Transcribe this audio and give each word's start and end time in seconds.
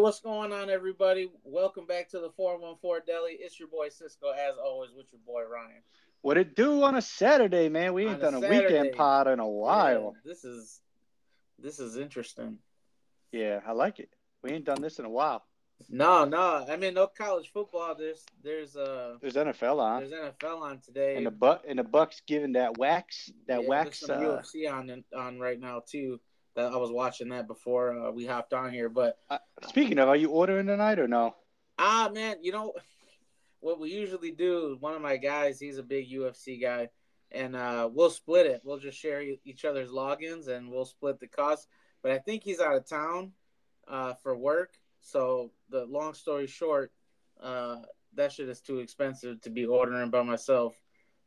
What's 0.00 0.20
going 0.20 0.50
on, 0.50 0.70
everybody? 0.70 1.30
Welcome 1.44 1.84
back 1.86 2.08
to 2.10 2.20
the 2.20 2.30
414 2.30 3.02
Deli. 3.06 3.32
It's 3.32 3.58
your 3.60 3.68
boy 3.68 3.90
Cisco, 3.90 4.30
as 4.30 4.54
always, 4.56 4.92
with 4.96 5.06
your 5.12 5.20
boy 5.26 5.42
Ryan. 5.42 5.82
What 6.22 6.38
it 6.38 6.56
do 6.56 6.82
on 6.84 6.96
a 6.96 7.02
Saturday, 7.02 7.68
man? 7.68 7.92
We 7.92 8.06
ain't 8.06 8.16
a 8.16 8.20
done 8.22 8.34
a 8.36 8.40
Saturday. 8.40 8.64
weekend 8.64 8.96
pod 8.96 9.28
in 9.28 9.40
a 9.40 9.46
while. 9.46 10.14
Yeah, 10.16 10.20
this 10.30 10.44
is 10.44 10.80
this 11.58 11.78
is 11.80 11.98
interesting. 11.98 12.56
Yeah. 13.30 13.60
I 13.66 13.72
like 13.72 13.98
it. 14.00 14.08
We 14.42 14.52
ain't 14.52 14.64
done 14.64 14.80
this 14.80 14.98
in 14.98 15.04
a 15.04 15.10
while. 15.10 15.44
No, 15.90 16.24
no, 16.24 16.64
I 16.66 16.76
mean 16.76 16.94
no 16.94 17.06
college 17.06 17.50
football. 17.52 17.94
There's 17.94 18.24
there's 18.42 18.76
uh 18.76 19.16
There's 19.20 19.34
NFL 19.34 19.80
on, 19.80 20.08
there's 20.08 20.32
NFL 20.34 20.60
on 20.62 20.78
today. 20.80 21.16
and 21.16 21.26
the 21.26 21.30
buck 21.30 21.62
and 21.68 21.78
the 21.78 21.84
Bucks 21.84 22.22
giving 22.26 22.52
that 22.52 22.78
wax, 22.78 23.30
that 23.48 23.62
Yeah, 23.62 23.68
wax. 23.68 24.00
There's 24.00 24.18
some 24.18 24.24
Uh, 24.26 24.42
UFC 24.42 24.66
on 24.72 25.04
on 25.14 25.38
right 25.38 25.60
now 25.60 25.82
too. 25.86 26.20
That 26.56 26.72
I 26.72 26.76
was 26.76 26.90
watching 26.90 27.28
that 27.28 27.46
before 27.46 27.96
uh, 27.96 28.10
we 28.10 28.26
hopped 28.26 28.52
on 28.52 28.72
here, 28.72 28.88
but 28.88 29.18
uh, 29.30 29.38
speaking 29.68 29.98
of, 29.98 30.08
are 30.08 30.16
you 30.16 30.30
ordering 30.30 30.66
tonight 30.66 30.98
or 30.98 31.06
no? 31.06 31.36
Ah, 31.78 32.10
man, 32.12 32.36
you 32.42 32.52
know 32.52 32.72
what 33.60 33.78
we 33.78 33.90
usually 33.90 34.32
do? 34.32 34.76
One 34.80 34.94
of 34.94 35.02
my 35.02 35.16
guys, 35.16 35.60
he's 35.60 35.78
a 35.78 35.82
big 35.82 36.10
UFC 36.10 36.60
guy, 36.60 36.88
and 37.30 37.54
uh, 37.54 37.88
we'll 37.92 38.10
split 38.10 38.46
it. 38.46 38.62
We'll 38.64 38.78
just 38.78 38.98
share 38.98 39.22
each 39.44 39.64
other's 39.64 39.90
logins, 39.90 40.48
and 40.48 40.70
we'll 40.70 40.84
split 40.84 41.20
the 41.20 41.28
cost. 41.28 41.68
But 42.02 42.12
I 42.12 42.18
think 42.18 42.42
he's 42.42 42.60
out 42.60 42.76
of 42.76 42.88
town 42.88 43.32
uh, 43.86 44.14
for 44.14 44.36
work. 44.36 44.74
So 45.00 45.52
the 45.70 45.84
long 45.86 46.14
story 46.14 46.46
short, 46.46 46.92
uh, 47.42 47.76
that 48.14 48.32
shit 48.32 48.48
is 48.48 48.60
too 48.60 48.78
expensive 48.78 49.40
to 49.42 49.50
be 49.50 49.66
ordering 49.66 50.10
by 50.10 50.22
myself. 50.22 50.74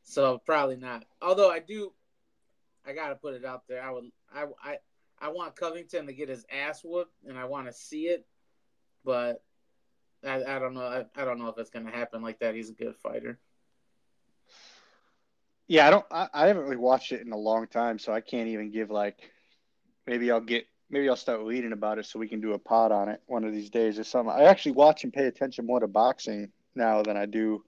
So 0.03 0.39
probably 0.45 0.77
not. 0.77 1.05
Although 1.21 1.49
I 1.49 1.59
do, 1.59 1.93
I 2.85 2.93
gotta 2.93 3.15
put 3.15 3.35
it 3.35 3.45
out 3.45 3.63
there. 3.67 3.81
I 3.81 3.91
would, 3.91 4.11
I, 4.33 4.45
I, 4.61 4.77
I 5.23 5.29
want 5.29 5.55
Covington 5.55 6.07
to 6.07 6.13
get 6.13 6.27
his 6.27 6.45
ass 6.51 6.81
whooped, 6.83 7.15
and 7.25 7.39
I 7.39 7.45
want 7.45 7.67
to 7.67 7.73
see 7.73 8.07
it. 8.07 8.27
But 9.05 9.41
I, 10.25 10.43
I 10.43 10.59
don't 10.59 10.73
know. 10.73 10.81
I, 10.81 11.05
I 11.15 11.23
don't 11.23 11.39
know 11.39 11.47
if 11.47 11.57
it's 11.57 11.69
gonna 11.69 11.91
happen 11.91 12.21
like 12.21 12.39
that. 12.39 12.55
He's 12.55 12.69
a 12.69 12.73
good 12.73 12.95
fighter. 12.97 13.39
Yeah, 15.67 15.87
I 15.87 15.89
don't. 15.89 16.05
I, 16.11 16.27
I 16.33 16.47
haven't 16.47 16.63
really 16.63 16.75
watched 16.75 17.13
it 17.13 17.21
in 17.25 17.31
a 17.31 17.37
long 17.37 17.67
time, 17.67 17.99
so 17.99 18.13
I 18.13 18.19
can't 18.19 18.49
even 18.49 18.69
give 18.69 18.91
like. 18.91 19.31
Maybe 20.05 20.29
I'll 20.29 20.41
get. 20.41 20.65
Maybe 20.89 21.07
I'll 21.07 21.15
start 21.15 21.39
reading 21.41 21.71
about 21.71 21.99
it 21.99 22.05
so 22.05 22.19
we 22.19 22.27
can 22.27 22.41
do 22.41 22.51
a 22.53 22.59
pod 22.59 22.91
on 22.91 23.07
it 23.07 23.21
one 23.25 23.45
of 23.45 23.53
these 23.53 23.69
days 23.69 23.97
or 23.97 24.03
something. 24.03 24.35
I 24.35 24.43
actually 24.43 24.73
watch 24.73 25.05
and 25.05 25.13
pay 25.13 25.25
attention 25.25 25.65
more 25.65 25.79
to 25.79 25.87
boxing 25.87 26.51
now 26.75 27.01
than 27.01 27.15
I 27.15 27.25
do. 27.25 27.63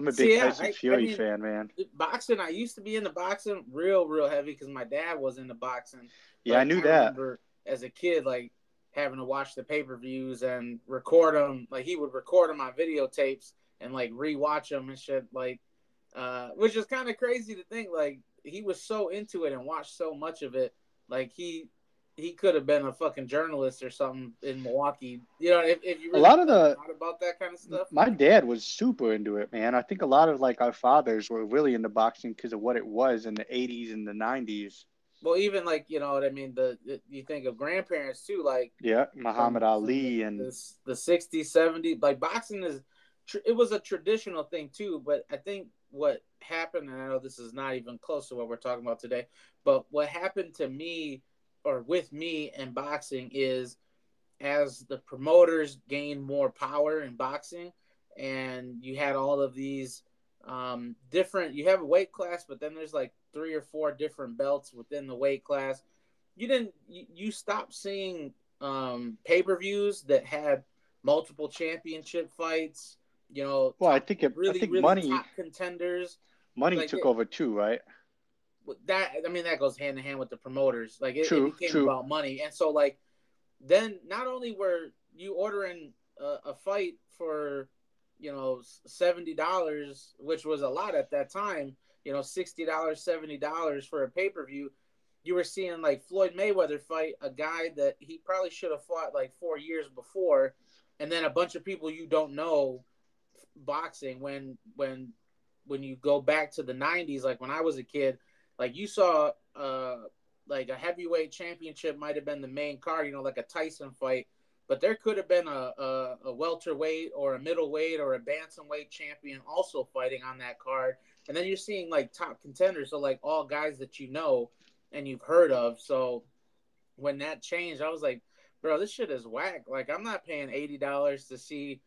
I'm 0.00 0.08
a 0.08 0.12
big 0.12 0.16
See, 0.16 0.38
Tyson 0.38 0.64
I- 0.64 0.68
I 0.68 0.72
Fury 0.72 1.06
mean- 1.08 1.16
fan, 1.16 1.42
man. 1.42 1.70
Boxing. 1.94 2.40
I 2.40 2.48
used 2.48 2.74
to 2.76 2.80
be 2.80 2.96
into 2.96 3.10
boxing 3.10 3.64
real, 3.70 4.06
real 4.06 4.28
heavy 4.28 4.52
because 4.52 4.68
my 4.68 4.84
dad 4.84 5.18
was 5.20 5.36
into 5.38 5.54
boxing. 5.54 6.08
Yeah, 6.44 6.54
But 6.54 6.60
I 6.60 6.64
knew 6.64 6.80
that. 6.82 6.98
remember 7.00 7.40
as 7.66 7.82
a 7.82 7.90
kid, 7.90 8.24
like 8.24 8.52
having 8.92 9.18
to 9.18 9.24
watch 9.24 9.54
the 9.54 9.62
pay 9.62 9.82
per 9.82 9.96
views 9.96 10.42
and 10.42 10.80
record 10.86 11.34
them. 11.34 11.66
Like 11.70 11.84
he 11.84 11.96
would 11.96 12.14
record 12.14 12.48
them 12.50 12.60
on 12.60 12.72
videotapes 12.72 13.52
and 13.80 13.92
like 13.92 14.10
rewatch 14.12 14.70
them 14.70 14.88
and 14.88 14.98
shit. 14.98 15.26
Like, 15.32 15.60
uh, 16.16 16.48
which 16.56 16.76
is 16.76 16.86
kind 16.86 17.08
of 17.10 17.16
crazy 17.18 17.54
to 17.56 17.62
think. 17.64 17.88
Like 17.94 18.20
he 18.42 18.62
was 18.62 18.82
so 18.82 19.08
into 19.08 19.44
it 19.44 19.52
and 19.52 19.66
watched 19.66 19.94
so 19.96 20.14
much 20.14 20.40
of 20.42 20.54
it. 20.54 20.74
Like 21.08 21.30
he 21.32 21.68
he 22.20 22.32
could 22.32 22.54
have 22.54 22.66
been 22.66 22.86
a 22.86 22.92
fucking 22.92 23.26
journalist 23.26 23.82
or 23.82 23.90
something 23.90 24.32
in 24.42 24.62
Milwaukee. 24.62 25.20
You 25.38 25.50
know, 25.50 25.60
if, 25.60 25.78
if 25.82 26.00
you 26.00 26.10
really 26.12 26.22
lot 26.22 26.38
of 26.38 26.46
the- 26.46 26.76
about 26.94 27.20
that 27.20 27.38
kind 27.38 27.54
of 27.54 27.60
stuff. 27.60 27.88
My 27.90 28.08
dad 28.10 28.44
was 28.44 28.64
super 28.64 29.12
into 29.12 29.36
it, 29.36 29.52
man. 29.52 29.74
I 29.74 29.82
think 29.82 30.02
a 30.02 30.06
lot 30.06 30.28
of 30.28 30.40
like 30.40 30.60
our 30.60 30.72
fathers 30.72 31.30
were 31.30 31.44
really 31.44 31.74
into 31.74 31.88
boxing 31.88 32.32
because 32.32 32.52
of 32.52 32.60
what 32.60 32.76
it 32.76 32.86
was 32.86 33.26
in 33.26 33.34
the 33.34 33.44
80s 33.44 33.92
and 33.92 34.06
the 34.06 34.12
90s. 34.12 34.84
Well, 35.22 35.36
even 35.36 35.64
like 35.64 35.84
you 35.88 36.00
know 36.00 36.12
what 36.12 36.24
I 36.24 36.30
mean. 36.30 36.54
The, 36.54 36.78
the 36.86 37.00
you 37.10 37.22
think 37.24 37.44
of 37.46 37.56
grandparents 37.56 38.24
too, 38.26 38.42
like 38.44 38.72
Yeah, 38.80 39.06
Muhammad 39.14 39.60
from- 39.62 39.68
Ali 39.70 40.22
and 40.22 40.40
the, 40.40 40.56
the 40.86 40.92
60s 40.94 41.52
70s 41.54 42.00
like 42.02 42.18
boxing 42.18 42.62
is 42.64 42.80
tr- 43.26 43.38
it 43.44 43.52
was 43.52 43.72
a 43.72 43.78
traditional 43.78 44.44
thing 44.44 44.70
too 44.72 45.02
but 45.04 45.24
i 45.30 45.36
think 45.36 45.68
what 45.90 46.22
happened 46.40 46.88
and 46.88 47.00
i 47.00 47.06
know 47.08 47.18
this 47.18 47.38
is 47.38 47.52
not 47.52 47.74
even 47.76 47.98
close 47.98 48.28
to 48.28 48.34
what 48.34 48.48
we're 48.48 48.56
talking 48.56 48.84
about 48.84 48.98
today 48.98 49.26
but 49.64 49.84
what 49.90 50.08
happened 50.08 50.54
to 50.54 50.68
me 50.68 51.22
or 51.64 51.82
with 51.82 52.12
me 52.12 52.52
in 52.56 52.72
boxing 52.72 53.30
is 53.32 53.76
as 54.40 54.80
the 54.88 54.98
promoters 54.98 55.78
gained 55.88 56.22
more 56.22 56.50
power 56.50 57.02
in 57.02 57.14
boxing 57.14 57.72
and 58.16 58.76
you 58.80 58.96
had 58.96 59.16
all 59.16 59.40
of 59.40 59.54
these 59.54 60.02
um, 60.46 60.96
different 61.10 61.54
you 61.54 61.68
have 61.68 61.80
a 61.80 61.84
weight 61.84 62.12
class 62.12 62.44
but 62.48 62.60
then 62.60 62.74
there's 62.74 62.94
like 62.94 63.12
three 63.32 63.54
or 63.54 63.60
four 63.60 63.92
different 63.92 64.38
belts 64.38 64.72
within 64.72 65.06
the 65.06 65.14
weight 65.14 65.44
class 65.44 65.82
you 66.36 66.48
didn't 66.48 66.72
you, 66.88 67.04
you 67.12 67.30
stopped 67.30 67.74
seeing 67.74 68.32
um, 68.60 69.16
pay-per-views 69.24 70.02
that 70.02 70.24
had 70.24 70.62
multiple 71.02 71.48
championship 71.48 72.30
fights 72.30 72.96
you 73.30 73.44
know 73.44 73.74
well, 73.78 73.90
I 73.90 74.00
think 74.00 74.22
it, 74.22 74.34
really 74.34 74.56
I 74.56 74.60
think 74.60 74.72
really 74.72 74.82
money 74.82 75.08
top 75.08 75.26
contenders 75.36 76.18
money 76.56 76.76
like 76.76 76.88
took 76.88 77.00
it- 77.00 77.06
over 77.06 77.24
too, 77.24 77.54
right? 77.54 77.80
That 78.86 79.12
I 79.26 79.28
mean 79.28 79.44
that 79.44 79.58
goes 79.58 79.76
hand 79.76 79.98
in 79.98 80.04
hand 80.04 80.18
with 80.18 80.30
the 80.30 80.36
promoters. 80.36 80.98
Like 81.00 81.16
it, 81.16 81.26
True, 81.26 81.48
it 81.48 81.58
became 81.58 81.70
true. 81.70 81.84
about 81.84 82.08
money, 82.08 82.40
and 82.42 82.52
so 82.52 82.70
like 82.70 82.98
then 83.60 83.98
not 84.06 84.26
only 84.26 84.52
were 84.52 84.92
you 85.14 85.34
ordering 85.34 85.92
a, 86.18 86.50
a 86.50 86.54
fight 86.54 86.94
for 87.16 87.68
you 88.18 88.32
know 88.32 88.62
seventy 88.86 89.34
dollars, 89.34 90.14
which 90.18 90.44
was 90.44 90.62
a 90.62 90.68
lot 90.68 90.94
at 90.94 91.10
that 91.10 91.32
time, 91.32 91.76
you 92.04 92.12
know 92.12 92.22
sixty 92.22 92.64
dollars, 92.64 93.02
seventy 93.02 93.38
dollars 93.38 93.86
for 93.86 94.04
a 94.04 94.10
pay 94.10 94.28
per 94.28 94.46
view. 94.46 94.70
You 95.22 95.34
were 95.34 95.44
seeing 95.44 95.82
like 95.82 96.02
Floyd 96.02 96.32
Mayweather 96.36 96.80
fight 96.80 97.14
a 97.20 97.30
guy 97.30 97.70
that 97.76 97.96
he 97.98 98.18
probably 98.24 98.50
should 98.50 98.70
have 98.70 98.84
fought 98.84 99.14
like 99.14 99.32
four 99.38 99.58
years 99.58 99.86
before, 99.94 100.54
and 100.98 101.10
then 101.10 101.24
a 101.24 101.30
bunch 101.30 101.54
of 101.54 101.64
people 101.64 101.90
you 101.90 102.06
don't 102.06 102.34
know 102.34 102.84
boxing 103.56 104.20
when 104.20 104.56
when 104.76 105.12
when 105.66 105.82
you 105.82 105.96
go 105.96 106.20
back 106.20 106.52
to 106.52 106.62
the 106.62 106.72
90s 106.72 107.22
like 107.22 107.40
when 107.40 107.50
i 107.50 107.60
was 107.60 107.76
a 107.76 107.82
kid 107.82 108.18
like 108.60 108.76
you 108.76 108.86
saw 108.86 109.32
uh 109.56 109.96
like 110.46 110.68
a 110.68 110.76
heavyweight 110.76 111.32
championship 111.32 111.98
might 111.98 112.14
have 112.14 112.24
been 112.24 112.40
the 112.40 112.48
main 112.48 112.78
card 112.78 113.06
you 113.06 113.12
know 113.12 113.22
like 113.22 113.38
a 113.38 113.42
tyson 113.42 113.90
fight 113.90 114.28
but 114.70 114.80
there 114.80 114.94
could 114.94 115.16
have 115.16 115.26
been 115.26 115.48
a, 115.48 115.72
a, 115.76 116.16
a 116.26 116.32
welterweight 116.32 117.10
or 117.16 117.34
a 117.34 117.40
middleweight 117.40 117.98
or 117.98 118.14
a 118.14 118.20
bantamweight 118.20 118.88
champion 118.88 119.40
also 119.44 119.82
fighting 119.82 120.22
on 120.22 120.38
that 120.38 120.60
card. 120.60 120.94
And 121.26 121.36
then 121.36 121.48
you're 121.48 121.56
seeing 121.56 121.90
like 121.90 122.12
top 122.12 122.40
contenders 122.40 122.90
so 122.90 123.00
like 123.00 123.18
all 123.20 123.42
guys 123.42 123.78
that 123.78 123.98
you 123.98 124.08
know 124.08 124.50
and 124.92 125.08
you've 125.08 125.22
heard 125.22 125.50
of. 125.50 125.80
So 125.80 126.22
when 126.94 127.18
that 127.18 127.42
changed 127.42 127.82
i 127.82 127.88
was 127.88 128.02
like 128.02 128.22
bro 128.62 128.78
this 128.78 128.92
shit 128.92 129.10
is 129.10 129.26
whack. 129.26 129.64
Like 129.66 129.90
i'm 129.92 130.04
not 130.04 130.24
paying 130.24 130.46
$80 130.46 131.26
to 131.26 131.36
see 131.36 131.80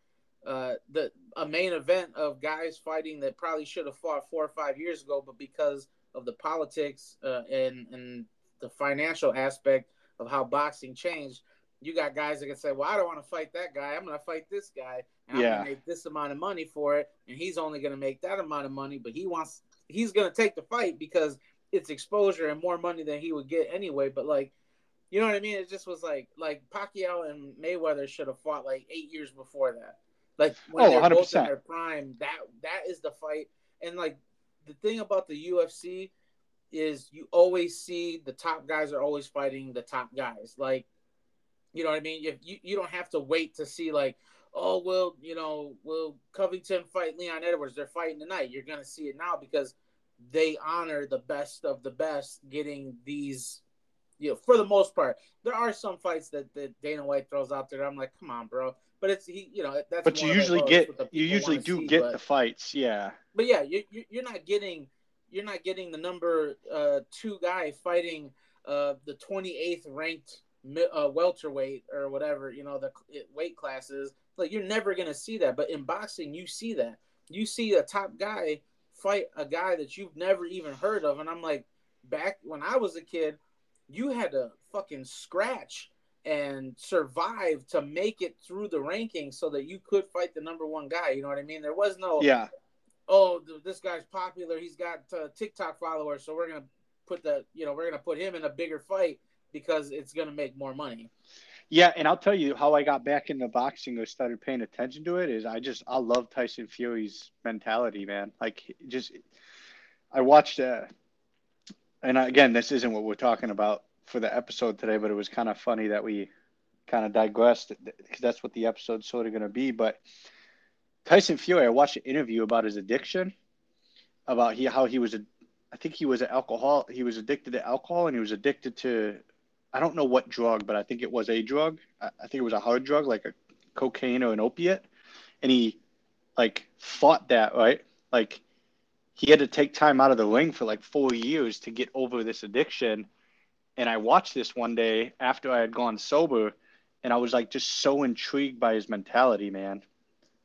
uh, 0.45 0.73
the 0.91 1.09
a 1.38 1.47
main 1.47 1.72
event 1.72 2.13
of 2.16 2.41
guys 2.41 2.78
fighting 2.78 3.22
that 3.22 3.38
probably 3.38 3.63
should 3.63 3.85
have 3.85 3.95
fought 3.95 4.29
four 4.29 4.44
or 4.44 4.50
five 4.50 4.78
years 4.78 5.03
ago, 5.03 5.23
but 5.25 5.38
because 5.38 5.88
of 6.16 6.25
the 6.25 6.34
politics 6.34 7.18
uh, 7.24 7.41
and 7.51 7.88
and 7.91 8.25
the 8.59 8.69
financial 8.69 9.34
aspect 9.34 9.91
of 10.19 10.29
how 10.29 10.44
boxing 10.44 10.94
changed, 10.96 11.41
you 11.81 11.94
got 11.96 12.16
guys 12.16 12.40
that 12.40 12.47
can 12.47 12.56
say, 12.56 12.72
"Well, 12.72 12.88
I 12.90 12.96
don't 12.97 13.07
want 13.07 13.22
to 13.22 13.28
fight 13.29 13.51
that 13.53 13.74
guy. 13.74 13.96
I'm 13.96 14.06
going 14.06 14.18
to 14.18 14.23
fight 14.23 14.46
this 14.50 14.72
guy, 14.75 15.03
and 15.28 15.38
I'm 15.38 15.44
going 15.44 15.66
to 15.66 15.72
make 15.72 15.85
this 15.85 16.06
amount 16.06 16.31
of 16.31 16.38
money 16.38 16.66
for 16.66 16.97
it, 16.97 17.09
and 17.28 17.38
he's 17.38 17.57
only 17.57 17.79
going 17.79 17.91
to 17.94 17.97
make 17.97 18.22
that 18.22 18.40
amount 18.40 18.66
of 18.66 18.72
money, 18.72 18.97
but 19.00 19.12
he 19.13 19.25
wants 19.25 19.62
he's 19.90 20.12
going 20.12 20.29
to 20.29 20.35
take 20.35 20.56
the 20.56 20.62
fight 20.62 20.97
because 20.97 21.38
it's 21.72 21.90
exposure 21.90 22.47
and 22.50 22.62
more 22.62 22.78
money 22.78 23.03
than 23.03 23.19
he 23.19 23.31
would 23.34 23.47
get 23.47 23.68
anyway." 23.72 24.09
But 24.09 24.25
like. 24.25 24.52
You 25.09 25.19
know 25.19 25.28
what 25.28 25.35
I 25.35 25.41
mean? 25.41 25.57
It 25.57 25.69
just 25.69 25.85
was 25.85 26.02
like 26.02 26.28
like 26.40 26.63
Pacquiao 26.73 27.29
and 27.29 27.53
Mayweather 27.63 28.07
should 28.07 28.25
have 28.25 28.40
fought 28.40 28.66
like 28.66 28.88
eight 28.90 29.13
years 29.13 29.29
before 29.29 29.73
that. 29.73 29.97
Like 30.40 30.56
when 30.72 30.85
Oh, 30.85 30.90
they're 30.90 31.09
both 31.12 31.31
in 31.35 31.41
100%. 31.41 31.46
their 31.46 31.56
prime, 31.57 32.16
that 32.19 32.38
that 32.63 32.81
is 32.90 33.00
the 33.02 33.12
fight. 33.12 33.50
And 33.84 33.96
like 33.96 34.18
the 34.68 34.74
thing 34.75 35.00
about 35.00 35.28
the 35.28 35.47
UFC 35.50 36.12
is 36.72 37.07
you 37.12 37.28
always 37.31 37.79
see 37.79 38.22
the 38.25 38.34
top 38.34 38.68
guys 38.68 38.94
are 38.94 39.01
always 39.01 39.28
fighting 39.28 39.74
the 39.74 39.81
top 39.81 40.09
guys. 40.16 40.56
Like 40.57 40.85
you 41.74 41.84
know 41.84 41.90
what 41.90 41.97
I 41.97 42.01
mean? 42.01 42.24
If 42.25 42.38
you, 42.41 42.57
you 42.62 42.75
don't 42.75 42.90
have 42.90 43.09
to 43.12 43.19
wait 43.19 43.56
to 43.56 43.66
see 43.66 43.91
like, 43.91 44.18
oh 44.53 44.82
well, 44.84 45.16
you 45.22 45.35
know, 45.35 45.73
will 45.84 46.17
Covington 46.32 46.84
fight 46.84 47.17
Leon 47.17 47.43
Edwards? 47.43 47.76
They're 47.76 47.88
fighting 47.88 48.20
tonight. 48.20 48.52
You're 48.52 48.64
gonna 48.64 48.85
see 48.85 49.03
it 49.03 49.17
now 49.17 49.38
because 49.40 49.76
they 50.32 50.58
honor 50.64 51.05
the 51.05 51.20
best 51.20 51.66
of 51.66 51.84
the 51.84 51.91
best 51.91 52.40
getting 52.49 52.96
these 53.05 53.61
you 54.20 54.29
know, 54.29 54.35
for 54.35 54.58
the 54.58 54.66
most 54.66 54.96
part, 54.96 55.17
there 55.43 55.53
are 55.53 55.73
some 55.73 55.97
fights 55.97 56.29
that, 56.29 56.53
that 56.53 56.79
Dana 56.82 57.05
White 57.05 57.29
throws 57.29 57.52
out 57.52 57.70
there. 57.70 57.84
I'm 57.84 57.97
like, 57.97 58.11
come 58.20 58.29
on, 58.29 58.47
bro. 58.47 58.76
But 59.02 59.09
it's 59.09 59.26
he, 59.26 59.49
you 59.53 59.64
know, 59.64 59.82
that's. 59.91 60.03
But 60.03 60.22
you 60.22 60.32
usually 60.32 60.61
get 60.61 60.88
that's 60.88 60.99
what 60.99 61.11
the 61.11 61.17
you 61.17 61.26
usually 61.26 61.58
do 61.58 61.79
see, 61.79 61.88
get 61.88 62.02
but, 62.03 62.14
the 62.14 62.20
fights, 62.20 62.73
yeah. 62.73 63.11
But 63.35 63.46
yeah, 63.46 63.62
you, 63.62 63.84
you 63.90 64.03
you're 64.09 64.24
not 64.24 64.46
getting 64.46 64.88
you're 65.32 65.44
not 65.44 65.64
getting 65.64 65.91
the 65.91 65.97
number 65.97 66.58
uh, 66.72 67.00
two 67.12 67.40
guy 67.41 67.72
fighting 67.72 68.32
uh, 68.66 68.96
the 69.06 69.16
28th 69.16 69.84
ranked 69.88 70.41
uh, 70.96 71.09
welterweight 71.09 71.84
or 71.94 72.09
whatever 72.09 72.52
you 72.52 72.64
know 72.64 72.78
the 72.78 72.91
weight 73.34 73.58
classes. 73.58 74.14
Like 74.38 74.52
you're 74.52 74.64
never 74.64 74.96
gonna 74.96 75.14
see 75.14 75.38
that. 75.40 75.56
But 75.56 75.70
in 75.70 75.84
boxing, 75.84 76.34
you 76.34 76.47
see 76.47 76.74
that. 76.76 76.97
You 77.30 77.46
see 77.46 77.74
a 77.74 77.84
top 77.84 78.18
guy 78.18 78.62
fight 78.94 79.26
a 79.36 79.46
guy 79.46 79.76
that 79.76 79.97
you've 79.97 80.16
never 80.16 80.46
even 80.46 80.74
heard 80.74 81.03
of, 81.03 81.20
and 81.20 81.29
I'm 81.29 81.41
like, 81.41 81.66
back 82.03 82.38
when 82.44 82.62
I 82.62 82.78
was 82.78 82.96
a 82.96 83.02
kid, 83.02 83.38
you 83.90 84.09
had 84.12 84.32
to 84.32 84.52
fucking 84.72 85.06
scratch 85.06 85.90
and 86.26 86.74
survive 86.78 87.68
to 87.68 87.82
make 87.82 88.22
it 88.22 88.36
through 88.46 88.70
the 88.70 88.78
rankings 88.78 89.36
so 89.36 89.50
that 89.50 89.66
you 89.66 89.79
could 89.86 90.08
fight 90.08 90.34
the 90.34 90.41
number 90.41 90.66
one 90.66 90.88
guy. 90.88 91.09
You 91.12 91.22
know 91.22 91.28
what 91.28 91.38
I 91.38 91.44
mean? 91.44 91.62
There 91.62 91.74
was 91.74 91.97
no 91.97 92.22
Yeah. 92.22 92.47
Oh 93.08 93.41
this 93.64 93.79
guy's 93.79 94.03
popular. 94.11 94.59
He's 94.59 94.76
got 94.76 95.03
uh, 95.14 95.28
TikTok 95.35 95.79
followers, 95.79 96.26
so 96.26 96.35
we're 96.35 96.47
gonna 96.47 96.66
put 97.08 97.23
the 97.23 97.46
you 97.53 97.66
know 97.66 97.73
we're 97.73 97.90
gonna 97.90 98.02
put 98.02 98.17
him 98.17 98.35
in 98.35 98.44
a 98.44 98.50
bigger 98.50 98.79
fight 98.79 99.20
because 99.52 99.91
it's 99.91 100.14
gonna 100.14 100.32
make 100.32 100.58
more 100.58 100.73
money. 100.73 101.09
Yeah, 101.70 101.91
and 101.96 102.08
I'll 102.08 102.17
tell 102.17 102.35
you 102.35 102.55
how 102.55 102.76
I 102.76 102.84
got 102.84 103.03
back 103.03 103.29
into 103.29 103.47
boxing 103.47 103.97
or 103.97 104.05
started 104.05 104.41
paying 104.41 104.61
attention 104.61 105.03
to 105.05 105.17
it 105.17 105.29
is 105.29 105.46
I 105.46 105.59
just 105.59 105.84
I 105.88 105.97
love 105.97 106.29
Tyson 106.29 106.67
Fury's 106.67 107.32
mentality, 107.44 108.05
man. 108.05 108.32
Like 108.40 108.76
just 108.88 109.14
I 110.11 110.22
watched 110.22 110.59
uh 110.59 110.82
and 112.03 112.17
again, 112.17 112.52
this 112.53 112.72
isn't 112.72 112.91
what 112.91 113.03
we're 113.03 113.16
talking 113.16 113.50
about 113.50 113.84
for 114.05 114.20
the 114.20 114.35
episode 114.35 114.78
today, 114.78 114.97
but 114.97 115.09
it 115.09 115.16
was 115.16 115.29
kind 115.29 115.47
of 115.47 115.58
funny 115.58 115.88
that 115.88 116.03
we 116.03 116.29
kind 116.88 117.05
of 117.05 117.14
digressed 117.14 117.72
because 117.84 118.20
that's 118.20 118.44
what 118.44 118.53
the 118.53 118.66
episode's 118.66 119.08
sort 119.08 119.26
of 119.26 119.32
going 119.32 119.41
to 119.41 119.50
be, 119.50 119.72
but 119.72 120.00
Tyson 121.05 121.38
Fury, 121.38 121.66
I 121.66 121.70
watched 121.70 121.97
an 121.97 122.03
interview 122.03 122.44
about 122.44 122.64
his 122.64 122.78
addiction, 122.78 123.34
about 124.28 124.55
he 124.55 124.66
how 124.66 124.85
he 124.85 125.00
was 125.00 125.14
a 125.14 125.22
I 125.72 125.78
think 125.78 125.96
he 125.96 126.05
was 126.05 126.22
an 126.22 126.29
alcohol 126.29 126.85
he 126.90 127.03
was 127.03 127.17
addicted 127.17 127.53
to 127.53 127.67
alcohol 127.67 128.08
and 128.08 128.16
he 128.16 128.20
was 128.20 128.32
addicted 128.32 128.78
to 128.78 129.20
I 129.73 129.79
don't 129.79 129.96
know 129.96 130.05
what 130.05 130.29
drug, 130.29 130.67
but 130.67 130.76
I 130.76 130.84
think 130.84 131.02
it 131.02 131.11
was 131.11 131.29
a 131.29 131.41
drug. 131.41 131.79
I, 132.00 132.08
I 132.23 132.28
think 132.28 132.35
it 132.35 132.44
was 132.44 132.53
a 132.53 132.59
hard 132.59 132.84
drug, 132.84 133.08
like 133.08 133.26
a 133.26 133.34
cocaine 133.73 134.23
or 134.23 134.32
an 134.32 134.40
opiate. 134.40 134.85
And 135.41 135.52
he 135.52 135.79
like 136.38 136.67
fought 136.78 137.29
that, 137.29 137.55
right? 137.55 137.82
Like 138.11 138.40
he 139.16 139.32
had 139.32 139.40
to 139.40 139.47
take 139.47 139.73
time 139.73 140.00
out 140.00 140.11
of 140.11 140.17
the 140.17 140.28
ring 140.28 140.52
for 140.52 140.66
like 140.66 140.84
four 140.84 141.14
years 141.14 141.59
to 141.61 141.72
get 141.72 141.90
over 141.96 142.23
this 142.23 142.44
addiction. 142.44 143.08
And 143.76 143.90
I 143.90 143.97
watched 143.97 144.35
this 144.35 144.55
one 144.55 144.76
day 144.76 145.14
after 145.20 145.52
I 145.52 145.59
had 145.59 145.73
gone 145.73 145.97
sober, 145.97 146.53
and 147.03 147.11
I 147.11 147.17
was 147.17 147.34
like 147.34 147.50
just 147.50 147.67
so 147.82 148.03
intrigued 148.03 148.59
by 148.59 148.76
his 148.76 148.88
mentality, 148.88 149.50
man. 149.50 149.82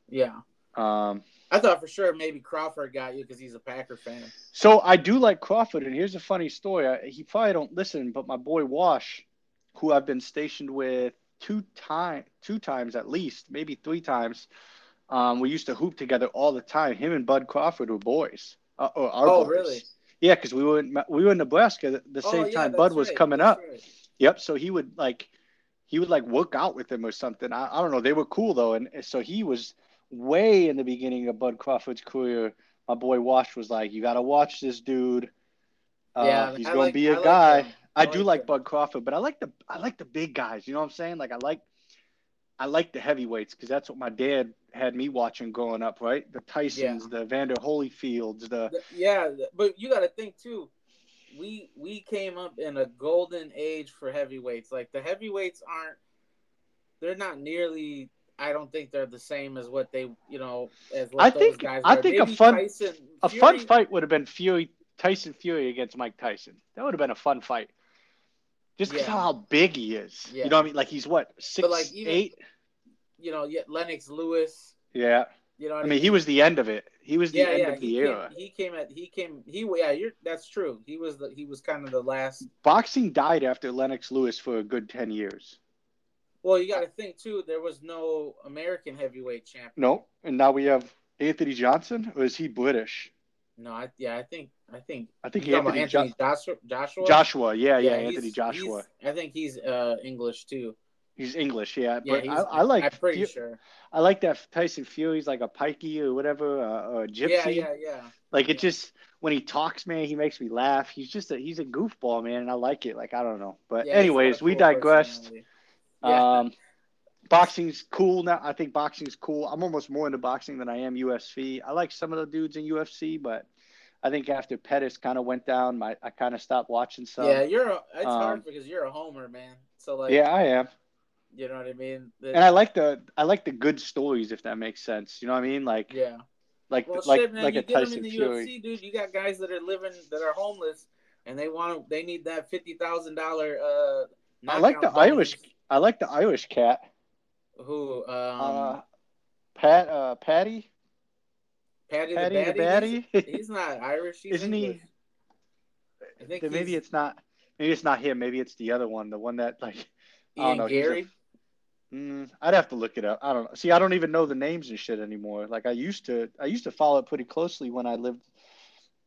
Yeah, 0.09 0.41
Um, 0.79 1.23
I 1.51 1.59
thought 1.59 1.81
for 1.81 1.87
sure 1.87 2.13
maybe 2.13 2.39
Crawford 2.39 2.93
got 2.93 3.15
you 3.15 3.23
because 3.23 3.39
he's 3.39 3.55
a 3.55 3.59
Packer 3.59 3.97
fan. 3.97 4.31
So 4.51 4.79
I 4.81 4.97
do 4.97 5.17
like 5.19 5.39
Crawford, 5.39 5.83
and 5.83 5.93
here's 5.95 6.15
a 6.15 6.19
funny 6.19 6.49
story. 6.49 6.87
I, 6.87 7.07
he 7.07 7.23
probably 7.23 7.53
don't 7.53 7.73
listen, 7.73 8.11
but 8.11 8.27
my 8.27 8.37
boy 8.37 8.65
Wash, 8.65 9.25
who 9.75 9.91
I've 9.91 10.05
been 10.05 10.21
stationed 10.21 10.69
with 10.69 11.13
two 11.39 11.63
time, 11.75 12.23
two 12.41 12.59
times 12.59 12.95
at 12.95 13.09
least, 13.09 13.47
maybe 13.49 13.75
three 13.75 14.01
times. 14.01 14.47
Um, 15.09 15.39
we 15.39 15.49
used 15.49 15.65
to 15.65 15.75
hoop 15.75 15.97
together 15.97 16.27
all 16.27 16.51
the 16.51 16.61
time. 16.61 16.95
Him 16.95 17.13
and 17.13 17.25
Bud 17.25 17.47
Crawford 17.47 17.89
were 17.89 17.97
boys. 17.97 18.57
Uh, 18.77 18.89
or 18.95 19.09
our 19.11 19.27
Oh, 19.27 19.43
boys. 19.43 19.49
really? 19.49 19.81
Yeah, 20.21 20.35
because 20.35 20.53
we 20.53 20.63
were 20.63 20.79
in, 20.79 20.95
we 21.09 21.25
were 21.25 21.31
in 21.31 21.37
Nebraska 21.39 21.91
the, 21.91 22.03
the 22.11 22.21
Oh, 22.23 22.31
same 22.31 22.45
yeah, 22.47 22.51
time 22.51 22.71
Bud 22.73 22.93
was 22.93 23.07
right, 23.07 23.17
coming 23.17 23.41
up. 23.41 23.59
right. 23.59 23.81
Yep. 24.19 24.39
So 24.39 24.55
he 24.55 24.69
would 24.69 24.91
like, 24.97 25.29
he 25.87 25.97
would 25.97 26.09
like 26.09 26.23
work 26.23 26.53
out 26.55 26.75
with 26.75 26.91
him 26.91 27.05
or 27.05 27.11
something. 27.11 27.51
I, 27.51 27.69
I 27.71 27.81
don't 27.81 27.91
know. 27.91 28.01
They 28.01 28.13
were 28.13 28.25
cool 28.25 28.53
though, 28.53 28.73
and 28.73 28.89
so 29.01 29.19
he 29.21 29.43
was 29.43 29.73
way 30.11 30.69
in 30.69 30.77
the 30.77 30.83
beginning 30.83 31.27
of 31.27 31.39
Bud 31.39 31.57
Crawford's 31.57 32.01
career. 32.01 32.53
My 32.87 32.95
boy 32.95 33.19
Wash 33.19 33.55
was 33.55 33.69
like, 33.69 33.91
"You 33.91 34.01
got 34.01 34.13
to 34.13 34.21
watch 34.21 34.59
this 34.61 34.81
dude. 34.81 35.29
Uh, 36.15 36.23
Yeah, 36.25 36.55
he's 36.55 36.65
I 36.65 36.69
gonna 36.69 36.79
like- 36.81 36.93
be 36.93 37.09
I 37.09 37.13
a 37.13 37.15
like 37.15 37.23
guy." 37.23 37.61
him. 37.61 37.73
I, 37.95 38.01
I 38.03 38.05
do 38.05 38.19
like 38.19 38.41
like. 38.41 38.45
Bud 38.47 38.63
Crawford, 38.65 39.03
but 39.05 39.13
I 39.13 39.17
like 39.17 39.39
the 39.39 39.51
I 39.67 39.77
like 39.79 39.97
the 39.97 40.05
big 40.05 40.33
guys. 40.33 40.67
You 40.67 40.73
know 40.73 40.79
what 40.79 40.85
I'm 40.85 40.91
saying? 40.91 41.17
Like 41.17 41.31
I 41.31 41.37
like 41.41 41.61
I 42.57 42.65
like 42.65 42.93
the 42.93 42.99
heavyweights 42.99 43.55
because 43.55 43.69
that's 43.69 43.89
what 43.89 43.97
my 43.97 44.09
dad 44.09 44.53
had 44.73 44.95
me 44.95 45.09
watching 45.09 45.51
growing 45.51 45.81
up. 45.83 45.99
Right? 46.01 46.31
The 46.31 46.39
Tysons, 46.41 47.09
the 47.09 47.25
Vander 47.25 47.55
Holyfields, 47.55 48.47
the 48.49 48.69
Th- 48.69 48.83
Yeah, 48.95 49.29
but 49.55 49.77
you 49.79 49.89
got 49.89 50.01
to 50.01 50.07
think 50.07 50.37
too. 50.37 50.69
We 51.37 51.69
we 51.75 52.01
came 52.01 52.37
up 52.37 52.57
in 52.57 52.77
a 52.77 52.85
golden 52.85 53.51
age 53.55 53.91
for 53.91 54.11
heavyweights. 54.11 54.71
Like 54.71 54.91
the 54.91 55.01
heavyweights 55.01 55.61
aren't. 55.67 55.97
They're 57.01 57.15
not 57.15 57.39
nearly. 57.39 58.09
I 58.39 58.53
don't 58.53 58.71
think 58.71 58.91
they're 58.91 59.05
the 59.05 59.19
same 59.19 59.57
as 59.57 59.67
what 59.67 59.91
they, 59.91 60.09
you 60.29 60.39
know, 60.39 60.69
as 60.93 61.09
I 61.17 61.29
think- 61.29 61.59
guys. 61.59 61.81
I 61.83 61.95
think 61.97 62.19
a 62.19 62.25
fun- 62.27 62.55
Tyson, 62.55 62.95
a 63.21 63.29
Fury- 63.29 63.39
fun 63.39 63.59
fight 63.59 63.91
would 63.91 64.03
have 64.03 64.09
been 64.09 64.25
Fury 64.25 64.71
Tyson 64.97 65.33
Fury 65.33 65.69
against 65.69 65.95
Mike 65.97 66.17
Tyson. 66.17 66.55
That 66.75 66.83
would 66.83 66.93
have 66.93 66.99
been 66.99 67.11
a 67.11 67.15
fun 67.15 67.41
fight. 67.41 67.69
Just 68.77 68.91
because 68.91 69.07
Yeah. 69.07 69.13
how 69.13 69.33
big 69.33 69.75
he 69.75 69.95
is. 69.95 70.25
Yeah. 70.31 70.45
You 70.45 70.49
know 70.49 70.57
what 70.57 70.61
I 70.63 70.65
mean? 70.67 70.75
Like 70.75 70.87
he's 70.87 71.05
what 71.05 71.33
six 71.39 71.67
like, 71.67 71.91
even- 71.91 72.13
eight. 72.13 72.35
You 73.17 73.31
know, 73.31 73.43
yeah, 73.43 73.61
Lennox 73.67 74.09
Lewis. 74.09 74.75
Yeah. 74.93 75.25
You 75.57 75.67
know, 75.67 75.75
what 75.75 75.85
I 75.85 75.89
mean, 75.89 75.99
he 75.99 76.09
was 76.09 76.23
the 76.25 76.41
end 76.41 76.57
of 76.57 76.69
it. 76.69 76.87
He 77.01 77.17
was 77.17 77.33
the 77.33 77.39
yeah, 77.39 77.47
end 77.49 77.59
yeah. 77.59 77.67
of 77.73 77.79
the 77.81 77.87
he 77.87 77.97
era. 77.99 78.29
came, 78.29 78.37
he 78.39 78.49
came 78.49 78.73
at 78.75 78.91
he 78.91 79.07
came 79.07 79.43
he 79.45 79.67
yeah. 79.75 79.91
You're 79.91 80.11
that's 80.23 80.47
true. 80.47 80.81
He 80.85 80.95
was 80.97 81.17
the 81.17 81.33
he 81.35 81.45
was 81.45 81.59
kind 81.59 81.83
of 81.83 81.91
the 81.91 82.01
last. 82.01 82.47
Boxing 82.63 83.11
died 83.11 83.43
after 83.43 83.69
Lennox 83.71 84.09
Lewis 84.11 84.39
for 84.39 84.59
a 84.59 84.63
good 84.63 84.87
ten 84.87 85.11
years. 85.11 85.59
Well, 86.43 86.57
you 86.57 86.67
got 86.71 86.81
to 86.81 86.87
think 86.87 87.17
too. 87.17 87.43
There 87.45 87.59
was 87.61 87.81
no 87.81 88.35
American 88.45 88.95
heavyweight 88.97 89.45
champion. 89.45 89.71
No, 89.75 90.05
and 90.23 90.37
now 90.37 90.51
we 90.51 90.65
have 90.65 90.91
Anthony 91.19 91.53
Johnson, 91.53 92.11
or 92.15 92.23
is 92.23 92.35
he 92.35 92.47
British? 92.47 93.11
No, 93.57 93.71
I, 93.71 93.89
yeah, 93.97 94.15
I 94.17 94.23
think 94.23 94.51
I 94.73 94.79
think 94.79 95.09
I 95.23 95.29
think 95.29 95.45
you 95.47 95.55
Anthony, 95.57 95.81
Anthony 95.81 96.13
Joshua. 96.17 96.55
Joshua. 96.65 97.05
Joshua. 97.07 97.53
Yeah, 97.55 97.77
yeah, 97.79 97.97
he's- 97.97 98.15
Anthony 98.15 98.31
Joshua. 98.31 98.83
I 99.03 99.11
think 99.11 99.33
he's 99.33 99.57
uh, 99.57 99.97
English 100.03 100.45
too. 100.45 100.75
He's 101.15 101.35
English, 101.35 101.75
yeah. 101.75 101.99
Yeah, 102.05 102.21
But 102.21 102.29
I, 102.29 102.35
I 102.35 102.61
like 102.61 102.85
I'm 102.85 102.91
pretty 102.91 103.25
Fu- 103.25 103.31
sure. 103.33 103.59
I 103.91 103.99
like 103.99 104.21
that 104.21 104.39
Tyson 104.53 104.85
Fury's 104.85 105.27
like 105.27 105.41
a 105.41 105.49
pikey 105.49 105.99
or 105.99 106.13
whatever, 106.13 106.63
uh, 106.63 106.87
or 106.87 107.03
a 107.03 107.07
gypsy. 107.09 107.29
Yeah, 107.31 107.49
yeah, 107.49 107.73
yeah. 107.77 108.01
Like 108.31 108.47
it 108.47 108.55
Yeah. 108.55 108.61
just 108.69 108.93
when 109.19 109.33
he 109.33 109.41
talks, 109.41 109.85
man, 109.85 110.05
he 110.05 110.15
makes 110.15 110.39
me 110.39 110.47
laugh. 110.47 110.87
He's 110.89 111.09
just 111.09 111.31
a 111.31 111.37
he's 111.37 111.59
a 111.59 111.65
goofball, 111.65 112.23
man, 112.23 112.35
and 112.43 112.49
I 112.49 112.53
like 112.53 112.85
it. 112.85 112.95
Like 112.95 113.13
I 113.13 113.23
don't 113.23 113.39
know, 113.39 113.57
but 113.69 113.85
Yeah, 113.85 113.85
he's 113.85 113.91
got 113.91 113.97
a 113.97 113.99
anyways, 113.99 114.41
we 114.41 114.55
digressed. 114.55 115.23
personality. 115.23 115.45
Yeah. 116.03 116.39
Um, 116.39 116.51
boxing's 117.29 117.83
cool 117.91 118.23
now. 118.23 118.39
I 118.41 118.53
think 118.53 118.73
boxing's 118.73 119.15
cool. 119.15 119.47
I'm 119.47 119.63
almost 119.63 119.89
more 119.89 120.07
into 120.07 120.17
boxing 120.17 120.57
than 120.57 120.69
I 120.69 120.77
am 120.77 120.95
UFC. 120.95 121.61
I 121.65 121.71
like 121.71 121.91
some 121.91 122.11
of 122.13 122.19
the 122.19 122.25
dudes 122.25 122.55
in 122.55 122.63
UFC, 122.63 123.21
but 123.21 123.45
I 124.01 124.09
think 124.09 124.29
after 124.29 124.57
Pettis 124.57 124.97
kind 124.97 125.17
of 125.17 125.25
went 125.25 125.45
down, 125.45 125.77
my 125.77 125.95
I 126.01 126.09
kind 126.09 126.33
of 126.33 126.41
stopped 126.41 126.69
watching 126.69 127.05
some. 127.05 127.25
yeah, 127.25 127.43
you're. 127.43 127.69
A, 127.69 127.79
it's 127.95 128.05
um, 128.05 128.21
hard 128.21 128.45
because 128.45 128.65
you're 128.65 128.85
a 128.85 128.91
homer, 128.91 129.27
man. 129.27 129.55
So 129.77 129.95
like, 129.97 130.11
yeah, 130.11 130.29
I 130.29 130.43
am. 130.43 130.67
you 131.35 131.47
know 131.47 131.57
what 131.57 131.67
I 131.67 131.73
mean. 131.73 132.11
The- 132.21 132.33
And 132.33 132.43
I 132.43 132.49
like 132.49 132.73
the 132.73 133.01
I 133.17 133.23
like 133.23 133.45
the 133.45 133.51
good 133.51 133.79
stories 133.79 134.31
if 134.31 134.43
that 134.43 134.57
makes 134.57 134.81
sense. 134.81 135.21
You 135.21 135.27
know 135.27 135.33
what 135.33 135.43
I 135.43 135.47
mean? 135.47 135.65
Like 135.65 135.93
yeah. 135.93 136.17
like 136.69 136.87
Well, 136.87 137.01
like 137.05 137.21
shit, 137.21 137.33
man. 137.33 137.43
like 137.43 137.55
you 137.55 137.59
a 137.59 137.63
get 137.63 137.73
them 137.73 137.83
Tyson 137.83 137.97
in 137.97 138.03
the 138.03 138.09
Fury. 138.11 138.47
UFC, 138.47 138.63
dude. 138.63 138.81
You 138.81 138.93
got 138.93 139.11
guys 139.13 139.37
that 139.39 139.51
are 139.51 139.59
living 139.61 139.91
that 140.11 140.21
are 140.21 140.33
homeless, 140.33 140.87
and 141.25 141.37
they 141.37 141.49
want 141.49 141.89
they 141.89 142.03
need 142.03 142.23
that 142.25 142.49
fifty 142.49 142.75
thousand 142.75 143.15
dollar. 143.15 143.57
Uh, 143.61 144.03
I 144.47 144.59
like 144.59 144.79
the. 144.79 144.89
Irish. 144.91 145.37
I 145.69 145.77
like 145.77 145.99
the 145.99 146.09
Irish 146.09 146.47
cat. 146.47 146.81
Who? 147.57 148.05
Um, 148.07 148.41
uh, 148.41 148.81
Pat 149.55 149.89
uh, 149.89 150.15
Paddy 150.15 150.71
Paddy, 151.89 152.15
Paddy 152.15 152.43
the 152.43 152.53
Baddy. 152.53 153.05
He's, 153.11 153.25
he's 153.25 153.49
not 153.49 153.81
Irish. 153.81 154.21
He's 154.21 154.35
Isn't 154.35 154.53
he- 154.53 154.81
I 156.21 156.25
think 156.25 156.43
maybe 156.51 156.75
it's 156.75 156.91
not. 156.91 157.17
Maybe 157.57 157.71
it's 157.73 157.83
not 157.83 157.99
him. 157.99 158.19
Maybe 158.19 158.39
it's 158.39 158.55
the 158.55 158.71
other 158.71 158.87
one. 158.87 159.09
The 159.09 159.17
one 159.17 159.37
that 159.37 159.61
like. 159.61 159.75
I 160.37 160.43
don't 160.43 160.57
know, 160.57 160.67
he's 160.67 160.85
a- 160.85 160.89
Gary. 160.89 161.07
Mm, 161.93 162.29
I'd 162.39 162.53
have 162.53 162.69
to 162.69 162.75
look 162.75 162.97
it 162.97 163.05
up. 163.05 163.19
I 163.23 163.33
don't 163.33 163.45
know. 163.45 163.55
See, 163.55 163.71
I 163.71 163.79
don't 163.79 163.93
even 163.93 164.11
know 164.11 164.27
the 164.27 164.35
names 164.35 164.69
and 164.69 164.77
shit 164.77 164.99
anymore. 164.99 165.47
Like 165.47 165.65
I 165.65 165.71
used 165.71 166.05
to. 166.05 166.29
I 166.39 166.45
used 166.45 166.65
to 166.65 166.71
follow 166.71 166.99
it 166.99 167.07
pretty 167.07 167.23
closely 167.23 167.69
when 167.71 167.85
I 167.85 167.95
lived 167.95 168.23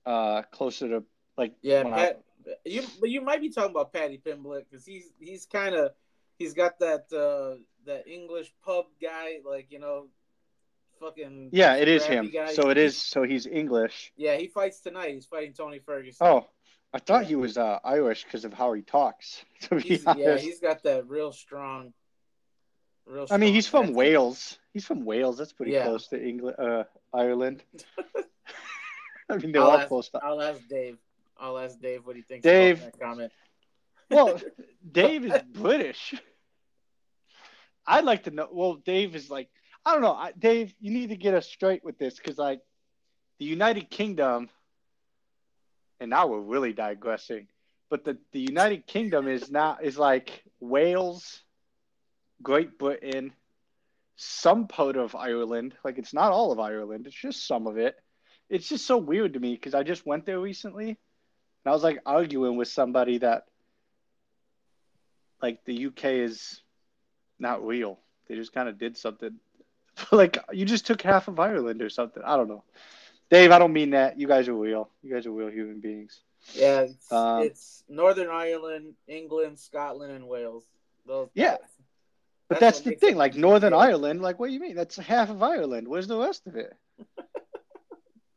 uh 0.05 0.43
closer 0.51 0.89
to 0.89 1.05
like 1.39 1.55
Yeah, 1.63 1.85
Pat. 1.85 2.23
You 2.65 2.83
but 3.01 3.09
you 3.09 3.21
might 3.21 3.41
be 3.41 3.51
talking 3.51 3.71
about 3.71 3.93
Paddy 3.93 4.21
Pimblett 4.25 4.65
because 4.69 4.85
he's 4.85 5.11
he's 5.21 5.47
kind 5.47 5.77
of 5.77 5.93
he's 6.39 6.55
got 6.55 6.79
that 6.81 7.13
uh 7.13 7.59
that 7.87 8.07
English 8.07 8.53
pub 8.65 8.87
guy 9.01 9.39
like 9.45 9.67
you 9.71 9.79
know, 9.79 10.07
fucking 11.01 11.51
yeah, 11.53 11.75
it 11.77 11.89
is 11.89 12.05
him. 12.05 12.31
guy. 12.33 12.53
So 12.55 12.71
it 12.71 12.79
is. 12.79 12.97
So 12.97 13.23
he's 13.23 13.47
English. 13.47 14.13
Yeah, 14.17 14.37
he 14.37 14.47
fights 14.49 14.81
tonight. 14.81 15.15
He's 15.15 15.27
fighting 15.27 15.53
Tony 15.53 15.79
Ferguson. 15.79 16.27
Oh, 16.27 16.47
I 16.93 16.99
thought 16.99 17.25
he 17.25 17.35
was 17.37 17.57
uh 17.59 17.79
Irish 17.85 18.25
because 18.25 18.45
of 18.45 18.53
how 18.53 18.73
he 18.73 18.83
talks. 18.83 19.45
To 19.63 19.77
be 19.77 19.83
he's, 19.83 20.05
yeah, 20.17 20.37
he's 20.39 20.61
got 20.61 20.83
that 20.85 21.09
real 21.09 21.33
strong. 21.33 21.93
Real. 23.07 23.27
I 23.31 23.37
mean, 23.37 23.53
he's 23.53 23.67
from 23.67 23.83
accent. 23.83 23.97
Wales. 23.97 24.59
He's 24.73 24.85
from 24.85 25.05
Wales. 25.05 25.37
That's 25.39 25.53
pretty 25.53 25.73
Yeah. 25.73 25.85
close 25.87 26.07
to 26.09 26.23
England, 26.25 26.57
uh, 26.59 26.85
Ireland. 27.13 27.63
I 29.29 29.37
mean, 29.39 29.53
they're 29.53 29.61
I'll 29.63 29.71
all 29.71 29.79
ask, 29.79 29.89
close 29.89 30.09
to. 30.11 30.21
I'll 30.23 30.41
ask 30.43 30.61
Dave. 30.69 30.99
I'll 31.39 31.59
ask 31.59 31.81
Dave 31.81 32.07
what 32.07 32.15
he 32.17 32.23
thinks 32.23 32.45
Dave. 32.45 32.79
about 32.81 32.93
that 32.93 33.01
comment. 33.01 33.33
Well, 34.13 34.41
Dave 34.93 35.25
is 35.25 35.43
British. 35.53 36.15
I'd 37.87 38.05
like 38.05 38.25
to 38.25 38.31
know. 38.31 38.49
Well, 38.53 38.75
Dave 38.75 39.17
is 39.17 39.31
like, 39.31 39.49
I 39.85 39.93
don't 39.93 40.03
know. 40.03 40.15
I, 40.15 40.33
Dave, 40.39 40.73
you 40.81 40.93
need 40.93 41.09
to 41.09 41.17
get 41.17 41.35
us 41.35 41.49
straight 41.49 41.85
with 41.85 41.99
this 41.99 42.17
because, 42.17 42.39
like, 42.39 42.61
the 43.39 43.45
United 43.45 43.91
Kingdom, 43.91 44.49
and 45.99 46.11
now 46.11 46.29
we're 46.29 46.41
really 46.41 46.73
digressing, 46.73 47.49
but 47.91 48.05
the, 48.05 48.19
the 48.33 48.41
United 48.41 48.87
Kingdom 48.87 49.27
is 49.27 49.51
not, 49.51 49.85
is 49.85 49.99
like 49.99 50.45
Wales, 50.61 51.43
Great 52.43 52.79
Britain, 52.79 53.33
some 54.17 54.69
part 54.69 54.97
of 54.97 55.17
Ireland. 55.17 55.75
Like, 55.85 55.99
it's 55.99 56.15
not 56.15 56.31
all 56.33 56.53
of 56.53 56.61
Ireland, 56.61 57.07
it's 57.07 57.17
just 57.17 57.47
some 57.47 57.67
of 57.67 57.79
it. 57.79 57.97
It's 58.49 58.69
just 58.69 58.87
so 58.87 58.99
weird 58.99 59.33
to 59.33 59.41
me 59.41 59.55
because 59.55 59.75
I 59.75 59.83
just 59.83 60.07
went 60.07 60.27
there 60.27 60.39
recently 60.39 60.99
and 61.65 61.71
I 61.71 61.75
was 61.75 61.83
like 61.83 62.01
arguing 62.05 62.57
with 62.57 62.69
somebody 62.69 63.19
that 63.19 63.45
like 65.43 65.65
the 65.65 65.87
UK 65.87 66.05
is 66.05 66.63
not 67.39 67.67
real. 67.67 67.99
They 68.29 68.37
just 68.37 68.53
kind 68.53 68.69
of 68.69 68.79
did 68.79 68.97
something. 68.97 69.39
like 70.13 70.39
you 70.53 70.65
just 70.65 70.87
took 70.87 71.03
half 71.03 71.29
of 71.29 71.39
Ireland 71.41 71.83
or 71.83 71.91
something. 71.91 72.23
I 72.25 72.37
don't 72.37 72.49
know. 72.49 72.65
Dave, 73.31 73.51
I 73.51 73.59
don't 73.59 73.73
mean 73.73 73.91
that. 73.91 74.19
You 74.19 74.27
guys 74.27 74.49
are 74.49 74.55
real. 74.55 74.91
You 75.03 75.13
guys 75.13 75.27
are 75.27 75.33
real 75.33 75.51
human 75.51 75.81
beings. 75.81 76.21
Yeah, 76.55 76.81
it's, 76.81 77.13
um, 77.13 77.43
it's 77.43 77.85
Northern 77.89 78.29
Ireland, 78.29 78.95
England, 79.07 79.59
Scotland, 79.59 80.13
and 80.13 80.29
Wales. 80.29 80.65
Those, 81.07 81.29
yeah, 81.35 81.53
that's, 81.53 81.73
but 82.49 82.61
that's, 82.61 82.81
that's 82.81 83.01
the 83.01 83.07
thing. 83.07 83.17
Like 83.17 83.37
Northern 83.37 83.73
Ireland, 83.73 84.23
like 84.23 84.39
what 84.39 84.49
do 84.49 84.53
you 84.53 84.61
mean? 84.61 84.75
That's 84.75 84.97
half 84.97 85.31
of 85.31 85.43
Ireland. 85.43 85.89
Where's 85.89 86.09
the 86.09 86.19
rest 86.19 86.47
of 86.47 86.57
it? 86.57 86.77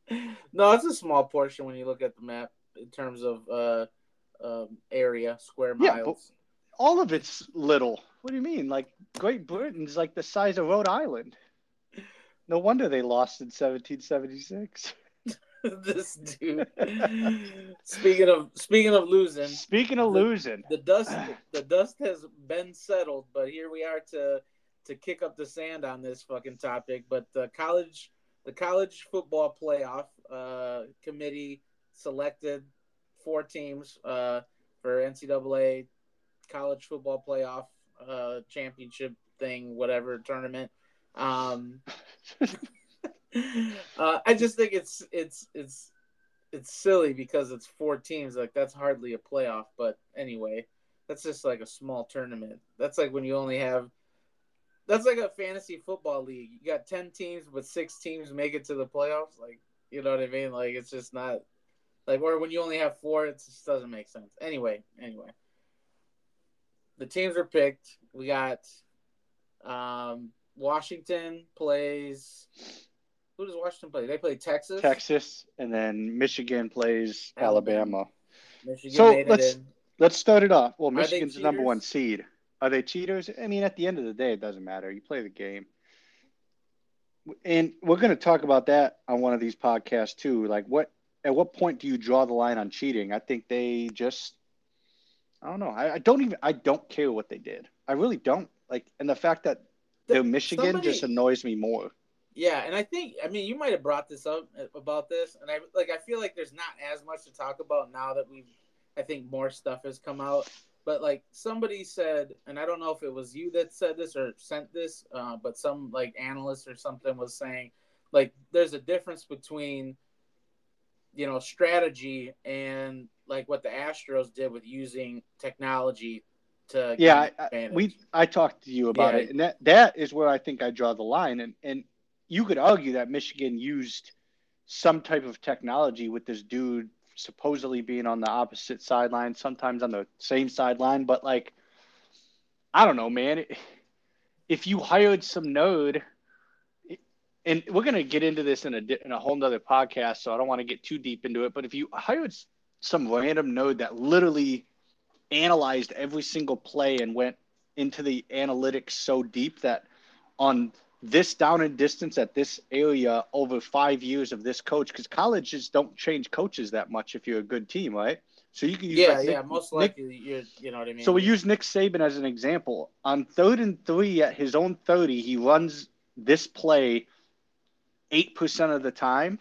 no, 0.54 0.72
it's 0.72 0.86
a 0.86 0.94
small 0.94 1.24
portion 1.26 1.66
when 1.66 1.76
you 1.76 1.86
look 1.86 2.02
at 2.02 2.16
the 2.16 2.22
map 2.22 2.52
in 2.76 2.88
terms 2.88 3.22
of 3.24 3.48
uh, 3.50 3.86
um, 4.44 4.78
area, 4.92 5.38
square 5.40 5.76
miles. 5.76 5.98
Yeah, 5.98 6.04
but 6.04 6.18
all 6.78 7.02
of 7.02 7.14
it's 7.14 7.48
little. 7.54 8.02
What 8.22 8.32
do 8.32 8.38
you 8.38 8.44
mean? 8.44 8.68
Like 8.68 8.88
Great 9.18 9.48
Britain's 9.48 9.98
like 9.98 10.16
the 10.16 10.24
size 10.24 10.58
of 10.58 10.68
Rhode 10.68 10.88
Island. 10.88 11.36
No 12.48 12.60
wonder 12.60 12.90
they 12.90 13.02
lost 13.02 13.42
in 13.42 13.48
1776. 13.48 14.94
this 15.84 16.16
dude. 16.16 16.68
speaking 17.84 18.30
of 18.30 18.52
speaking 18.56 18.94
of 18.94 19.08
losing. 19.08 19.48
Speaking 19.48 20.00
of 20.00 20.14
the, 20.14 20.20
losing. 20.20 20.64
The 20.70 20.78
dust 20.78 21.16
the 21.54 21.62
dust 21.62 21.96
has 22.00 22.26
been 22.48 22.74
settled, 22.74 23.26
but 23.34 23.50
here 23.50 23.70
we 23.72 23.84
are 23.84 24.00
to 24.12 24.42
to 24.86 24.96
kick 24.96 25.24
up 25.24 25.36
the 25.36 25.46
sand 25.46 25.84
on 25.84 26.02
this 26.02 26.24
fucking 26.24 26.58
topic. 26.58 27.06
But 27.10 27.28
the 27.34 27.50
college 27.56 28.12
the 28.46 28.52
college 28.52 29.08
football 29.12 29.56
playoff 29.62 30.06
uh, 30.32 30.84
committee 31.04 31.62
selected 31.94 32.64
four 33.24 33.42
teams 33.42 33.98
uh, 34.06 34.42
for 34.82 35.02
NCAA 35.02 35.88
college 36.46 36.86
football 36.86 37.24
playoff 37.28 37.66
uh, 38.08 38.42
championship 38.50 39.14
thing, 39.40 39.76
whatever 39.76 40.20
tournament. 40.20 40.72
Um, 41.16 41.82
uh, 43.98 44.20
I 44.26 44.34
just 44.34 44.56
think 44.56 44.74
it's 44.74 45.04
it's 45.12 45.48
it's 45.54 45.92
it's 46.52 46.74
silly 46.74 47.14
because 47.14 47.52
it's 47.52 47.66
four 47.66 47.98
teams. 47.98 48.36
Like 48.36 48.54
that's 48.54 48.74
hardly 48.74 49.14
a 49.14 49.18
playoff. 49.18 49.66
But 49.78 49.98
anyway, 50.16 50.66
that's 51.08 51.24
just 51.24 51.46
like 51.46 51.62
a 51.62 51.68
small 51.68 52.06
tournament. 52.06 52.60
That's 52.78 52.98
like 52.98 53.14
when 53.14 53.24
you 53.24 53.36
only 53.36 53.60
have. 53.60 53.90
That's 54.88 55.06
like 55.06 55.18
a 55.18 55.30
fantasy 55.30 55.82
football 55.84 56.24
league. 56.24 56.52
You 56.52 56.72
got 56.72 56.86
ten 56.86 57.10
teams, 57.10 57.46
but 57.52 57.66
six 57.66 58.00
teams 58.00 58.32
make 58.32 58.54
it 58.54 58.66
to 58.66 58.76
the 58.76 58.86
playoffs. 58.86 59.40
Like 59.40 59.60
you 59.90 60.04
know 60.04 60.12
what 60.12 60.24
I 60.24 60.28
mean? 60.28 60.52
Like 60.52 60.76
it's 60.76 60.92
just 60.92 61.14
not 61.14 61.40
like 62.08 62.22
or 62.22 62.40
when 62.40 62.52
you 62.52 62.62
only 62.62 62.78
have 62.78 63.00
four, 63.00 63.26
it 63.26 63.42
just 63.44 63.66
doesn't 63.66 63.90
make 63.90 64.10
sense. 64.10 64.32
Anyway, 64.40 64.84
anyway, 65.02 65.30
the 66.98 67.06
teams 67.06 67.38
are 67.38 67.46
picked. 67.46 67.88
We 68.14 68.28
got 68.28 68.60
um, 69.64 70.30
Washington 70.56 71.46
plays. 71.56 72.48
Who 73.38 73.46
does 73.46 73.56
Washington 73.58 73.92
play? 73.92 74.08
They 74.08 74.18
play 74.18 74.36
Texas. 74.36 74.82
Texas, 74.82 75.46
and 75.58 75.74
then 75.74 76.18
Michigan 76.18 76.70
plays 76.70 77.34
Alabama. 77.38 78.06
Michigan 78.66 78.96
so 78.96 79.24
let's 79.28 79.58
let's 80.00 80.18
start 80.18 80.44
it 80.44 80.52
off. 80.52 80.74
Well, 80.78 80.92
Michigan's 80.92 81.36
the 81.36 81.42
number 81.42 81.62
one 81.62 81.82
seed. 81.82 82.26
Are 82.62 82.70
they 82.70 82.82
cheaters? 82.82 83.30
I 83.42 83.48
mean, 83.48 83.64
at 83.64 83.76
the 83.76 83.88
end 83.88 84.00
of 84.00 84.06
the 84.06 84.14
day, 84.14 84.34
it 84.34 84.42
doesn't 84.42 84.64
matter. 84.64 84.92
You 84.92 85.02
play 85.02 85.22
the 85.22 85.30
game. 85.30 85.66
And 87.44 87.74
we're 87.82 87.98
going 87.98 88.12
to 88.12 88.16
talk 88.16 88.44
about 88.44 88.68
that 88.68 89.00
on 89.08 89.20
one 89.20 89.34
of 89.34 89.40
these 89.40 89.56
podcasts 89.56 90.16
too. 90.16 90.46
Like, 90.48 90.66
what 90.68 90.92
at 91.24 91.36
what 91.36 91.54
point 91.54 91.80
do 91.80 91.88
you 91.88 91.98
draw 91.98 92.26
the 92.26 92.34
line 92.34 92.58
on 92.58 92.70
cheating? 92.70 93.12
I 93.12 93.20
think 93.20 93.48
they 93.48 93.90
just, 93.92 94.36
I 95.46 95.50
don't 95.50 95.60
know. 95.60 95.70
I, 95.70 95.94
I 95.94 96.00
don't 96.00 96.22
even, 96.22 96.38
I 96.42 96.52
don't 96.52 96.88
care 96.90 97.12
what 97.12 97.30
they 97.30 97.38
did. 97.38 97.68
I 97.88 97.94
really 97.94 98.18
don't. 98.18 98.50
Like, 98.70 98.92
and 99.00 99.08
the 99.08 99.16
fact 99.16 99.44
that 99.44 99.64
they're 100.08 100.24
Michigan 100.24 100.66
somebody, 100.66 100.88
just 100.88 101.04
annoys 101.04 101.44
me 101.44 101.56
more. 101.56 101.92
Yeah, 102.34 102.64
and 102.66 102.76
I 102.76 102.84
think 102.84 103.14
I 103.24 103.28
mean 103.28 103.46
you 103.46 103.58
might 103.58 103.72
have 103.72 103.82
brought 103.84 104.10
this 104.10 104.26
up 104.26 104.50
uh, 104.60 104.66
about 104.78 105.08
this, 105.08 105.38
and 105.42 105.50
I 105.50 105.60
like 105.74 105.90
I 105.90 105.98
feel 105.98 106.20
like 106.20 106.36
there's 106.36 106.54
not 106.54 106.66
as 106.94 107.04
much 107.06 107.24
to 107.26 107.34
talk 107.34 107.60
about 107.60 107.92
now 107.92 108.14
that 108.14 108.30
we've 108.30 108.50
I 108.98 109.04
think 109.04 109.32
more 109.32 109.50
stuff 109.50 109.84
has 109.86 110.00
come 110.00 110.20
out. 110.20 110.50
But 110.84 111.02
like 111.02 111.24
somebody 111.32 111.84
said, 111.84 112.36
and 112.46 112.60
I 112.60 112.66
don't 112.66 112.80
know 112.80 112.92
if 112.92 113.04
it 113.04 113.14
was 113.14 113.36
you 113.36 113.52
that 113.52 113.74
said 113.74 113.98
this 113.98 114.16
or 114.16 114.34
sent 114.38 114.72
this, 114.74 115.06
uh, 115.14 115.38
but 115.42 115.58
some 115.58 115.92
like 115.92 116.14
analyst 116.20 116.68
or 116.68 116.76
something 116.76 117.16
was 117.18 117.36
saying 117.36 117.72
like 118.12 118.34
there's 118.52 118.74
a 118.74 118.80
difference 118.80 119.24
between 119.24 119.96
you 121.16 121.26
know 121.26 121.40
strategy 121.40 122.34
and 122.44 123.08
like 123.28 123.48
what 123.48 123.64
the 123.64 123.70
Astros 123.70 124.34
did 124.34 124.52
with 124.52 124.66
using 124.66 125.24
technology 125.40 126.24
to 126.70 126.96
yeah 126.98 127.30
I, 127.38 127.70
we 127.72 127.96
I 128.12 128.26
talked 128.26 128.64
to 128.64 128.72
you 128.72 128.90
about 128.90 129.14
yeah. 129.14 129.20
it 129.20 129.30
and 129.30 129.40
that 129.40 129.58
that 129.62 129.98
is 129.98 130.14
where 130.14 130.28
I 130.28 130.38
think 130.38 130.64
I 130.64 130.72
draw 130.72 130.94
the 130.94 131.04
line 131.04 131.40
and 131.40 131.54
and 131.64 131.84
you 132.28 132.46
could 132.46 132.58
argue 132.58 132.94
that 132.94 133.10
Michigan 133.10 133.60
used 133.60 134.12
some 134.66 135.02
type 135.02 135.26
of 135.26 135.40
technology 135.42 136.10
with 136.10 136.26
this 136.26 136.42
dude 136.42 136.90
supposedly 137.16 137.82
being 137.82 138.08
on 138.08 138.20
the 138.20 138.30
opposite 138.30 138.82
sideline 138.82 139.36
sometimes 139.36 139.84
on 139.84 139.92
the 139.92 140.08
same 140.18 140.50
sideline 140.50 141.06
but 141.06 141.24
like 141.24 141.54
I 142.74 142.86
don't 142.86 142.96
know 142.96 143.10
man 143.10 143.46
if 144.50 144.68
you 144.68 144.80
hired 144.80 145.24
some 145.24 145.54
node 145.54 146.02
and 147.46 147.64
we're 147.70 147.84
going 147.84 147.94
to 147.94 148.04
get 148.04 148.24
into 148.24 148.42
this 148.42 148.66
in 148.66 148.74
a 148.74 148.82
in 149.06 149.12
a 149.12 149.20
whole 149.20 149.36
nother 149.36 149.60
podcast 149.60 150.18
so 150.18 150.34
I 150.34 150.38
don't 150.38 150.48
want 150.48 150.60
to 150.60 150.66
get 150.66 150.84
too 150.84 150.98
deep 150.98 151.26
into 151.26 151.46
it 151.46 151.54
but 151.54 151.64
if 151.64 151.74
you 151.74 151.90
hired 151.94 152.34
some 152.86 153.12
random 153.12 153.54
node 153.54 153.80
that 153.80 153.96
literally 153.96 154.66
analyzed 155.32 155.92
every 155.94 156.22
single 156.22 156.56
play 156.56 156.98
and 156.98 157.16
went 157.16 157.36
into 157.76 158.04
the 158.04 158.24
analytics 158.32 158.92
so 158.92 159.24
deep 159.24 159.62
that 159.62 159.86
on 160.38 160.72
this 161.02 161.34
down 161.34 161.62
and 161.62 161.78
distance 161.78 162.18
at 162.18 162.34
this 162.34 162.60
area 162.72 163.26
over 163.34 163.60
five 163.60 164.02
years 164.02 164.32
of 164.32 164.44
this 164.44 164.62
coach, 164.62 164.88
because 164.88 165.08
colleges 165.08 165.70
don't 165.70 165.96
change 165.96 166.32
coaches 166.32 166.72
that 166.72 166.90
much 166.90 167.16
if 167.16 167.28
you're 167.28 167.40
a 167.40 167.44
good 167.44 167.68
team, 167.68 167.94
right? 167.94 168.20
So 168.52 168.66
you 168.66 168.78
can 168.78 168.90
use 168.90 169.00
yeah, 169.00 169.14
like 169.14 169.28
yeah, 169.28 169.38
Nick, 169.38 169.48
most 169.48 169.74
likely 169.74 170.04
Nick, 170.04 170.26
you're, 170.26 170.42
you 170.60 170.72
know 170.72 170.80
what 170.80 170.88
I 170.88 170.94
mean. 170.94 171.04
So 171.04 171.12
we 171.12 171.24
use 171.24 171.46
Nick 171.46 171.62
Saban 171.62 172.00
as 172.00 172.18
an 172.18 172.26
example. 172.26 172.92
On 173.04 173.26
third 173.26 173.60
and 173.60 173.84
three 173.86 174.22
at 174.24 174.36
his 174.36 174.56
own 174.56 174.76
thirty, 174.76 175.22
he 175.22 175.38
runs 175.38 175.90
this 176.16 176.48
play 176.48 177.08
eight 178.12 178.36
percent 178.36 178.72
of 178.72 178.82
the 178.82 178.92
time 178.92 179.40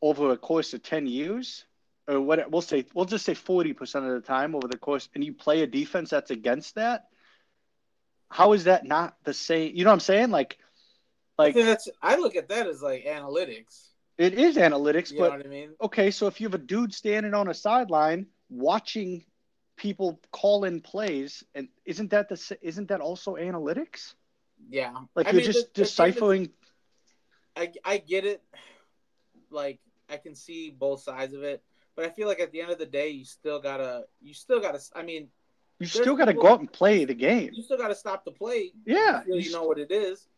over 0.00 0.32
a 0.32 0.36
course 0.36 0.74
of 0.74 0.82
ten 0.82 1.06
years 1.06 1.64
or 2.08 2.20
what 2.20 2.50
we'll 2.50 2.62
say 2.62 2.84
we'll 2.94 3.04
just 3.04 3.24
say 3.24 3.34
40% 3.34 3.80
of 3.96 4.04
the 4.04 4.20
time 4.20 4.54
over 4.54 4.68
the 4.68 4.78
course 4.78 5.08
and 5.14 5.24
you 5.24 5.32
play 5.32 5.62
a 5.62 5.66
defense 5.66 6.10
that's 6.10 6.30
against 6.30 6.74
that 6.74 7.06
how 8.32 8.54
is 8.54 8.64
that 8.64 8.86
not 8.86 9.14
the 9.24 9.34
same? 9.34 9.76
You 9.76 9.84
know 9.84 9.90
what 9.90 9.94
i'm 9.94 10.00
saying? 10.00 10.30
Like 10.30 10.58
like 11.38 11.56
I 11.56 11.62
that's 11.62 11.88
i 12.02 12.16
look 12.16 12.34
at 12.34 12.48
that 12.48 12.66
as 12.66 12.82
like 12.82 13.04
analytics. 13.04 13.88
It 14.18 14.34
is 14.34 14.56
analytics 14.56 15.12
you 15.12 15.18
but 15.18 15.32
I 15.32 15.42
mean? 15.48 15.70
okay 15.80 16.10
so 16.10 16.26
if 16.26 16.40
you 16.40 16.46
have 16.46 16.54
a 16.54 16.58
dude 16.58 16.94
standing 16.94 17.34
on 17.34 17.48
a 17.48 17.54
sideline 17.54 18.26
watching 18.48 19.24
people 19.76 20.20
call 20.30 20.64
in 20.64 20.80
plays 20.80 21.44
and 21.54 21.68
isn't 21.84 22.10
that 22.10 22.28
the 22.28 22.58
isn't 22.62 22.88
that 22.88 23.00
also 23.00 23.36
analytics? 23.36 24.14
Yeah. 24.68 24.94
Like 25.14 25.26
I 25.26 25.30
you're 25.30 25.42
mean, 25.42 25.52
just 25.52 25.74
the, 25.74 25.82
deciphering 25.82 26.50
I, 27.54 27.70
I 27.84 27.98
get 27.98 28.24
it. 28.24 28.42
Like 29.50 29.78
i 30.08 30.16
can 30.16 30.34
see 30.34 30.70
both 30.70 31.02
sides 31.02 31.32
of 31.32 31.42
it 31.42 31.62
but 31.96 32.04
I 32.04 32.10
feel 32.10 32.28
like 32.28 32.40
at 32.40 32.52
the 32.52 32.60
end 32.60 32.70
of 32.70 32.78
the 32.78 32.86
day, 32.86 33.08
you 33.10 33.24
still 33.24 33.60
gotta, 33.60 34.04
you 34.20 34.34
still 34.34 34.60
gotta. 34.60 34.80
I 34.94 35.02
mean, 35.02 35.28
you 35.78 35.86
still 35.86 36.16
gotta 36.16 36.32
go 36.32 36.48
out 36.48 36.60
and 36.60 36.72
play 36.72 37.04
the 37.04 37.14
game. 37.14 37.50
You 37.52 37.62
still 37.62 37.78
gotta 37.78 37.94
stop 37.94 38.24
the 38.24 38.30
play. 38.30 38.72
Yeah, 38.86 39.22
you, 39.26 39.36
you 39.36 39.52
know 39.52 39.64
what 39.64 39.78
it 39.78 39.90
is. 39.90 40.28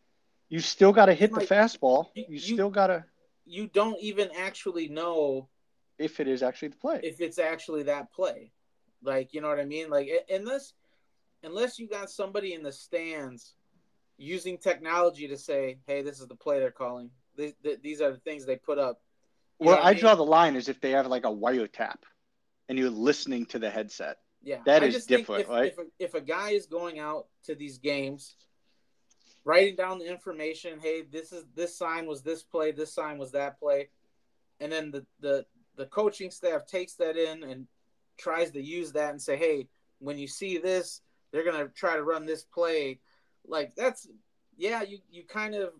You 0.49 0.59
still 0.59 0.91
gotta 0.91 1.13
hit 1.13 1.31
like, 1.31 1.47
the 1.47 1.55
fastball. 1.55 2.07
You, 2.15 2.25
you 2.29 2.39
still 2.39 2.69
gotta. 2.69 3.05
You 3.45 3.67
don't 3.67 3.99
even 4.01 4.29
actually 4.37 4.87
know 4.87 5.47
if 5.97 6.19
it 6.19 6.27
is 6.27 6.43
actually 6.43 6.69
the 6.69 6.77
play. 6.77 6.99
If 7.03 7.21
it's 7.21 7.39
actually 7.39 7.83
that 7.83 8.11
play, 8.11 8.51
like 9.03 9.33
you 9.33 9.41
know 9.41 9.47
what 9.47 9.59
I 9.59 9.65
mean. 9.65 9.89
Like 9.89 10.09
unless, 10.29 10.73
unless 11.43 11.79
you 11.79 11.87
got 11.87 12.09
somebody 12.09 12.53
in 12.53 12.63
the 12.63 12.71
stands 12.71 13.55
using 14.17 14.57
technology 14.57 15.27
to 15.27 15.37
say, 15.37 15.77
"Hey, 15.87 16.01
this 16.01 16.19
is 16.19 16.27
the 16.27 16.35
play 16.35 16.59
they're 16.59 16.71
calling. 16.71 17.11
These, 17.37 17.53
these 17.81 18.01
are 18.01 18.11
the 18.11 18.17
things 18.17 18.45
they 18.45 18.57
put 18.57 18.79
up." 18.79 18.99
Well, 19.59 19.77
I, 19.77 19.89
I 19.89 19.91
mean? 19.91 19.99
draw 19.99 20.15
the 20.15 20.23
line 20.23 20.55
is 20.55 20.69
if 20.69 20.81
they 20.81 20.91
have 20.91 21.07
like 21.07 21.25
a 21.25 21.29
wiretap, 21.31 21.97
and 22.67 22.77
you're 22.77 22.89
listening 22.89 23.45
to 23.47 23.59
the 23.59 23.69
headset. 23.69 24.17
Yeah, 24.43 24.59
that 24.65 24.83
I 24.83 24.87
is 24.87 25.05
different, 25.05 25.43
if, 25.43 25.49
right? 25.49 25.71
If 25.71 25.77
a, 25.77 25.83
if 25.99 26.13
a 26.13 26.21
guy 26.21 26.51
is 26.51 26.67
going 26.67 26.99
out 26.99 27.27
to 27.45 27.55
these 27.55 27.77
games, 27.77 28.35
writing 29.43 29.75
down 29.75 29.99
the 29.99 30.09
information, 30.09 30.79
hey, 30.79 31.03
this 31.03 31.31
is 31.31 31.45
this 31.55 31.77
sign 31.77 32.05
was 32.05 32.21
this 32.21 32.43
play, 32.43 32.71
this 32.71 32.93
sign 32.93 33.17
was 33.17 33.31
that 33.31 33.59
play, 33.59 33.89
and 34.59 34.71
then 34.71 34.91
the 34.91 35.05
the 35.19 35.45
the 35.77 35.85
coaching 35.85 36.31
staff 36.31 36.65
takes 36.65 36.93
that 36.95 37.17
in 37.17 37.43
and 37.43 37.67
tries 38.17 38.51
to 38.51 38.61
use 38.61 38.91
that 38.93 39.11
and 39.11 39.21
say, 39.21 39.35
hey, 39.35 39.67
when 39.99 40.17
you 40.17 40.27
see 40.27 40.57
this, 40.57 41.01
they're 41.31 41.45
gonna 41.45 41.67
try 41.69 41.95
to 41.95 42.03
run 42.03 42.25
this 42.25 42.43
play. 42.43 42.99
Like 43.47 43.75
that's 43.75 44.07
yeah, 44.57 44.81
you 44.81 44.99
you 45.11 45.23
kind 45.23 45.55
of 45.55 45.71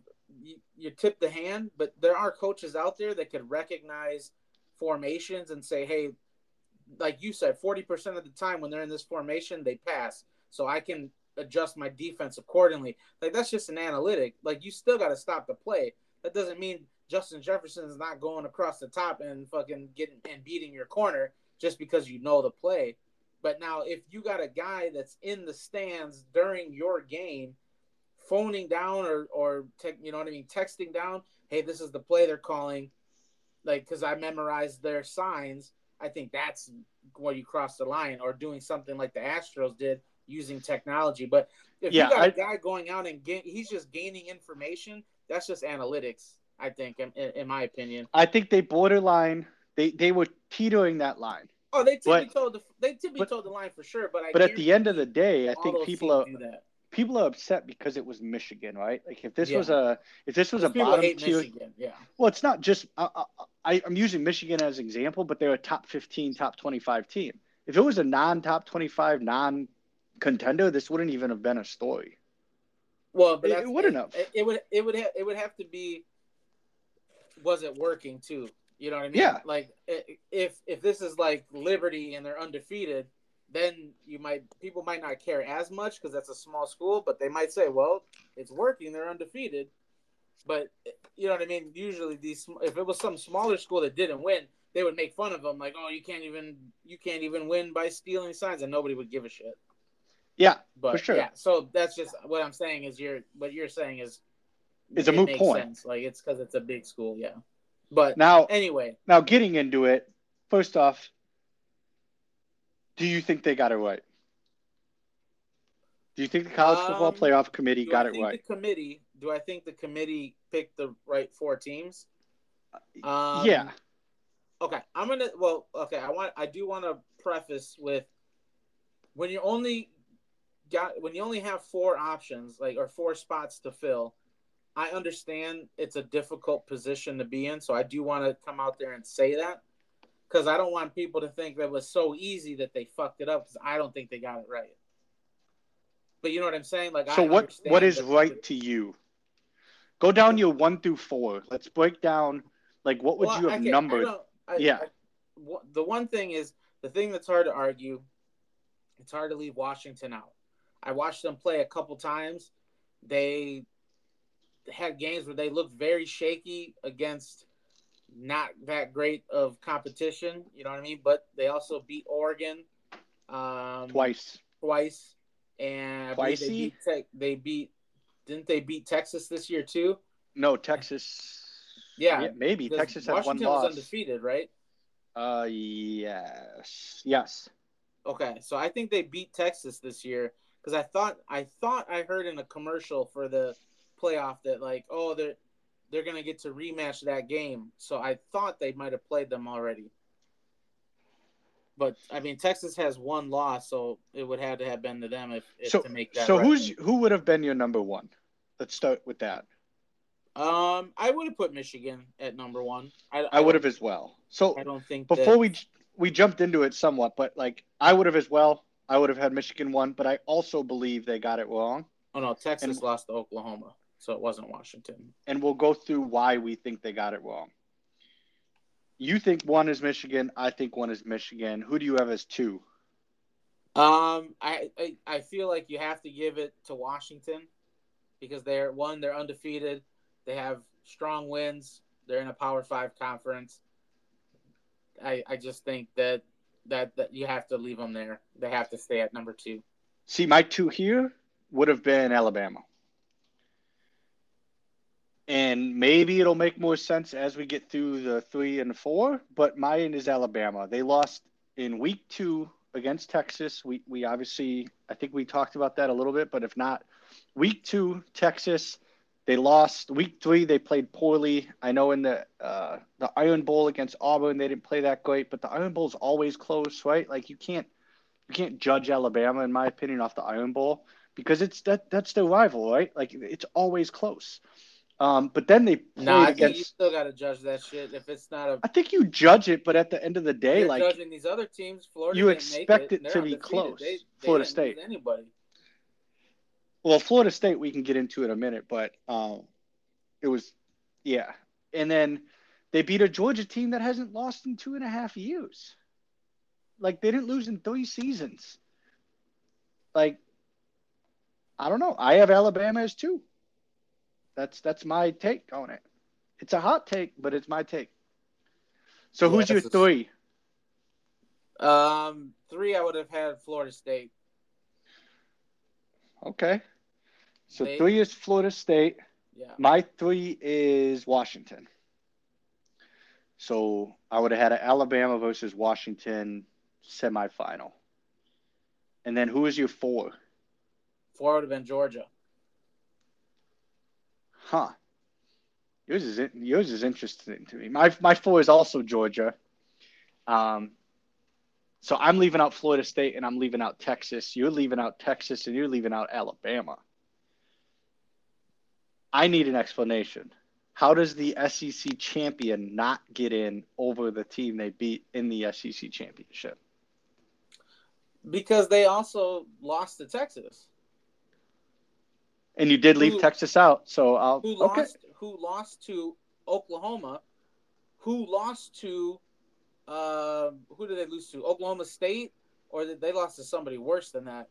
you, 0.42 0.58
you 0.76 0.92
tip 0.92 1.20
the 1.20 1.30
hand, 1.30 1.72
but 1.78 1.94
there 2.00 2.18
are 2.18 2.32
coaches 2.32 2.76
out 2.76 2.98
there 2.98 3.14
that 3.14 3.32
could 3.32 3.50
recognize 3.50 4.32
formations 4.80 5.52
and 5.52 5.64
say, 5.64 5.86
hey, 5.86 6.10
like 7.00 7.22
you 7.22 7.34
said, 7.34 7.58
40% 7.62 8.18
of 8.18 8.24
the 8.24 8.30
time 8.30 8.62
when 8.62 8.70
they're 8.72 8.84
in 8.84 8.90
this 8.90 9.04
formation, 9.04 9.64
they 9.64 9.76
pass. 9.76 10.24
so 10.50 10.68
I 10.68 10.80
can 10.80 11.10
adjust 11.38 11.78
my 11.78 11.90
defense 11.90 12.38
accordingly. 12.38 12.98
Like 13.22 13.34
that's 13.34 13.52
just 13.52 13.70
an 13.70 13.78
analytic. 13.78 14.36
Like 14.44 14.64
you 14.64 14.72
still 14.72 14.98
got 14.98 15.10
to 15.10 15.18
stop 15.18 15.48
the 15.48 15.54
play. 15.54 15.94
That 16.24 16.34
doesn't 16.34 16.60
mean 16.60 16.86
Justin 17.10 17.42
Jefferson 17.42 17.90
is 17.90 17.98
not 17.98 18.20
going 18.20 18.46
across 18.46 18.80
the 18.80 18.88
top 18.88 19.22
and 19.22 19.50
fucking 19.50 19.90
getting 19.96 20.18
and 20.32 20.44
beating 20.44 20.74
your 20.74 20.86
corner 20.86 21.34
just 21.60 21.78
because 21.78 22.10
you 22.10 22.22
know 22.22 22.42
the 22.42 22.52
play. 22.52 22.98
But 23.42 23.60
now 23.60 23.82
if 23.82 24.02
you 24.10 24.22
got 24.22 24.42
a 24.42 24.48
guy 24.48 24.90
that's 24.94 25.18
in 25.22 25.46
the 25.46 25.54
stands 25.54 26.24
during 26.34 26.74
your 26.74 27.02
game, 27.02 27.56
phoning 28.28 28.68
down 28.68 29.06
or 29.06 29.28
or 29.34 29.66
te- 29.82 29.98
you 30.02 30.12
know 30.12 30.18
what 30.18 30.28
I 30.28 30.32
mean, 30.32 30.46
texting 30.46 30.94
down, 30.94 31.22
hey, 31.50 31.62
this 31.62 31.82
is 31.82 31.92
the 31.92 32.00
play 32.00 32.26
they're 32.26 32.38
calling, 32.38 32.92
like 33.64 33.86
because 33.86 34.04
I 34.04 34.16
memorized 34.16 34.82
their 34.82 35.04
signs. 35.04 35.72
I 36.00 36.10
think 36.10 36.32
that's 36.32 36.70
where 37.16 37.34
you 37.34 37.46
cross 37.46 37.78
the 37.78 37.86
line, 37.86 38.20
or 38.22 38.34
doing 38.34 38.60
something 38.60 38.98
like 38.98 39.14
the 39.14 39.22
Astros 39.22 39.78
did 39.78 40.02
using 40.28 40.60
technology. 40.60 41.26
But 41.26 41.50
if 41.82 41.94
yeah, 41.94 42.06
you 42.06 42.10
got 42.10 42.22
I, 42.22 42.26
a 42.28 42.32
guy 42.32 42.58
going 42.62 42.90
out 42.90 43.08
and 43.08 43.24
get, 43.24 43.46
he's 43.46 43.70
just 43.70 43.92
gaining 43.92 44.28
information, 44.28 45.04
that's 45.30 45.48
just 45.48 45.64
analytics. 45.64 46.34
I 46.58 46.70
think, 46.70 47.00
in, 47.00 47.12
in 47.16 47.48
my 47.48 47.64
opinion. 47.64 48.08
I 48.14 48.26
think 48.26 48.50
they 48.50 48.62
borderline. 48.62 49.46
They 49.76 49.92
they 49.92 50.12
were 50.14 50.28
teetering 50.50 51.00
that 51.00 51.20
line. 51.20 51.50
Oh, 51.74 51.84
they 51.84 51.98
typically 51.98 52.30
told 52.30 52.54
the 52.54 52.62
they 52.80 52.94
typically 52.94 53.26
told 53.26 53.44
the 53.44 53.50
line 53.50 53.72
for 53.76 53.84
sure. 53.84 54.10
But 54.12 54.24
I 54.24 54.32
but 54.32 54.42
at 54.42 54.56
the 54.56 54.72
end 54.72 54.88
of 54.88 54.96
the 54.96 55.06
day, 55.06 55.50
I 55.50 55.56
think 55.62 55.86
people 55.86 56.12
are 56.14 56.26
people 56.96 57.18
are 57.18 57.28
upset 57.28 57.68
because 57.68 57.98
it 57.98 58.06
was 58.06 58.22
Michigan, 58.22 58.78
right? 58.78 59.02
Like 59.06 59.24
if 59.24 59.36
this 59.36 59.50
yeah. 59.50 59.58
was 59.58 59.70
a 59.70 60.00
if 60.26 60.34
this 60.34 60.54
was 60.54 60.64
a 60.64 60.70
bottom 60.70 61.02
tier, 61.02 61.38
Michigan, 61.38 61.74
yeah. 61.78 61.92
Well, 62.18 62.30
it's 62.30 62.42
not 62.42 62.62
just 62.62 62.88
I, 62.98 63.26
I, 63.64 63.82
I'm 63.86 63.98
using 63.98 64.24
Michigan 64.24 64.64
as 64.64 64.80
an 64.80 64.86
example, 64.86 65.26
but 65.26 65.40
they're 65.40 65.54
a 65.54 65.58
top 65.58 65.88
15, 65.88 66.36
top 66.36 66.56
25 66.56 67.08
team. 67.10 67.34
If 67.68 67.76
it 67.76 67.82
was 67.82 67.98
a 67.98 68.04
non-top 68.04 68.66
25, 68.66 69.22
non-contender, 69.22 70.72
this 70.72 70.90
wouldn't 70.90 71.10
even 71.10 71.32
have 71.32 71.42
been 71.42 71.58
a 71.58 71.66
story. 71.66 72.18
Well, 73.12 73.38
but 73.38 73.50
it, 73.50 73.60
it 73.60 73.70
wouldn't 73.70 73.96
have. 73.96 74.16
It, 74.16 74.30
it 74.34 74.46
would 74.46 74.62
it 74.72 74.86
would 74.86 74.96
have 74.96 75.10
it 75.16 75.24
would 75.24 75.38
have 75.38 75.56
to 75.58 75.66
be 75.66 76.06
was 77.44 77.64
it 77.64 77.76
working 77.76 78.20
too? 78.20 78.50
You 78.80 78.92
know 78.92 78.98
what 78.98 79.06
I 79.06 79.10
mean? 79.10 79.22
Yeah. 79.22 79.40
Like 79.44 79.70
if 80.32 80.58
if 80.66 80.82
this 80.82 81.02
is 81.02 81.18
like 81.18 81.46
Liberty 81.52 82.16
and 82.16 82.26
they're 82.26 82.40
undefeated, 82.40 83.08
then 83.56 83.92
you 84.06 84.20
might 84.20 84.44
people 84.60 84.84
might 84.84 85.02
not 85.02 85.20
care 85.20 85.44
as 85.44 85.72
much 85.72 86.02
because 86.02 86.14
that's 86.14 86.30
a 86.30 86.36
small 86.36 86.68
school, 86.68 87.02
but 87.06 87.20
they 87.20 87.30
might 87.30 87.52
say, 87.52 87.70
well, 87.70 88.04
it's 88.36 88.52
working. 88.52 88.92
They're 88.92 89.10
undefeated. 89.10 89.68
But 90.46 90.72
you 91.16 91.28
know 91.28 91.34
what 91.34 91.42
I 91.42 91.46
mean? 91.46 91.72
Usually 91.74 92.18
these 92.18 92.48
if 92.62 92.78
it 92.78 92.86
was 92.86 93.00
some 93.00 93.18
smaller 93.18 93.58
school 93.58 93.82
that 93.82 93.96
didn't 93.96 94.22
win, 94.22 94.44
they 94.74 94.84
would 94.84 94.96
make 94.96 95.14
fun 95.14 95.34
of 95.34 95.42
them 95.42 95.58
like, 95.58 95.74
oh, 95.78 95.90
you 95.90 96.04
can't 96.04 96.24
even 96.24 96.58
you 96.86 96.98
can't 96.98 97.24
even 97.24 97.48
win 97.48 97.74
by 97.74 97.90
stealing 97.90 98.34
signs, 98.34 98.62
and 98.62 98.72
nobody 98.72 98.94
would 98.94 99.10
give 99.10 99.26
a 99.26 99.30
shit. 99.30 99.58
Yeah, 100.38 100.56
but 100.80 100.92
for 100.92 100.98
sure. 100.98 101.16
Yeah, 101.16 101.30
so 101.34 101.70
that's 101.72 101.96
just 101.96 102.14
what 102.26 102.44
I'm 102.44 102.54
saying 102.54 102.84
is 102.84 103.00
you're 103.00 103.22
what 103.38 103.54
you're 103.54 103.70
saying 103.70 104.00
is 104.00 104.20
it's 104.94 105.08
a 105.08 105.14
moot 105.14 105.36
point. 105.38 105.64
Sense. 105.64 105.86
Like 105.86 106.04
it's 106.04 106.22
because 106.22 106.40
it's 106.40 106.56
a 106.56 106.60
big 106.60 106.86
school, 106.86 107.18
yeah. 107.18 107.36
But 107.92 108.18
now, 108.18 108.46
anyway, 108.46 108.98
now 109.08 109.22
getting 109.22 109.56
into 109.56 109.86
it, 109.86 110.12
first 110.50 110.76
off, 110.76 111.10
do 112.98 113.06
you 113.06 113.22
think 113.22 113.44
they 113.44 113.56
got 113.56 113.72
it 113.72 113.78
right? 113.78 114.02
Do 116.16 116.22
you 116.22 116.28
think 116.28 116.46
the 116.46 116.52
college 116.52 116.80
football 116.80 117.08
um, 117.08 117.16
playoff 117.16 117.52
committee 117.52 117.86
got 117.86 118.06
it 118.06 118.16
right? 118.20 118.42
The 118.48 118.56
committee. 118.56 119.02
Do 119.20 119.32
I 119.32 119.40
think 119.40 119.66
the 119.66 119.74
committee 119.74 120.36
picked 120.52 120.78
the 120.78 120.96
right 121.06 121.32
four 121.34 121.58
teams? 121.58 122.06
Um, 123.04 123.46
yeah. 123.46 123.70
Okay, 124.62 124.80
I'm 124.94 125.10
gonna. 125.10 125.30
Well, 125.38 125.68
okay, 125.76 125.98
I 125.98 126.10
want. 126.10 126.32
I 126.38 126.46
do 126.46 126.68
want 126.68 126.86
to 126.86 126.98
preface 127.22 127.76
with 127.78 128.06
when 129.14 129.30
you 129.30 129.42
only 129.42 129.90
got 130.72 131.02
when 131.02 131.16
you 131.16 131.22
only 131.22 131.42
have 131.42 131.64
four 131.64 131.98
options, 131.98 132.60
like 132.60 132.78
or 132.78 132.88
four 132.88 133.16
spots 133.16 133.60
to 133.60 133.72
fill 133.72 134.16
I 134.76 134.90
understand 134.90 135.68
it's 135.78 135.96
a 135.96 136.04
difficult 136.04 136.68
position 136.68 137.18
to 137.18 137.26
be 137.26 137.48
in, 137.48 137.62
so 137.62 137.74
I 137.74 137.84
do 137.84 138.04
want 138.04 138.26
to 138.26 138.36
come 138.46 138.60
out 138.60 138.78
there 138.78 138.94
and 138.94 139.06
say 139.06 139.36
that 139.36 139.62
because 140.36 140.48
I 140.48 140.58
don't 140.58 140.74
want 140.74 140.94
people 140.94 141.22
to 141.22 141.30
think 141.30 141.56
that 141.56 141.64
it 141.64 141.72
was 141.72 141.90
so 141.90 142.14
easy 142.14 142.56
that 142.56 142.74
they 142.74 142.90
fucked 142.98 143.22
it 143.22 143.30
up 143.30 143.46
because 143.46 143.58
I 143.64 143.78
don't 143.78 143.94
think 143.94 144.10
they 144.10 144.20
got 144.20 144.40
it 144.40 144.46
right. 144.50 144.76
But 146.22 146.34
you 146.34 146.42
know 146.42 146.46
what 146.46 146.56
I'm 146.56 146.66
saying? 146.66 146.92
Like, 146.92 147.10
so 147.10 147.24
I 147.24 147.28
what? 147.28 147.56
What 147.66 147.84
is 147.84 148.02
right 148.02 148.44
to 148.44 148.54
you? 148.54 148.96
Go 150.00 150.12
down 150.12 150.38
your 150.38 150.52
one 150.52 150.82
through 150.82 150.98
four. 150.98 151.44
Let's 151.50 151.70
break 151.70 152.02
down. 152.02 152.44
Like, 152.84 153.02
what 153.02 153.18
would 153.20 153.28
well, 153.30 153.42
you 153.42 153.48
have 153.48 153.62
okay, 153.62 153.70
numbered? 153.72 154.08
I, 154.46 154.58
yeah. 154.58 154.80
I, 154.82 155.56
the 155.72 155.84
one 155.84 156.08
thing 156.10 156.32
is 156.32 156.52
the 156.82 156.90
thing 156.90 157.14
that's 157.14 157.28
hard 157.28 157.46
to 157.46 157.54
argue. 157.54 158.02
It's 159.00 159.14
hard 159.14 159.32
to 159.32 159.38
leave 159.38 159.56
Washington 159.56 160.12
out. 160.12 160.32
I 160.84 160.92
watched 160.92 161.24
them 161.24 161.38
play 161.38 161.62
a 161.62 161.66
couple 161.66 161.96
times. 161.96 162.52
They 163.08 163.64
had 164.70 165.00
games 165.00 165.28
where 165.28 165.36
they 165.36 165.50
looked 165.50 165.78
very 165.78 166.06
shaky 166.06 166.76
against 166.84 167.46
not 168.18 168.50
that 168.66 168.94
great 168.94 169.24
of 169.32 169.60
competition. 169.62 170.44
You 170.56 170.64
know 170.64 170.72
what 170.72 170.80
I 170.80 170.84
mean? 170.84 171.02
But 171.04 171.28
they 171.38 171.48
also 171.48 171.84
beat 171.86 172.06
Oregon 172.08 172.64
um, 173.30 173.90
twice. 173.90 174.38
Twice, 174.60 175.16
and 175.60 176.18
they 176.18 176.36
beat, 176.36 176.74
te- 176.88 177.06
they 177.14 177.36
beat. 177.36 177.72
Didn't 178.26 178.48
they 178.48 178.60
beat 178.60 178.86
Texas 178.86 179.28
this 179.28 179.50
year 179.50 179.62
too? 179.64 179.98
No, 180.36 180.58
Texas. 180.58 181.42
Yeah, 181.98 182.22
yeah 182.22 182.30
maybe 182.36 182.70
Texas 182.70 183.06
has 183.06 183.14
Washington 183.14 183.48
one 183.48 183.54
loss. 183.54 183.64
Washington 183.64 183.78
was 183.78 183.78
undefeated, 183.78 184.24
right? 184.24 184.50
Uh, 185.16 185.48
yes, 185.50 187.02
yes. 187.06 187.50
Okay, 188.06 188.38
so 188.42 188.58
I 188.58 188.70
think 188.70 188.92
they 188.92 189.02
beat 189.02 189.34
Texas 189.34 189.80
this 189.80 190.04
year 190.04 190.34
because 190.62 190.78
I 190.78 190.84
thought 190.84 191.18
I 191.30 191.48
thought 191.62 191.88
I 191.90 192.04
heard 192.04 192.26
in 192.26 192.40
a 192.40 192.44
commercial 192.44 193.06
for 193.06 193.28
the 193.28 193.56
playoff 194.02 194.38
that 194.44 194.62
like 194.62 194.86
oh 194.90 195.14
they're 195.14 195.36
they're 195.92 196.04
gonna 196.04 196.24
get 196.24 196.40
to 196.42 196.50
rematch 196.50 197.02
that 197.06 197.28
game. 197.28 197.72
So 197.78 197.98
I 197.98 198.18
thought 198.32 198.60
they 198.60 198.72
might 198.74 198.92
have 198.92 199.06
played 199.08 199.30
them 199.30 199.48
already. 199.48 199.92
But 201.78 201.98
I 202.12 202.20
mean, 202.20 202.38
Texas 202.38 202.76
has 202.78 202.98
one 202.98 203.30
loss, 203.30 203.70
so 203.70 204.00
it 204.14 204.24
would 204.24 204.40
have 204.40 204.60
to 204.60 204.66
have 204.70 204.82
been 204.82 205.02
to 205.02 205.08
them 205.08 205.32
if, 205.32 205.44
if 205.60 205.70
so, 205.70 205.82
to 205.82 205.90
make 205.90 206.14
that. 206.14 206.28
So 206.28 206.38
who's 206.38 206.70
who 206.80 206.98
would 207.00 207.12
have 207.12 207.26
been 207.26 207.44
your 207.44 207.56
number 207.56 207.82
one? 207.82 208.10
Let's 208.60 208.74
start 208.74 209.02
with 209.06 209.20
that. 209.20 209.46
Um, 210.36 210.92
I 210.98 211.12
would 211.12 211.28
have 211.28 211.38
put 211.38 211.54
Michigan 211.54 212.06
at 212.20 212.36
number 212.36 212.64
one. 212.64 212.92
I, 213.12 213.24
I, 213.24 213.28
I 213.34 213.40
would 213.40 213.56
have 213.56 213.66
as 213.66 213.80
well. 213.80 214.18
So 214.30 214.58
I 214.58 214.64
don't 214.64 214.86
think 214.86 215.08
before 215.08 215.26
that... 215.34 215.38
we 215.38 215.54
we 215.98 216.12
jumped 216.12 216.42
into 216.42 216.64
it 216.64 216.74
somewhat, 216.74 217.16
but 217.18 217.34
like 217.36 217.64
I 217.80 217.94
would 217.94 218.06
have 218.06 218.16
as 218.16 218.30
well. 218.30 218.66
I 218.88 218.98
would 218.98 219.10
have 219.10 219.18
had 219.18 219.34
Michigan 219.34 219.72
one, 219.72 219.94
but 219.94 220.06
I 220.06 220.20
also 220.26 220.62
believe 220.62 221.06
they 221.06 221.20
got 221.20 221.40
it 221.40 221.48
wrong. 221.48 221.86
Oh 222.14 222.20
no, 222.20 222.34
Texas 222.34 222.78
and, 222.78 222.84
lost 222.84 223.08
to 223.08 223.14
Oklahoma 223.14 223.74
so 224.06 224.14
it 224.14 224.22
wasn't 224.22 224.50
Washington. 224.50 225.14
And 225.26 225.42
we'll 225.42 225.56
go 225.56 225.74
through 225.74 226.02
why 226.02 226.38
we 226.38 226.54
think 226.54 226.84
they 226.84 226.94
got 226.94 227.16
it 227.16 227.24
wrong. 227.24 227.50
You 229.00 229.18
think 229.18 229.44
one 229.44 229.68
is 229.68 229.82
Michigan. 229.82 230.32
I 230.38 230.52
think 230.52 230.78
one 230.78 230.92
is 230.92 231.04
Michigan. 231.04 231.62
Who 231.62 231.80
do 231.80 231.86
you 231.86 231.96
have 231.96 232.10
as 232.10 232.24
two? 232.24 232.62
Um, 233.76 234.36
I, 234.40 234.70
I 234.78 234.96
I 235.06 235.20
feel 235.20 235.50
like 235.50 235.70
you 235.70 235.80
have 235.80 236.02
to 236.04 236.10
give 236.10 236.38
it 236.38 236.54
to 236.68 236.76
Washington 236.76 237.42
because 238.22 238.44
they're 238.44 238.72
one, 238.72 239.02
they're 239.02 239.16
undefeated. 239.16 239.82
They 240.26 240.36
have 240.36 240.62
strong 240.86 241.28
wins. 241.28 241.82
They're 242.08 242.22
in 242.22 242.28
a 242.28 242.34
Power 242.34 242.64
Five 242.64 242.98
conference. 242.98 243.60
I 245.04 245.24
I 245.28 245.36
just 245.36 245.66
think 245.66 245.90
that 245.96 246.22
that 246.68 246.96
that 246.96 247.14
you 247.14 247.26
have 247.26 247.48
to 247.48 247.58
leave 247.58 247.78
them 247.78 247.92
there. 247.92 248.22
They 248.40 248.52
have 248.52 248.70
to 248.70 248.78
stay 248.78 249.02
at 249.02 249.14
number 249.14 249.34
two. 249.34 249.62
See, 250.06 250.28
my 250.28 250.44
two 250.44 250.70
here 250.70 251.12
would 251.52 251.68
have 251.68 251.84
been 251.84 252.14
Alabama 252.14 252.62
and 255.28 255.76
maybe 255.76 256.20
it'll 256.20 256.36
make 256.36 256.60
more 256.60 256.78
sense 256.78 257.14
as 257.14 257.36
we 257.36 257.46
get 257.46 257.70
through 257.70 258.02
the 258.02 258.22
three 258.22 258.60
and 258.60 258.78
four. 258.78 259.22
But 259.36 259.58
mine 259.58 259.94
is 259.94 260.08
Alabama. 260.08 260.68
They 260.70 260.82
lost 260.84 261.24
in 261.58 261.80
week 261.80 262.08
two 262.10 262.50
against 262.74 263.10
Texas. 263.10 263.64
We 263.66 263.82
we 263.88 264.06
obviously 264.06 264.68
I 264.90 264.94
think 264.94 265.14
we 265.14 265.26
talked 265.26 265.56
about 265.56 265.78
that 265.78 265.90
a 265.90 265.94
little 265.94 266.14
bit, 266.14 266.32
but 266.32 266.44
if 266.44 266.56
not, 266.58 266.84
week 267.34 267.64
two 267.64 268.04
Texas 268.14 268.78
they 269.26 269.38
lost. 269.38 269.90
Week 269.90 270.18
three 270.22 270.46
they 270.46 270.60
played 270.60 270.94
poorly. 270.94 271.50
I 271.62 271.72
know 271.72 271.92
in 271.92 272.04
the 272.04 272.26
uh, 272.40 272.78
the 273.00 273.12
Iron 273.18 273.42
Bowl 273.42 273.68
against 273.68 273.96
Auburn 274.00 274.38
they 274.38 274.48
didn't 274.48 274.64
play 274.64 274.82
that 274.82 275.04
great, 275.04 275.32
but 275.32 275.42
the 275.42 275.50
Iron 275.50 275.74
Bowl 275.74 275.88
is 275.88 275.96
always 275.96 276.38
close, 276.38 276.86
right? 276.86 277.10
Like 277.10 277.30
you 277.30 277.36
can't 277.36 277.68
you 278.30 278.36
can't 278.36 278.60
judge 278.60 278.90
Alabama 278.90 279.42
in 279.42 279.52
my 279.52 279.66
opinion 279.66 280.02
off 280.02 280.16
the 280.16 280.24
Iron 280.24 280.54
Bowl 280.54 280.86
because 281.16 281.42
it's 281.42 281.62
that 281.62 281.90
that's 281.90 282.14
their 282.14 282.26
rival, 282.26 282.72
right? 282.72 282.92
Like 282.96 283.14
it's 283.14 283.46
always 283.56 283.90
close. 283.90 284.40
Um, 285.00 285.30
but 285.34 285.48
then 285.48 285.66
they 285.66 285.76
played 285.76 286.06
nah, 286.06 286.28
against. 286.28 286.58
You 286.58 286.64
still 286.64 286.92
got 286.92 287.04
to 287.04 287.12
judge 287.12 287.42
that 287.42 287.62
shit 287.62 287.94
if 287.94 288.08
it's 288.08 288.32
not 288.32 288.50
a. 288.50 288.60
I 288.64 288.70
think 288.70 288.94
you 288.94 289.06
judge 289.06 289.50
it, 289.50 289.66
but 289.66 289.76
at 289.76 289.90
the 289.90 290.02
end 290.04 290.16
of 290.16 290.24
the 290.24 290.34
day, 290.34 290.60
You're 290.60 290.70
like 290.70 290.82
judging 290.82 291.10
these 291.10 291.26
other 291.26 291.46
teams, 291.46 291.88
Florida. 291.92 292.18
You 292.18 292.30
expect 292.30 292.94
it, 292.94 293.06
it 293.06 293.12
to 293.12 293.22
be 293.22 293.36
close. 293.36 293.80
They, 293.80 293.96
they 293.96 294.00
Florida 294.20 294.46
State. 294.46 294.78
Anybody. 294.82 295.24
Well, 296.84 297.00
Florida 297.00 297.32
State, 297.32 297.60
we 297.60 297.72
can 297.72 297.84
get 297.84 297.98
into 297.98 298.24
in 298.24 298.32
a 298.32 298.36
minute, 298.36 298.66
but 298.70 298.92
um, 299.10 299.42
it 300.22 300.28
was, 300.28 300.54
yeah, 301.04 301.32
and 301.74 301.90
then 301.92 302.22
they 302.72 302.84
beat 302.84 303.02
a 303.02 303.10
Georgia 303.10 303.44
team 303.44 303.72
that 303.72 303.82
hasn't 303.82 304.14
lost 304.14 304.46
in 304.46 304.56
two 304.56 304.76
and 304.76 304.84
a 304.84 304.88
half 304.88 305.18
years. 305.18 305.76
Like 306.80 307.02
they 307.02 307.12
didn't 307.12 307.28
lose 307.28 307.48
in 307.48 307.60
three 307.60 307.86
seasons. 307.86 308.58
Like 309.94 310.20
I 311.58 311.70
don't 311.70 311.80
know. 311.80 311.96
I 311.98 312.16
have 312.16 312.32
Alabama 312.32 312.82
as 312.82 312.96
two. 312.96 313.22
That's 314.36 314.62
that's 314.62 314.86
my 314.86 315.12
take 315.12 315.50
on 315.54 315.70
it. 315.70 315.82
It's 316.40 316.54
a 316.54 316.60
hot 316.60 316.88
take, 316.88 317.14
but 317.18 317.34
it's 317.34 317.48
my 317.48 317.64
take. 317.64 317.90
So 319.12 319.28
Yeah, 319.28 319.32
who's 319.32 319.50
your 319.50 319.62
this 319.62 319.72
three? 319.72 320.10
Um, 321.60 322.34
three, 322.50 322.76
I 322.76 322.82
would 322.82 322.96
have 322.96 323.10
had 323.10 323.42
Florida 323.42 323.72
State. 323.72 324.12
Okay. 326.26 326.62
So 327.48 327.64
They- 327.64 327.78
three 327.78 328.00
is 328.00 328.14
Florida 328.14 328.52
State. 328.52 328.98
Yeah. 329.36 329.54
My 329.58 329.82
three 329.82 330.38
is 330.42 331.08
Washington. 331.08 331.68
So 333.38 333.98
I 334.10 334.20
would 334.20 334.32
have 334.32 334.40
had 334.40 334.52
an 334.54 334.60
Alabama 334.62 335.18
versus 335.18 335.54
Washington 335.54 336.46
semifinal. 336.84 337.74
And 339.06 339.16
then 339.16 339.28
who 339.28 339.46
is 339.46 339.58
your 339.58 339.68
four? 339.68 340.14
Four 341.14 341.36
would 341.36 341.44
have 341.44 341.50
been 341.50 341.66
Georgia. 341.66 342.06
Huh. 344.46 344.70
Yours 345.88 346.04
is 346.04 346.20
yours 346.36 346.72
is 346.72 346.84
interesting 346.84 347.46
to 347.50 347.56
me. 347.56 347.68
My 347.68 347.92
my 348.00 348.14
four 348.14 348.40
is 348.40 348.48
also 348.48 348.84
Georgia. 348.84 349.34
Um, 350.28 350.72
so 351.82 351.98
I'm 352.00 352.20
leaving 352.20 352.42
out 352.42 352.54
Florida 352.54 352.84
State 352.84 353.16
and 353.16 353.26
I'm 353.26 353.40
leaving 353.40 353.62
out 353.62 353.80
Texas. 353.80 354.36
You're 354.36 354.52
leaving 354.52 354.80
out 354.80 355.00
Texas 355.00 355.48
and 355.48 355.56
you're 355.56 355.68
leaving 355.68 355.94
out 355.94 356.10
Alabama. 356.12 356.78
I 359.12 359.28
need 359.28 359.48
an 359.48 359.56
explanation. 359.56 360.32
How 360.74 360.94
does 360.94 361.16
the 361.16 361.36
SEC 361.48 361.98
champion 361.98 362.76
not 362.76 363.02
get 363.14 363.34
in 363.34 363.64
over 363.78 364.12
the 364.12 364.24
team 364.24 364.58
they 364.58 364.72
beat 364.72 365.06
in 365.14 365.30
the 365.30 365.52
SEC 365.54 365.92
championship? 365.92 366.60
Because 368.30 368.68
they 368.68 368.86
also 368.86 369.46
lost 369.62 369.98
to 370.00 370.06
Texas. 370.06 370.68
And 372.58 372.70
you 372.72 372.78
did 372.78 372.98
leave 372.98 373.14
Who- 373.14 373.20
Texas 373.20 373.58
out, 373.58 373.90
so 373.90 374.16
I'll 374.16 374.42
Who 374.42 374.62
okay. 374.64 374.82
lost 374.82 374.98
who 375.16 375.38
lost 375.42 375.86
to 375.88 376.16
Oklahoma, 376.48 377.22
who 378.00 378.26
lost 378.32 378.80
to 378.82 379.20
uh, 379.88 380.52
who 380.70 380.88
did 380.88 380.98
they 380.98 381.06
lose 381.06 381.30
to? 381.32 381.44
Oklahoma 381.46 381.86
State? 381.86 382.34
Or 382.70 382.84
did 382.84 383.00
they 383.00 383.12
lost 383.14 383.38
to 383.38 383.44
somebody 383.44 383.78
worse 383.78 384.12
than 384.12 384.26
that? 384.26 384.50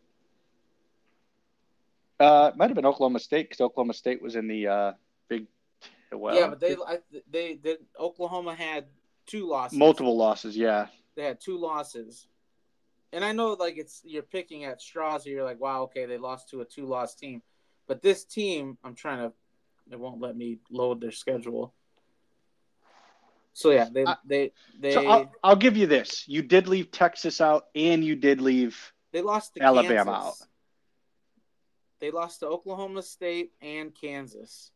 Uh, 2.21 2.51
it 2.53 2.57
might 2.57 2.69
have 2.71 2.77
been 2.77 2.87
Oklahoma 2.87 3.19
State 3.19 3.49
because 3.49 3.61
Oklahoma 3.61 3.93
State 3.93 4.23
was 4.23 4.37
in 4.37 4.47
the 4.47 4.67
uh, 4.69 4.93
big. 5.29 5.47
Well, 6.13 6.35
yeah, 6.35 6.47
but 6.49 6.61
they 6.61 6.77
I, 6.87 6.99
they 7.31 7.57
they 7.57 7.77
Oklahoma 7.99 8.55
had 8.55 8.87
two 9.27 9.49
losses. 9.49 9.77
multiple 9.79 10.17
losses. 10.17 10.57
Yeah, 10.57 10.87
They 11.17 11.25
had 11.25 11.41
two 11.41 11.59
losses. 11.59 12.29
And 13.13 13.25
I 13.25 13.33
know 13.33 13.53
like 13.55 13.77
it's 13.77 14.01
you're 14.05 14.23
picking 14.23 14.65
at 14.65 14.81
straws 14.81 15.25
here, 15.25 15.35
you're 15.37 15.45
like, 15.45 15.61
wow, 15.61 15.83
okay, 15.83 16.07
they 16.07 16.19
lost 16.19 16.51
to 16.51 16.61
a 16.61 16.65
two 16.65 16.87
loss 16.87 17.15
team. 17.15 17.43
But 17.87 18.03
this 18.03 18.25
team, 18.25 18.79
I'm 18.85 18.95
trying 18.95 19.19
to 19.19 19.33
it 19.91 19.99
won't 20.01 20.21
let 20.21 20.37
me 20.37 20.59
load 20.71 21.01
their 21.01 21.11
schedule. 21.11 21.75
So 23.53 23.71
yeah, 23.71 23.89
they 23.93 24.05
I- 24.05 24.17
they 24.25 24.53
they 24.81 24.93
so 24.95 25.07
I'll, 25.07 25.33
I'll 25.43 25.57
give 25.57 25.77
you 25.77 25.87
this: 25.87 26.27
you 26.27 26.43
did 26.43 26.67
leave 26.69 26.91
Texas 26.91 27.41
out, 27.41 27.67
and 27.75 28.05
you 28.05 28.17
did 28.17 28.41
leave. 28.41 28.93
they 29.13 29.23
lost 29.23 29.55
to 29.55 29.63
Alabama 29.63 30.13
Kansas. 30.13 30.43
out. 30.43 30.49
They 32.01 32.11
lost 32.11 32.41
to 32.41 32.47
Oklahoma 32.49 33.03
State 33.03 33.53
and 33.63 33.95
Kansas. 33.95 34.71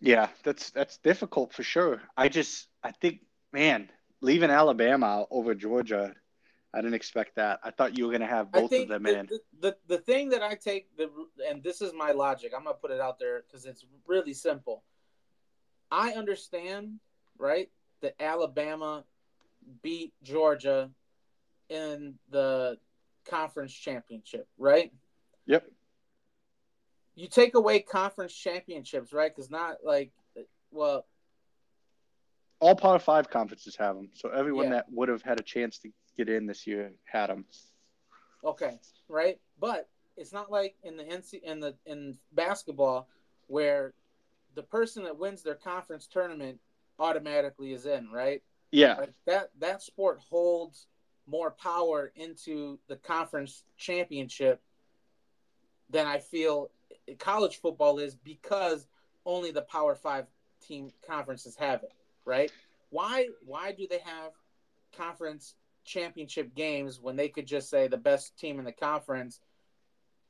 Yeah, 0.00 0.28
that's 0.44 0.70
that's 0.70 0.98
difficult 0.98 1.52
for 1.52 1.62
sure. 1.62 2.02
I 2.16 2.28
just 2.28 2.68
I 2.82 2.92
think, 2.92 3.20
man, 3.52 3.90
leaving 4.20 4.50
Alabama 4.50 5.06
out 5.06 5.28
over 5.30 5.54
Georgia, 5.54 6.14
I 6.74 6.80
didn't 6.80 6.94
expect 6.94 7.36
that. 7.36 7.60
I 7.62 7.70
thought 7.70 7.98
you 7.98 8.06
were 8.06 8.12
gonna 8.12 8.26
have 8.26 8.48
I 8.54 8.60
both 8.60 8.72
of 8.72 8.88
them 8.88 9.02
the, 9.02 9.18
in. 9.18 9.26
The, 9.26 9.40
the 9.60 9.76
the 9.88 9.98
thing 9.98 10.30
that 10.30 10.42
I 10.42 10.54
take 10.54 10.96
the 10.96 11.10
and 11.48 11.62
this 11.62 11.82
is 11.82 11.92
my 11.92 12.12
logic. 12.12 12.52
I'm 12.56 12.64
gonna 12.64 12.76
put 12.76 12.90
it 12.90 13.00
out 13.00 13.18
there 13.18 13.42
because 13.46 13.66
it's 13.66 13.84
really 14.06 14.32
simple. 14.32 14.82
I 15.90 16.12
understand, 16.12 17.00
right, 17.38 17.68
that 18.00 18.14
Alabama 18.18 19.04
beat 19.82 20.14
Georgia 20.22 20.90
in 21.68 22.14
the 22.30 22.78
conference 23.28 23.72
championship, 23.74 24.48
right? 24.56 24.92
Yep. 25.46 25.66
You 27.14 27.28
take 27.28 27.54
away 27.54 27.80
conference 27.80 28.34
championships, 28.34 29.12
right? 29.12 29.34
Because 29.34 29.50
not 29.50 29.78
like, 29.84 30.12
well, 30.70 31.04
All 32.62 32.76
Power 32.76 33.00
Five 33.00 33.28
conferences 33.28 33.74
have 33.74 33.96
them, 33.96 34.08
so 34.14 34.28
everyone 34.28 34.66
Yeah. 34.66 34.74
that 34.74 34.92
would 34.92 35.08
have 35.08 35.20
had 35.22 35.40
a 35.40 35.42
chance 35.42 35.78
to 35.78 35.92
get 36.16 36.28
in 36.28 36.46
this 36.46 36.64
year 36.64 36.92
had 37.02 37.26
them. 37.26 37.44
Okay, 38.44 38.78
right? 39.08 39.40
But 39.58 39.88
it's 40.16 40.32
not 40.32 40.48
like 40.48 40.76
in 40.84 40.96
the 40.96 41.02
NC 41.02 41.42
in 41.42 41.58
the 41.58 41.76
in 41.86 42.16
basketball 42.30 43.08
where 43.48 43.94
the 44.54 44.62
person 44.62 45.02
that 45.04 45.18
wins 45.18 45.42
their 45.42 45.56
conference 45.56 46.06
tournament 46.06 46.60
automatically 47.00 47.72
is 47.72 47.84
in, 47.84 48.12
right? 48.12 48.44
Yeah, 48.70 48.94
Like 48.94 49.14
that 49.24 49.50
that 49.58 49.82
sport 49.82 50.20
holds 50.20 50.86
more 51.26 51.50
power 51.50 52.12
into 52.14 52.78
the 52.86 52.96
conference 52.96 53.64
championship 53.76 54.62
than 55.90 56.06
I 56.06 56.20
feel 56.20 56.70
college 57.18 57.56
football 57.56 57.98
is 57.98 58.14
because 58.14 58.86
only 59.26 59.50
the 59.50 59.62
Power 59.62 59.96
5 59.96 60.26
team 60.60 60.92
conferences 61.04 61.56
have 61.56 61.82
it, 61.82 61.92
right? 62.24 62.50
Why 62.90 63.28
why 63.44 63.72
do 63.72 63.86
they 63.88 64.00
have 64.04 64.32
conference 64.96 65.54
championship 65.84 66.54
games 66.54 67.00
when 67.00 67.16
they 67.16 67.28
could 67.28 67.46
just 67.46 67.68
say 67.70 67.88
the 67.88 67.96
best 67.96 68.38
team 68.38 68.58
in 68.58 68.64
the 68.64 68.72
conference, 68.72 69.40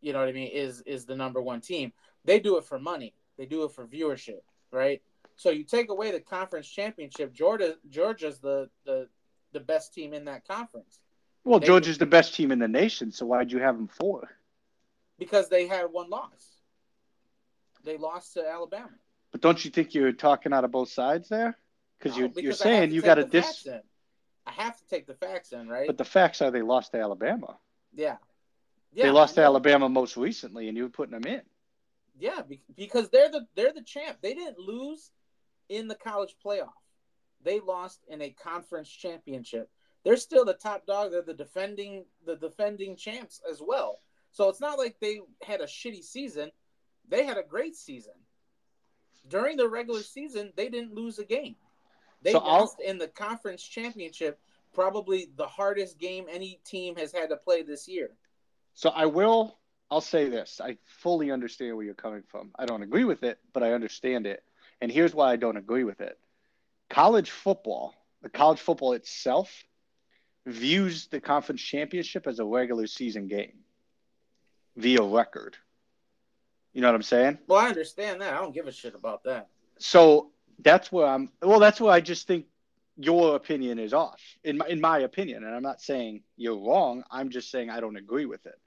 you 0.01 0.13
know 0.13 0.21
what 0.21 0.29
I 0.29 0.33
mean, 0.33 0.51
is 0.53 0.81
is 0.83 1.05
the 1.05 1.17
number 1.17 1.43
1 1.43 1.61
team. 1.61 1.93
They 2.25 2.41
do 2.41 2.57
it 2.57 2.65
for 2.65 2.79
money. 2.79 3.15
They 3.37 3.47
do 3.47 3.65
it 3.65 3.73
for 3.73 3.87
viewership, 3.87 4.41
right? 4.71 5.03
So 5.37 5.51
you 5.51 5.65
take 5.65 5.91
away 5.91 6.13
the 6.13 6.21
conference 6.21 6.69
championship, 6.69 7.33
Georgia 7.33 7.77
Georgia's 7.91 8.39
the 8.39 8.69
the 8.85 9.09
the 9.53 9.61
best 9.61 9.93
team 9.93 10.15
in 10.15 10.25
that 10.27 10.47
conference 10.47 11.01
well, 11.45 11.59
They- 11.61 11.67
Georgia's 11.67 11.99
the 11.99 12.07
best 12.07 12.35
team 12.35 12.53
in 12.53 12.59
the 12.59 12.69
nation, 12.69 13.11
so 13.11 13.27
why'd 13.27 13.51
you 13.51 13.59
have 13.59 13.77
them 13.77 13.89
four? 13.89 14.31
because 15.19 15.49
they 15.49 15.67
had 15.69 15.85
one 15.93 16.11
loss. 16.11 16.63
They 17.85 17.97
lost 17.97 18.33
to 18.35 18.49
Alabama. 18.49 18.91
But 19.31 19.41
don't 19.41 19.65
you 19.65 19.71
think 19.71 19.95
you're 19.95 20.13
talking 20.13 20.53
out 20.53 20.65
of 20.65 20.71
both 20.73 20.89
sides 20.91 21.29
there? 21.29 21.57
Because 22.03 22.17
No, 22.17 22.21
you're 22.21 22.29
because 22.29 22.43
you're 22.43 22.53
saying 22.53 22.93
you 22.93 23.01
got 23.03 23.15
to 23.17 23.25
dis. 23.25 23.67
in. 23.67 23.81
I 24.47 24.51
have 24.51 24.77
to 24.77 24.87
take 24.89 25.07
the 25.07 25.15
facts 25.15 25.53
in, 25.53 25.69
right? 25.69 25.87
But 25.87 25.99
the 25.99 26.05
facts 26.05 26.43
are 26.43 26.51
they 26.51 26.63
lost 26.63 26.93
to 26.93 27.01
Alabama. 27.01 27.59
yeah. 27.95 28.17
yeah 28.93 29.05
they 29.05 29.11
lost 29.11 29.37
to. 29.37 29.43
Alabama 29.43 29.89
most 29.89 30.17
recently, 30.17 30.69
and 30.69 30.77
you 30.77 30.85
were 30.85 30.91
putting 30.91 31.13
them 31.13 31.25
in. 31.31 31.43
Yeah, 32.19 32.43
because 32.77 33.09
they're 33.11 33.31
the 33.31 33.47
they're 33.55 33.73
the 33.73 33.83
champ. 33.83 34.19
They 34.21 34.35
didn't 34.35 34.59
lose 34.59 35.11
in 35.69 35.87
the 35.87 35.95
college 35.95 36.35
playoff. 36.45 36.73
They 37.45 37.61
lost 37.61 38.01
in 38.09 38.21
a 38.21 38.31
conference 38.31 38.89
championship. 38.89 39.71
They're 40.05 40.17
still 40.17 40.45
the 40.45 40.55
top 40.55 40.87
dog. 40.87 41.13
They're 41.13 41.23
the 41.23 41.35
defending 41.35 42.05
the 42.27 42.37
defending 42.37 42.97
champs 42.97 43.41
as 43.49 43.63
well. 43.65 44.01
So 44.33 44.49
it's 44.49 44.61
not 44.61 44.79
like 44.79 44.97
they 45.01 45.21
had 45.43 45.61
a 45.61 45.67
shitty 45.67 46.03
season. 46.03 46.51
They 47.09 47.25
had 47.25 47.39
a 47.39 47.43
great 47.43 47.77
season. 47.77 48.15
During 49.29 49.57
the 49.57 49.69
regular 49.69 50.03
season, 50.03 50.53
they 50.57 50.69
didn't 50.69 50.95
lose 50.95 51.19
a 51.19 51.25
game. 51.25 51.55
They 52.23 52.33
So 52.33 52.39
I'll- 52.39 52.61
lost 52.61 52.81
in 52.81 52.99
the 52.99 53.09
conference 53.09 53.63
championship, 53.63 54.41
probably 54.73 55.31
the 55.37 55.47
hardest 55.47 55.99
game 55.99 56.27
any 56.31 56.61
team 56.65 56.97
has 56.97 57.13
had 57.13 57.29
to 57.31 57.37
play 57.37 57.63
this 57.63 57.89
year. 57.89 58.11
So 58.75 58.91
I 58.91 59.07
will. 59.07 59.59
I'll 59.91 60.01
say 60.01 60.29
this: 60.31 60.61
I 60.61 60.79
fully 60.87 61.31
understand 61.31 61.77
where 61.77 61.85
you're 61.85 61.95
coming 61.95 62.23
from. 62.23 62.53
I 62.59 62.65
don't 62.65 62.83
agree 62.83 63.05
with 63.05 63.23
it, 63.25 63.39
but 63.53 63.63
I 63.63 63.73
understand 63.73 64.27
it. 64.27 64.43
And 64.81 64.91
here's 64.91 65.15
why 65.15 65.31
I 65.33 65.37
don't 65.37 65.59
agree 65.59 65.85
with 65.85 66.01
it: 66.01 66.19
college 66.89 67.31
football, 67.31 67.95
the 68.23 68.31
college 68.31 68.61
football 68.61 68.95
itself, 68.95 69.65
views 70.47 71.09
the 71.09 71.21
conference 71.21 71.61
championship 71.61 72.27
as 72.27 72.39
a 72.39 72.45
regular 72.45 72.87
season 72.87 73.29
game 73.29 73.65
via 74.77 75.03
record. 75.03 75.57
You 76.73 76.81
know 76.81 76.89
what 76.89 76.95
I'm 76.95 77.03
saying? 77.03 77.39
Well, 77.47 77.59
I 77.59 77.69
understand 77.69 78.23
that. 78.23 78.33
I 78.33 78.39
don't 78.39 78.55
give 78.55 78.67
a 78.67 78.73
shit 78.73 78.95
about 78.95 79.25
that. 79.25 79.49
So 79.79 80.32
that's 80.63 80.91
where 80.91 81.07
I'm. 81.07 81.31
Well, 81.41 81.61
that's 81.61 81.81
where 81.81 81.93
I 81.93 82.01
just 82.01 82.27
think 82.27 82.47
your 82.97 83.37
opinion 83.37 83.79
is 83.79 83.95
off, 83.95 84.21
in 84.45 84.59
my, 84.59 84.67
in 84.69 84.81
my 84.81 84.99
opinion. 85.01 85.45
And 85.45 85.55
I'm 85.55 85.63
not 85.63 85.81
saying 85.81 86.23
you're 86.37 86.59
wrong. 86.59 87.05
I'm 87.11 87.31
just 87.31 87.51
saying 87.51 87.71
I 87.71 87.81
don't 87.81 87.97
agree 87.97 88.27
with 88.27 88.47
it. 88.47 88.59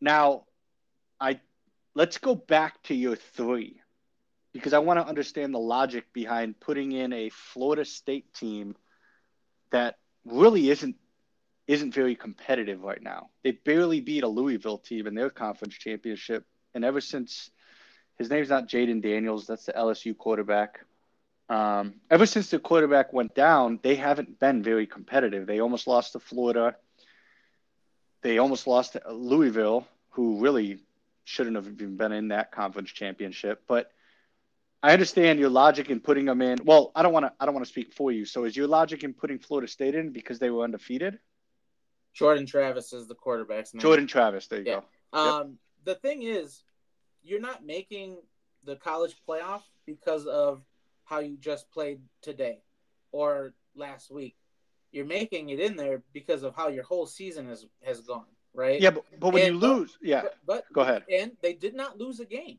Now, 0.00 0.44
I 1.20 1.40
let's 1.94 2.18
go 2.18 2.34
back 2.34 2.82
to 2.84 2.94
your 2.94 3.16
three, 3.16 3.80
because 4.52 4.72
I 4.72 4.80
want 4.80 4.98
to 4.98 5.06
understand 5.06 5.54
the 5.54 5.58
logic 5.58 6.12
behind 6.12 6.58
putting 6.58 6.92
in 6.92 7.12
a 7.12 7.28
Florida 7.30 7.84
State 7.84 8.32
team 8.34 8.74
that 9.70 9.98
really 10.24 10.70
isn't 10.70 10.96
isn't 11.68 11.94
very 11.94 12.16
competitive 12.16 12.82
right 12.82 13.02
now. 13.02 13.30
They 13.44 13.52
barely 13.52 14.00
beat 14.00 14.24
a 14.24 14.28
Louisville 14.28 14.78
team 14.78 15.06
in 15.06 15.14
their 15.14 15.30
conference 15.30 15.74
championship, 15.74 16.44
and 16.74 16.84
ever 16.84 17.00
since 17.00 17.50
his 18.18 18.30
name's 18.30 18.48
not 18.48 18.68
Jayden 18.68 19.02
Daniels. 19.02 19.46
That's 19.46 19.66
the 19.66 19.72
LSU 19.72 20.16
quarterback. 20.16 20.80
Um, 21.48 21.94
ever 22.10 22.24
since 22.26 22.50
the 22.50 22.58
quarterback 22.58 23.12
went 23.12 23.34
down, 23.34 23.78
they 23.82 23.96
haven't 23.96 24.38
been 24.38 24.62
very 24.62 24.86
competitive. 24.86 25.46
They 25.46 25.60
almost 25.60 25.86
lost 25.86 26.12
to 26.12 26.20
Florida. 26.20 26.76
They 28.22 28.38
almost 28.38 28.66
lost 28.66 28.92
to 28.92 29.02
Louisville, 29.12 29.86
who 30.10 30.38
really 30.38 30.78
shouldn't 31.24 31.56
have 31.56 31.66
even 31.66 31.96
been 31.96 32.12
in 32.12 32.28
that 32.28 32.52
conference 32.52 32.90
championship. 32.90 33.62
But 33.66 33.90
I 34.82 34.92
understand 34.92 35.38
your 35.38 35.50
logic 35.50 35.90
in 35.90 36.00
putting 36.00 36.24
them 36.24 36.40
in. 36.42 36.58
Well, 36.64 36.92
I 36.94 37.02
don't 37.02 37.12
want 37.12 37.26
to. 37.26 37.32
I 37.38 37.44
don't 37.44 37.54
want 37.54 37.66
to 37.66 37.70
speak 37.70 37.92
for 37.92 38.10
you. 38.12 38.24
So, 38.24 38.44
is 38.44 38.56
your 38.56 38.66
logic 38.66 39.04
in 39.04 39.12
putting 39.12 39.38
Florida 39.38 39.68
State 39.68 39.94
in 39.94 40.10
because 40.10 40.38
they 40.38 40.50
were 40.50 40.64
undefeated? 40.64 41.18
Jordan 42.14 42.46
Travis 42.46 42.92
is 42.92 43.06
the 43.06 43.14
quarterback's 43.14 43.74
name. 43.74 43.80
Jordan 43.80 44.06
Travis. 44.06 44.46
There 44.46 44.60
you 44.60 44.66
Yeah. 44.66 44.80
go. 45.12 45.18
Um, 45.18 45.58
the 45.84 45.94
thing 45.96 46.22
is, 46.22 46.62
you're 47.22 47.40
not 47.40 47.64
making 47.64 48.18
the 48.64 48.76
college 48.76 49.16
playoff 49.28 49.62
because 49.86 50.26
of 50.26 50.62
how 51.04 51.18
you 51.20 51.36
just 51.38 51.70
played 51.70 52.00
today 52.20 52.62
or 53.10 53.54
last 53.74 54.10
week. 54.10 54.36
You're 54.92 55.06
making 55.06 55.48
it 55.50 55.58
in 55.60 55.76
there 55.76 56.02
because 56.12 56.42
of 56.42 56.54
how 56.54 56.68
your 56.68 56.84
whole 56.84 57.06
season 57.06 57.48
has 57.48 57.66
has 57.82 58.00
gone, 58.02 58.26
right? 58.54 58.80
Yeah, 58.80 58.90
but, 58.90 59.04
but 59.18 59.32
when 59.32 59.44
And- 59.46 59.54
you 59.54 59.60
lose, 59.60 59.98
yeah, 60.02 60.22
But, 60.22 60.36
but 60.46 60.64
go 60.72 60.82
ahead. 60.82 61.04
And 61.10 61.32
they 61.40 61.54
did 61.54 61.74
not 61.74 61.98
lose 61.98 62.20
a 62.20 62.26
game. 62.26 62.58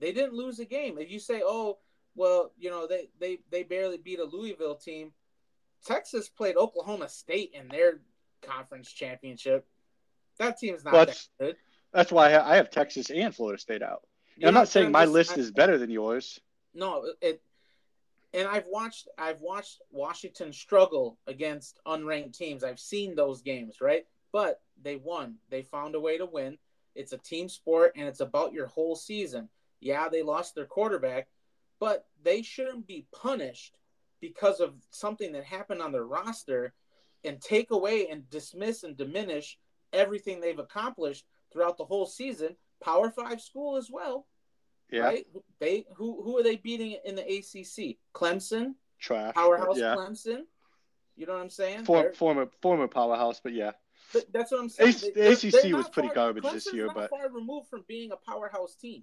They 0.00 0.12
didn't 0.12 0.34
lose 0.34 0.60
a 0.60 0.64
game. 0.64 0.96
If 0.98 1.10
you 1.10 1.18
say, 1.18 1.42
"Oh, 1.44 1.78
well, 2.14 2.52
you 2.56 2.70
know, 2.70 2.86
they 2.86 3.08
they 3.18 3.40
they 3.50 3.64
barely 3.64 3.98
beat 3.98 4.20
a 4.20 4.24
Louisville 4.24 4.76
team," 4.76 5.12
Texas 5.84 6.28
played 6.28 6.56
Oklahoma 6.56 7.08
State 7.08 7.50
in 7.52 7.66
their 7.68 8.00
conference 8.40 8.92
championship. 8.92 9.66
That 10.38 10.56
team's 10.58 10.84
not 10.84 10.92
Well, 10.94 11.06
that 11.06 11.28
good. 11.40 11.56
That's 11.92 12.12
why 12.12 12.36
I 12.36 12.56
have 12.56 12.70
Texas 12.70 13.10
and 13.10 13.34
Florida 13.34 13.58
State 13.58 13.82
out. 13.82 14.02
I'm 14.44 14.54
not 14.54 14.68
saying 14.68 14.92
my 14.92 15.04
list 15.04 15.36
I- 15.36 15.40
is 15.40 15.50
better 15.50 15.78
than 15.78 15.90
yours. 15.90 16.40
No, 16.74 17.04
it. 17.20 17.42
And 18.34 18.46
I've 18.46 18.66
watched 18.68 19.08
I've 19.16 19.40
watched 19.40 19.80
Washington 19.90 20.52
struggle 20.52 21.18
against 21.26 21.80
unranked 21.86 22.36
teams. 22.36 22.62
I've 22.62 22.78
seen 22.78 23.14
those 23.14 23.40
games, 23.40 23.80
right? 23.80 24.06
But 24.32 24.60
they 24.82 24.96
won. 24.96 25.36
They 25.48 25.62
found 25.62 25.94
a 25.94 26.00
way 26.00 26.18
to 26.18 26.26
win. 26.26 26.58
It's 26.94 27.12
a 27.12 27.18
team 27.18 27.48
sport 27.48 27.92
and 27.96 28.06
it's 28.06 28.20
about 28.20 28.52
your 28.52 28.66
whole 28.66 28.96
season. 28.96 29.48
Yeah, 29.80 30.08
they 30.08 30.22
lost 30.22 30.54
their 30.54 30.66
quarterback, 30.66 31.28
but 31.80 32.06
they 32.22 32.42
shouldn't 32.42 32.86
be 32.86 33.06
punished 33.12 33.78
because 34.20 34.60
of 34.60 34.74
something 34.90 35.32
that 35.32 35.44
happened 35.44 35.80
on 35.80 35.92
their 35.92 36.04
roster 36.04 36.74
and 37.24 37.40
take 37.40 37.70
away 37.70 38.08
and 38.08 38.28
dismiss 38.30 38.82
and 38.82 38.96
diminish 38.96 39.58
everything 39.92 40.40
they've 40.40 40.58
accomplished 40.58 41.24
throughout 41.52 41.76
the 41.78 41.84
whole 41.84 42.06
season. 42.06 42.56
Power 42.82 43.10
5 43.10 43.40
school 43.40 43.76
as 43.76 43.90
well 43.90 44.26
Yeah, 44.90 45.02
right? 45.02 45.26
They 45.58 45.84
who 45.96 46.22
who 46.22 46.38
are 46.38 46.42
they 46.42 46.56
beating 46.56 46.96
in 47.04 47.14
the 47.16 47.22
ACC? 47.22 47.96
Clemson, 48.14 48.74
trash. 49.00 49.34
powerhouse 49.34 49.78
Yeah, 49.78 49.94
Clemson. 49.96 50.42
You 51.16 51.26
know 51.26 51.32
what 51.34 51.42
I'm 51.42 51.50
saying? 51.50 51.84
For, 51.84 52.12
former 52.12 52.48
former 52.62 52.86
powerhouse, 52.86 53.40
but 53.42 53.52
yeah, 53.52 53.72
but 54.12 54.26
that's 54.32 54.52
what 54.52 54.60
I'm 54.60 54.68
saying. 54.68 54.94
They- 55.02 55.10
the 55.10 55.32
ACC 55.32 55.62
they're 55.62 55.76
was 55.76 55.88
pretty 55.88 56.08
far- 56.08 56.14
garbage 56.14 56.44
this 56.44 56.72
year, 56.72 56.86
not 56.86 56.94
but 56.94 57.10
far 57.10 57.28
removed 57.28 57.68
from 57.68 57.84
being 57.88 58.12
a 58.12 58.16
powerhouse 58.16 58.76
team. 58.76 59.02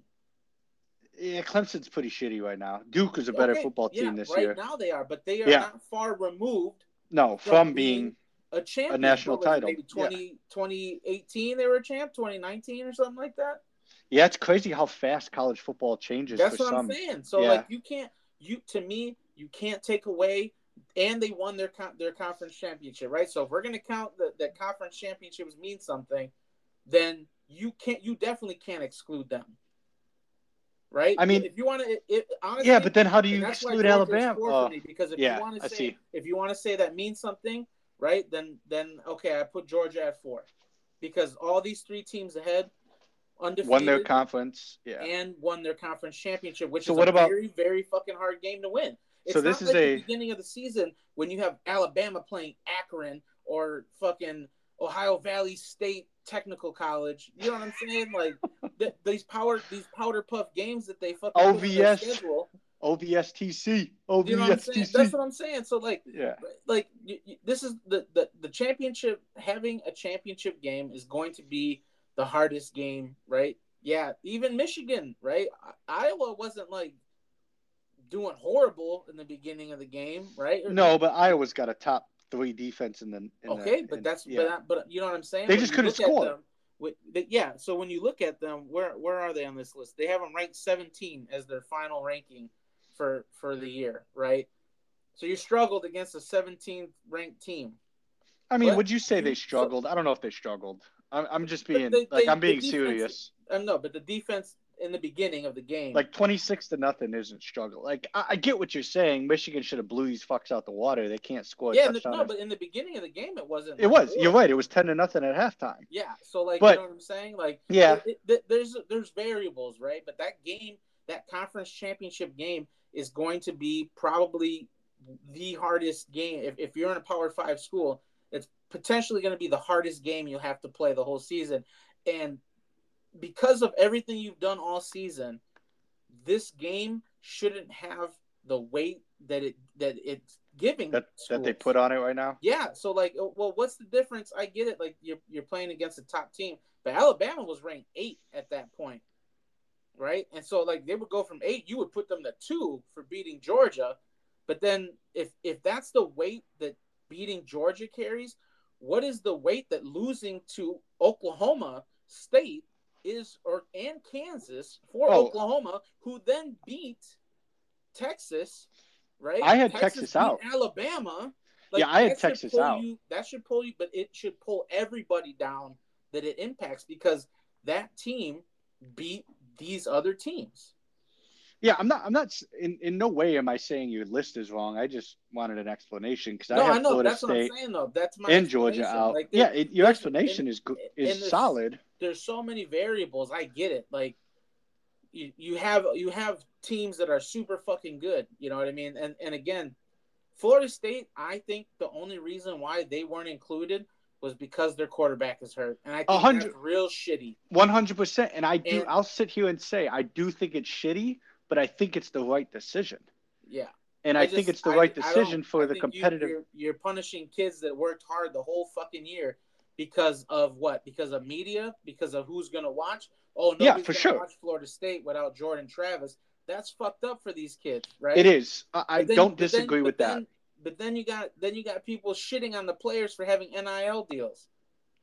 yeah, 1.18 1.42
Clemson's 1.42 1.88
pretty 1.90 2.08
shitty 2.10 2.42
right 2.42 2.58
now. 2.58 2.80
Duke 2.88 3.18
is 3.18 3.28
a 3.28 3.32
better 3.34 3.52
Okay, 3.52 3.62
football 3.62 3.90
team 3.90 4.04
yeah, 4.04 4.12
this 4.12 4.30
right 4.30 4.40
year. 4.40 4.54
now 4.54 4.76
they 4.76 4.90
are, 4.90 5.04
but 5.04 5.24
they 5.26 5.42
are 5.42 5.48
Yeah. 5.50 5.58
not 5.60 5.82
far 5.90 6.14
removed 6.16 6.84
No, 7.10 7.36
from 7.36 7.50
from 7.68 7.72
being 7.74 8.00
being 8.02 8.16
a 8.56 8.62
champion. 8.62 9.00
national 9.00 9.36
What 9.36 9.44
title. 9.44 9.68
Maybe 9.68 9.82
20, 9.82 10.38
2018 10.50 11.56
they 11.58 11.66
were 11.66 11.76
a 11.76 11.82
champ, 11.82 12.12
2019 12.14 12.86
or 12.86 12.92
something 12.92 13.16
like 13.16 13.36
that. 13.36 13.62
yeah, 14.10 14.26
it's 14.26 14.36
crazy 14.36 14.70
how 14.72 14.86
fast 14.86 15.32
college 15.32 15.60
football 15.60 15.96
changes 15.96 16.38
That's 16.38 16.58
what 16.58 16.68
some. 16.68 16.76
I'm 16.90 16.90
saying. 16.92 17.22
So 17.24 17.40
Yeah. 17.42 17.48
like 17.48 17.66
you 17.68 17.80
can't 17.80 18.10
you 18.38 18.60
to 18.68 18.80
me 18.80 19.16
you 19.34 19.48
can't 19.48 19.82
take 19.82 20.06
away 20.06 20.52
and 20.96 21.22
they 21.22 21.30
won 21.30 21.56
their 21.56 21.70
their 21.98 22.12
conference 22.12 22.54
championship, 22.56 23.10
right? 23.10 23.28
So 23.30 23.42
if 23.44 23.50
we're 23.50 23.62
gonna 23.62 23.78
count 23.78 24.16
that 24.18 24.38
that 24.38 24.58
conference 24.58 24.96
championships 24.96 25.56
mean 25.56 25.80
something, 25.80 26.30
then 26.86 27.26
you 27.48 27.72
can't 27.72 28.02
you 28.02 28.14
definitely 28.16 28.56
can't 28.56 28.82
exclude 28.82 29.28
them, 29.28 29.44
right? 30.90 31.16
I 31.18 31.24
mean- 31.26 31.44
if 31.44 31.56
you 31.56 31.64
want 31.64 31.82
to, 31.82 32.24
honestly, 32.42 32.68
Yeah, 32.70 32.78
but 32.80 32.94
then 32.94 33.06
how 33.06 33.20
do 33.20 33.28
you 33.28 33.46
exclude 33.46 33.86
Alabama? 33.86 34.68
me, 34.68 34.80
because 34.80 35.12
if 35.12 35.18
yeah, 35.18 35.36
you 35.36 35.40
want 35.42 35.60
to 35.62 35.68
say 35.68 35.96
if 36.12 36.26
you 36.26 36.36
want 36.36 36.50
to 36.50 36.54
say 36.54 36.76
that 36.76 36.94
means 36.94 37.20
something, 37.20 37.66
right? 37.98 38.30
Then 38.30 38.58
then 38.68 38.98
okay, 39.06 39.38
I 39.38 39.42
put 39.44 39.66
Georgia 39.66 40.04
at 40.04 40.22
four 40.22 40.44
because 41.00 41.34
all 41.36 41.60
these 41.60 41.82
three 41.82 42.02
teams 42.02 42.36
ahead 42.36 42.70
undefeated 43.40 43.70
won 43.70 43.84
their 43.84 44.02
conference. 44.02 44.78
Yeah. 44.84 45.02
and 45.02 45.34
won 45.40 45.62
their 45.62 45.74
conference 45.74 46.16
championship, 46.16 46.70
which 46.70 46.84
So 46.86 46.92
is 46.94 46.98
what 46.98 47.08
a 47.08 47.10
about- 47.10 47.28
very, 47.28 47.48
very 47.48 47.82
fucking 47.82 48.16
hard 48.16 48.40
game 48.40 48.62
to 48.62 48.68
win. 48.68 48.96
It's 49.24 49.34
So 49.34 49.40
this 49.40 49.60
is 49.60 49.68
like 49.68 49.76
a- 49.76 49.94
the 49.96 50.00
beginning 50.02 50.30
of 50.30 50.38
the 50.38 50.44
season 50.44 50.92
when 51.16 51.30
you 51.30 51.40
have 51.40 51.58
Alabama 51.66 52.22
playing 52.26 52.54
Akron 52.80 53.22
or 53.44 53.84
fucking 54.00 54.48
Ohio 54.80 55.18
Valley 55.18 55.56
State 55.56 56.08
Technical 56.26 56.72
College. 56.72 57.30
You 57.36 57.46
know 57.48 57.52
what 57.54 57.62
I'm 57.62 57.72
saying? 57.88 58.12
Like 58.12 58.34
th- 58.78 58.94
these 59.04 59.22
power 59.24 59.60
these 59.70 59.86
powder 59.94 60.22
puff 60.22 60.54
games 60.54 60.86
that 60.86 61.00
they 61.00 61.12
fucking 61.14 61.42
OVS. 61.42 62.00
schedule. 62.00 62.50
OVSTC. 62.86 63.66
You 64.26 64.36
know 64.36 64.48
what? 64.48 64.58
OVSTC. 64.58 64.92
That's 64.92 65.12
what 65.12 65.22
I'm 65.22 65.30
saying. 65.32 65.64
So 65.64 65.78
like 65.78 66.02
yeah. 66.06 66.34
like 66.66 66.88
you, 67.04 67.18
you- 67.24 67.36
this 67.44 67.62
is 67.62 67.74
the, 67.86 68.06
the 68.14 68.28
the 68.40 68.48
championship 68.48 69.22
having 69.36 69.80
a 69.86 69.90
championship 69.92 70.62
game 70.62 70.90
is 70.92 71.04
going 71.04 71.32
to 71.34 71.42
be 71.42 71.82
the 72.16 72.24
hardest 72.24 72.74
game 72.74 73.14
right 73.28 73.58
yeah 73.82 74.12
even 74.22 74.56
michigan 74.56 75.14
right 75.20 75.48
I- 75.62 76.06
iowa 76.06 76.32
wasn't 76.32 76.70
like 76.70 76.94
doing 78.08 78.34
horrible 78.38 79.04
in 79.10 79.16
the 79.18 79.24
beginning 79.24 79.72
of 79.72 79.78
the 79.78 79.86
game 79.86 80.26
right 80.38 80.62
No, 80.70 80.98
but 80.98 81.12
Iowa's 81.12 81.52
got 81.52 81.68
a 81.68 81.74
top 81.74 82.06
three 82.30 82.52
defense 82.54 83.02
in 83.02 83.10
the. 83.10 83.18
In 83.18 83.30
the- 83.44 83.50
okay 83.50 83.82
but 83.88 83.98
in- 83.98 84.02
that's 84.02 84.26
yeah. 84.26 84.58
but, 84.66 84.68
but 84.68 84.90
you 84.90 85.00
know 85.00 85.06
what 85.06 85.14
i'm 85.14 85.22
saying 85.22 85.48
They 85.48 85.54
When 85.54 85.60
just 85.60 85.74
couldn't 85.74 85.92
score. 85.92 86.24
them, 86.24 86.38
with, 86.78 86.94
the, 87.12 87.26
yeah 87.28 87.52
so 87.56 87.74
when 87.74 87.90
you 87.90 88.02
look 88.02 88.22
at 88.22 88.40
them 88.40 88.64
where 88.70 88.92
where 88.92 89.18
are 89.20 89.34
they 89.34 89.44
on 89.44 89.56
this 89.56 89.76
list 89.76 89.96
they 89.98 90.06
have 90.06 90.20
them 90.22 90.34
ranked 90.34 90.56
17 90.56 91.28
as 91.30 91.46
their 91.46 91.60
final 91.60 92.02
ranking 92.02 92.48
for 92.96 93.24
for 93.40 93.56
the 93.56 93.68
year 93.68 94.04
right 94.14 94.48
so 95.14 95.26
you 95.26 95.36
struggled 95.36 95.84
against 95.84 96.14
a 96.14 96.18
17th 96.18 96.88
ranked 97.08 97.42
team 97.42 97.72
I 98.48 98.58
mean, 98.58 98.68
But 98.68 98.76
would 98.76 98.90
you 98.90 99.00
say 99.00 99.20
they 99.20 99.34
struggled? 99.34 99.86
I 99.86 99.96
don't 99.96 100.04
know 100.04 100.12
if 100.12 100.20
they 100.20 100.30
struggled. 100.30 100.80
I'm, 101.10 101.26
I'm 101.32 101.46
just 101.48 101.66
being 101.66 101.90
they- 101.90 102.06
like 102.12 102.26
they- 102.26 102.28
I'm 102.28 102.38
being 102.38 102.60
defense- 102.60 102.70
serious. 102.70 103.32
Um, 103.50 103.64
no, 103.64 103.76
but 103.76 103.92
the 103.92 103.98
defense 103.98 104.54
in 104.80 104.92
the 104.92 104.98
beginning 105.00 105.46
of 105.46 105.56
the 105.56 105.62
game, 105.62 105.94
Like 105.94 106.12
26 106.12 106.68
to 106.68 106.76
nothing 106.76 107.12
isn't 107.12 107.42
struggle. 107.42 107.82
Like 107.82 108.06
I, 108.14 108.24
I 108.30 108.36
get 108.36 108.56
what 108.56 108.72
you're 108.72 108.84
saying. 108.84 109.26
Michigan 109.26 109.62
should 109.64 109.78
have 109.78 109.88
blew 109.88 110.06
these 110.06 110.24
fucks 110.24 110.52
out 110.52 110.64
the 110.64 110.70
water. 110.70 111.08
They 111.08 111.18
can't 111.18 111.44
score. 111.44 111.72
a 111.72 111.74
yeah, 111.74 111.90
the, 111.90 112.00
no, 112.04 112.24
but 112.24 112.38
in 112.38 112.48
the 112.48 112.54
beginning 112.56 112.96
of 112.96 113.02
the 113.02 113.08
game, 113.08 113.36
it 113.36 113.48
wasn't. 113.48 113.80
it 113.80 113.88
like 113.88 113.92
was. 114.02 114.10
war. 114.10 114.22
You're 114.22 114.32
right. 114.32 114.48
It 114.48 114.54
was 114.54 114.68
10 114.68 114.86
to 114.86 114.94
nothing 114.94 115.24
at 115.24 115.34
halftime. 115.34 115.80
Yeah, 115.90 116.04
so 116.22 116.44
like, 116.44 116.60
But- 116.60 116.76
you 116.76 116.76
know 116.76 116.82
what 116.82 116.92
I'm 116.92 117.00
saying? 117.00 117.36
Like, 117.36 117.60
Yeah. 117.68 117.98
it- 118.06 118.20
it- 118.28 118.44
there's 118.48 118.76
there's 118.88 119.10
variables, 119.10 119.80
right? 119.80 120.02
But 120.06 120.18
that 120.18 120.44
game, 120.44 120.76
that 121.08 121.26
conference 121.26 121.68
championship 121.68 122.36
game, 122.36 122.68
is 122.96 123.10
going 123.10 123.40
to 123.40 123.52
be 123.52 123.90
probably 123.96 124.68
the 125.32 125.54
hardest 125.54 126.10
game. 126.10 126.40
If 126.42 126.58
if 126.58 126.76
you're 126.76 126.90
in 126.90 126.96
a 126.96 127.00
Power 127.00 127.30
Five 127.30 127.60
school, 127.60 128.02
it's 128.32 128.48
potentially 128.70 129.22
going 129.22 129.34
to 129.34 129.38
be 129.38 129.48
the 129.48 129.56
hardest 129.56 130.02
game 130.02 130.26
you'll 130.26 130.40
have 130.40 130.60
to 130.62 130.68
play 130.68 130.92
the 130.94 131.04
whole 131.04 131.20
season, 131.20 131.64
and 132.06 132.38
because 133.20 133.62
of 133.62 133.72
everything 133.78 134.18
you've 134.18 134.40
done 134.40 134.58
all 134.58 134.80
season, 134.80 135.40
this 136.24 136.50
game 136.50 137.02
shouldn't 137.20 137.70
have 137.70 138.10
the 138.46 138.58
weight 138.58 139.02
that 139.28 139.42
it 139.42 139.56
that 139.76 139.96
it's 140.04 140.38
giving 140.56 140.90
That 140.90 141.06
that 141.28 141.42
they 141.42 141.52
put 141.52 141.76
on 141.76 141.92
it 141.92 141.96
right 141.96 142.16
now. 142.16 142.38
Yeah, 142.40 142.68
so 142.72 142.92
like, 142.92 143.14
uh, 143.20 143.26
well, 143.34 143.52
what's 143.54 143.76
the 143.76 143.84
difference? 143.84 144.32
I 144.36 144.46
get 144.46 144.68
it. 144.68 144.80
Like 144.80 144.96
you're 145.00 145.18
you're 145.28 145.42
playing 145.42 145.70
against 145.70 145.98
a 145.98 146.02
top 146.02 146.32
team, 146.32 146.56
but 146.84 146.94
Alabama 146.94 147.42
was 147.42 147.62
ranked 147.62 147.88
eight 147.96 148.18
at 148.32 148.50
that 148.50 148.72
point, 148.72 149.02
right? 149.96 150.26
And 150.32 150.44
so 150.44 150.62
like 150.62 150.86
they 150.86 150.94
would 150.94 151.08
go 151.08 151.22
from 151.22 151.40
eight, 151.42 151.68
you 151.68 151.78
would 151.78 151.92
put 151.92 152.08
them 152.08 152.22
to 152.24 152.34
two 152.40 152.82
for 152.94 153.02
beating 153.04 153.40
Georgia, 153.40 153.96
but 154.46 154.60
then 154.60 154.90
if 155.14 155.30
if 155.42 155.62
that's 155.62 155.90
the 155.90 156.04
weight 156.04 156.44
that 156.60 156.76
beating 157.08 157.44
Georgia 157.46 157.86
carries, 157.86 158.36
what 158.78 159.04
is 159.04 159.20
the 159.20 159.34
weight 159.34 159.68
that 159.70 159.84
losing 159.84 160.40
to 160.56 160.78
Oklahoma 161.00 161.84
State 162.06 162.64
is, 163.04 163.38
or 163.44 163.64
and 163.74 164.00
Kansas 164.10 164.80
for 164.92 165.08
Oh. 165.10 165.26
Oklahoma, 165.26 165.80
who 166.00 166.20
then 166.26 166.56
beat 166.66 167.04
Texas, 167.94 168.66
right? 169.20 169.42
I 169.42 169.56
had 169.56 169.72
Texas 169.72 170.12
beat 170.12 170.18
out. 170.18 170.40
Alabama. 170.52 171.32
Yeah, 171.74 171.88
I 171.88 172.02
had 172.02 172.18
Texas 172.18 172.56
out. 172.56 172.82
You, 172.82 172.98
that 173.10 173.26
should 173.26 173.44
pull 173.44 173.64
you, 173.64 173.72
but 173.78 173.90
it 173.92 174.10
should 174.12 174.40
pull 174.40 174.66
everybody 174.70 175.34
down 175.38 175.74
that 176.12 176.24
it 176.24 176.38
impacts 176.38 176.84
because 176.84 177.26
that 177.64 177.96
team 177.96 178.40
beat 178.94 179.24
these 179.58 179.86
other 179.86 180.14
teams. 180.14 180.72
Yeah, 181.62 181.74
I'm 181.78 181.88
not. 181.88 182.02
I'm 182.04 182.12
not. 182.12 182.32
In 182.60 182.78
in 182.82 182.98
no 182.98 183.08
way 183.08 183.38
am 183.38 183.48
I 183.48 183.56
saying 183.56 183.88
your 183.88 184.04
list 184.04 184.36
is 184.36 184.50
wrong. 184.50 184.76
I 184.76 184.86
just 184.86 185.16
wanted 185.32 185.56
an 185.58 185.68
explanation 185.68 186.34
because 186.34 186.50
I 186.50 186.62
have 186.62 186.76
I 186.76 186.78
know 186.80 186.90
Florida 186.90 187.08
that's 187.10 187.20
State 187.20 187.28
what 187.28 187.36
I'm 187.40 187.56
saying 187.56 187.72
though. 187.72 187.92
That's 187.94 188.18
my 188.18 188.28
and 188.30 188.48
Georgia 188.48 188.86
out. 188.86 189.14
Like, 189.14 189.28
yeah, 189.30 189.48
it, 189.48 189.70
your 189.72 189.86
explanation 189.86 190.40
and- 190.46 190.48
is 190.50 190.60
is 190.96 191.18
there's- 191.18 191.30
solid. 191.30 191.78
there's 191.98 192.22
so 192.22 192.42
many 192.42 192.64
variables. 192.66 193.30
I 193.32 193.44
get 193.44 193.72
it. 193.72 193.86
Like 193.90 194.16
you, 195.12 195.32
you 195.38 195.56
have 195.56 195.86
you 195.94 196.10
have 196.10 196.44
teams 196.62 196.98
that 196.98 197.08
are 197.08 197.20
super 197.20 197.56
fucking 197.56 198.00
good. 198.00 198.26
You 198.38 198.50
know 198.50 198.58
what 198.58 198.68
I 198.68 198.72
mean? 198.72 198.98
And 198.98 199.14
and 199.24 199.34
again, 199.34 199.74
Florida 200.36 200.68
State. 200.68 201.08
I 201.16 201.38
think 201.38 201.68
the 201.78 201.88
only 201.88 202.18
reason 202.18 202.60
why 202.60 202.84
they 202.84 203.04
weren't 203.04 203.28
included 203.28 203.86
was 204.20 204.34
because 204.34 204.76
their 204.76 204.86
quarterback 204.86 205.38
is 205.42 205.54
hurt, 205.54 205.78
and 205.84 205.94
I 205.94 205.98
think 205.98 206.08
100 206.10 206.42
that's 206.44 206.54
real 206.56 206.88
shitty. 206.88 207.36
One 207.48 207.68
hundred 207.68 207.96
percent. 207.96 208.32
And 208.34 208.44
I 208.46 208.56
do. 208.56 208.80
And- 208.80 208.88
I'll 208.88 209.02
sit 209.02 209.30
here 209.30 209.48
and 209.48 209.60
say 209.60 209.88
I 209.88 210.02
do 210.02 210.30
think 210.30 210.54
it's 210.54 210.68
shitty, 210.70 211.18
but 211.48 211.58
I 211.58 211.66
think 211.66 211.96
it's 211.96 212.10
the 212.10 212.24
right 212.24 212.50
decision. 212.50 212.98
Yeah, 213.48 213.68
And 214.04 214.18
I, 214.18 214.26
think 214.26 214.46
just- 214.46 214.48
it's 214.48 214.62
the 214.62 214.70
I- 214.70 214.76
right 214.76 214.92
I 214.98 215.00
decision 215.02 215.42
for 215.42 215.62
I 215.62 215.66
the 215.66 215.74
think 215.74 215.94
you- 215.94 216.02
competitive. 216.02 216.44
you're, 216.54 216.74
punishing 216.74 217.28
kids 217.28 217.60
that 217.60 217.76
worked 217.76 218.04
hard 218.08 218.32
the 218.32 218.42
whole 218.42 218.66
fucking 218.74 219.06
year 219.06 219.38
because 219.76 220.24
of 220.28 220.56
what? 220.56 220.84
Because 220.84 221.12
of 221.12 221.26
media? 221.26 221.74
Because 221.84 222.14
of 222.14 222.26
who's 222.26 222.48
gonna 222.48 222.72
watch? 222.72 223.08
Oh, 223.36 223.50
nobody's 223.52 223.66
Yeah, 223.66 223.74
for 223.76 223.92
gonna 223.92 223.98
sure. 223.98 224.18
watch 224.18 224.32
Florida 224.40 224.66
State 224.66 225.04
without 225.04 225.36
Jordan 225.36 225.68
Travis. 225.68 226.16
That's 226.48 226.70
fucked 226.70 227.04
up 227.04 227.22
for 227.22 227.32
these 227.32 227.56
kids, 227.62 227.86
right? 228.00 228.16
It 228.16 228.24
is. 228.26 228.64
I, 228.72 228.84
I 228.88 229.02
then- 229.04 229.16
don't 229.16 229.36
then- 229.36 229.48
disagree 229.48 229.80
but 229.80 229.84
with 229.86 229.98
that. 229.98 230.14
then- 230.14 230.26
But 230.62 230.78
then 230.78 230.96
you 230.96 231.04
got 231.04 231.30
then 231.40 231.54
you 231.54 231.62
got 231.62 231.84
people 231.84 232.12
shitting 232.12 232.54
on 232.54 232.66
the 232.66 232.74
players 232.74 233.14
for 233.14 233.24
having 233.24 233.50
NIL 233.50 234.06
deals. 234.10 234.48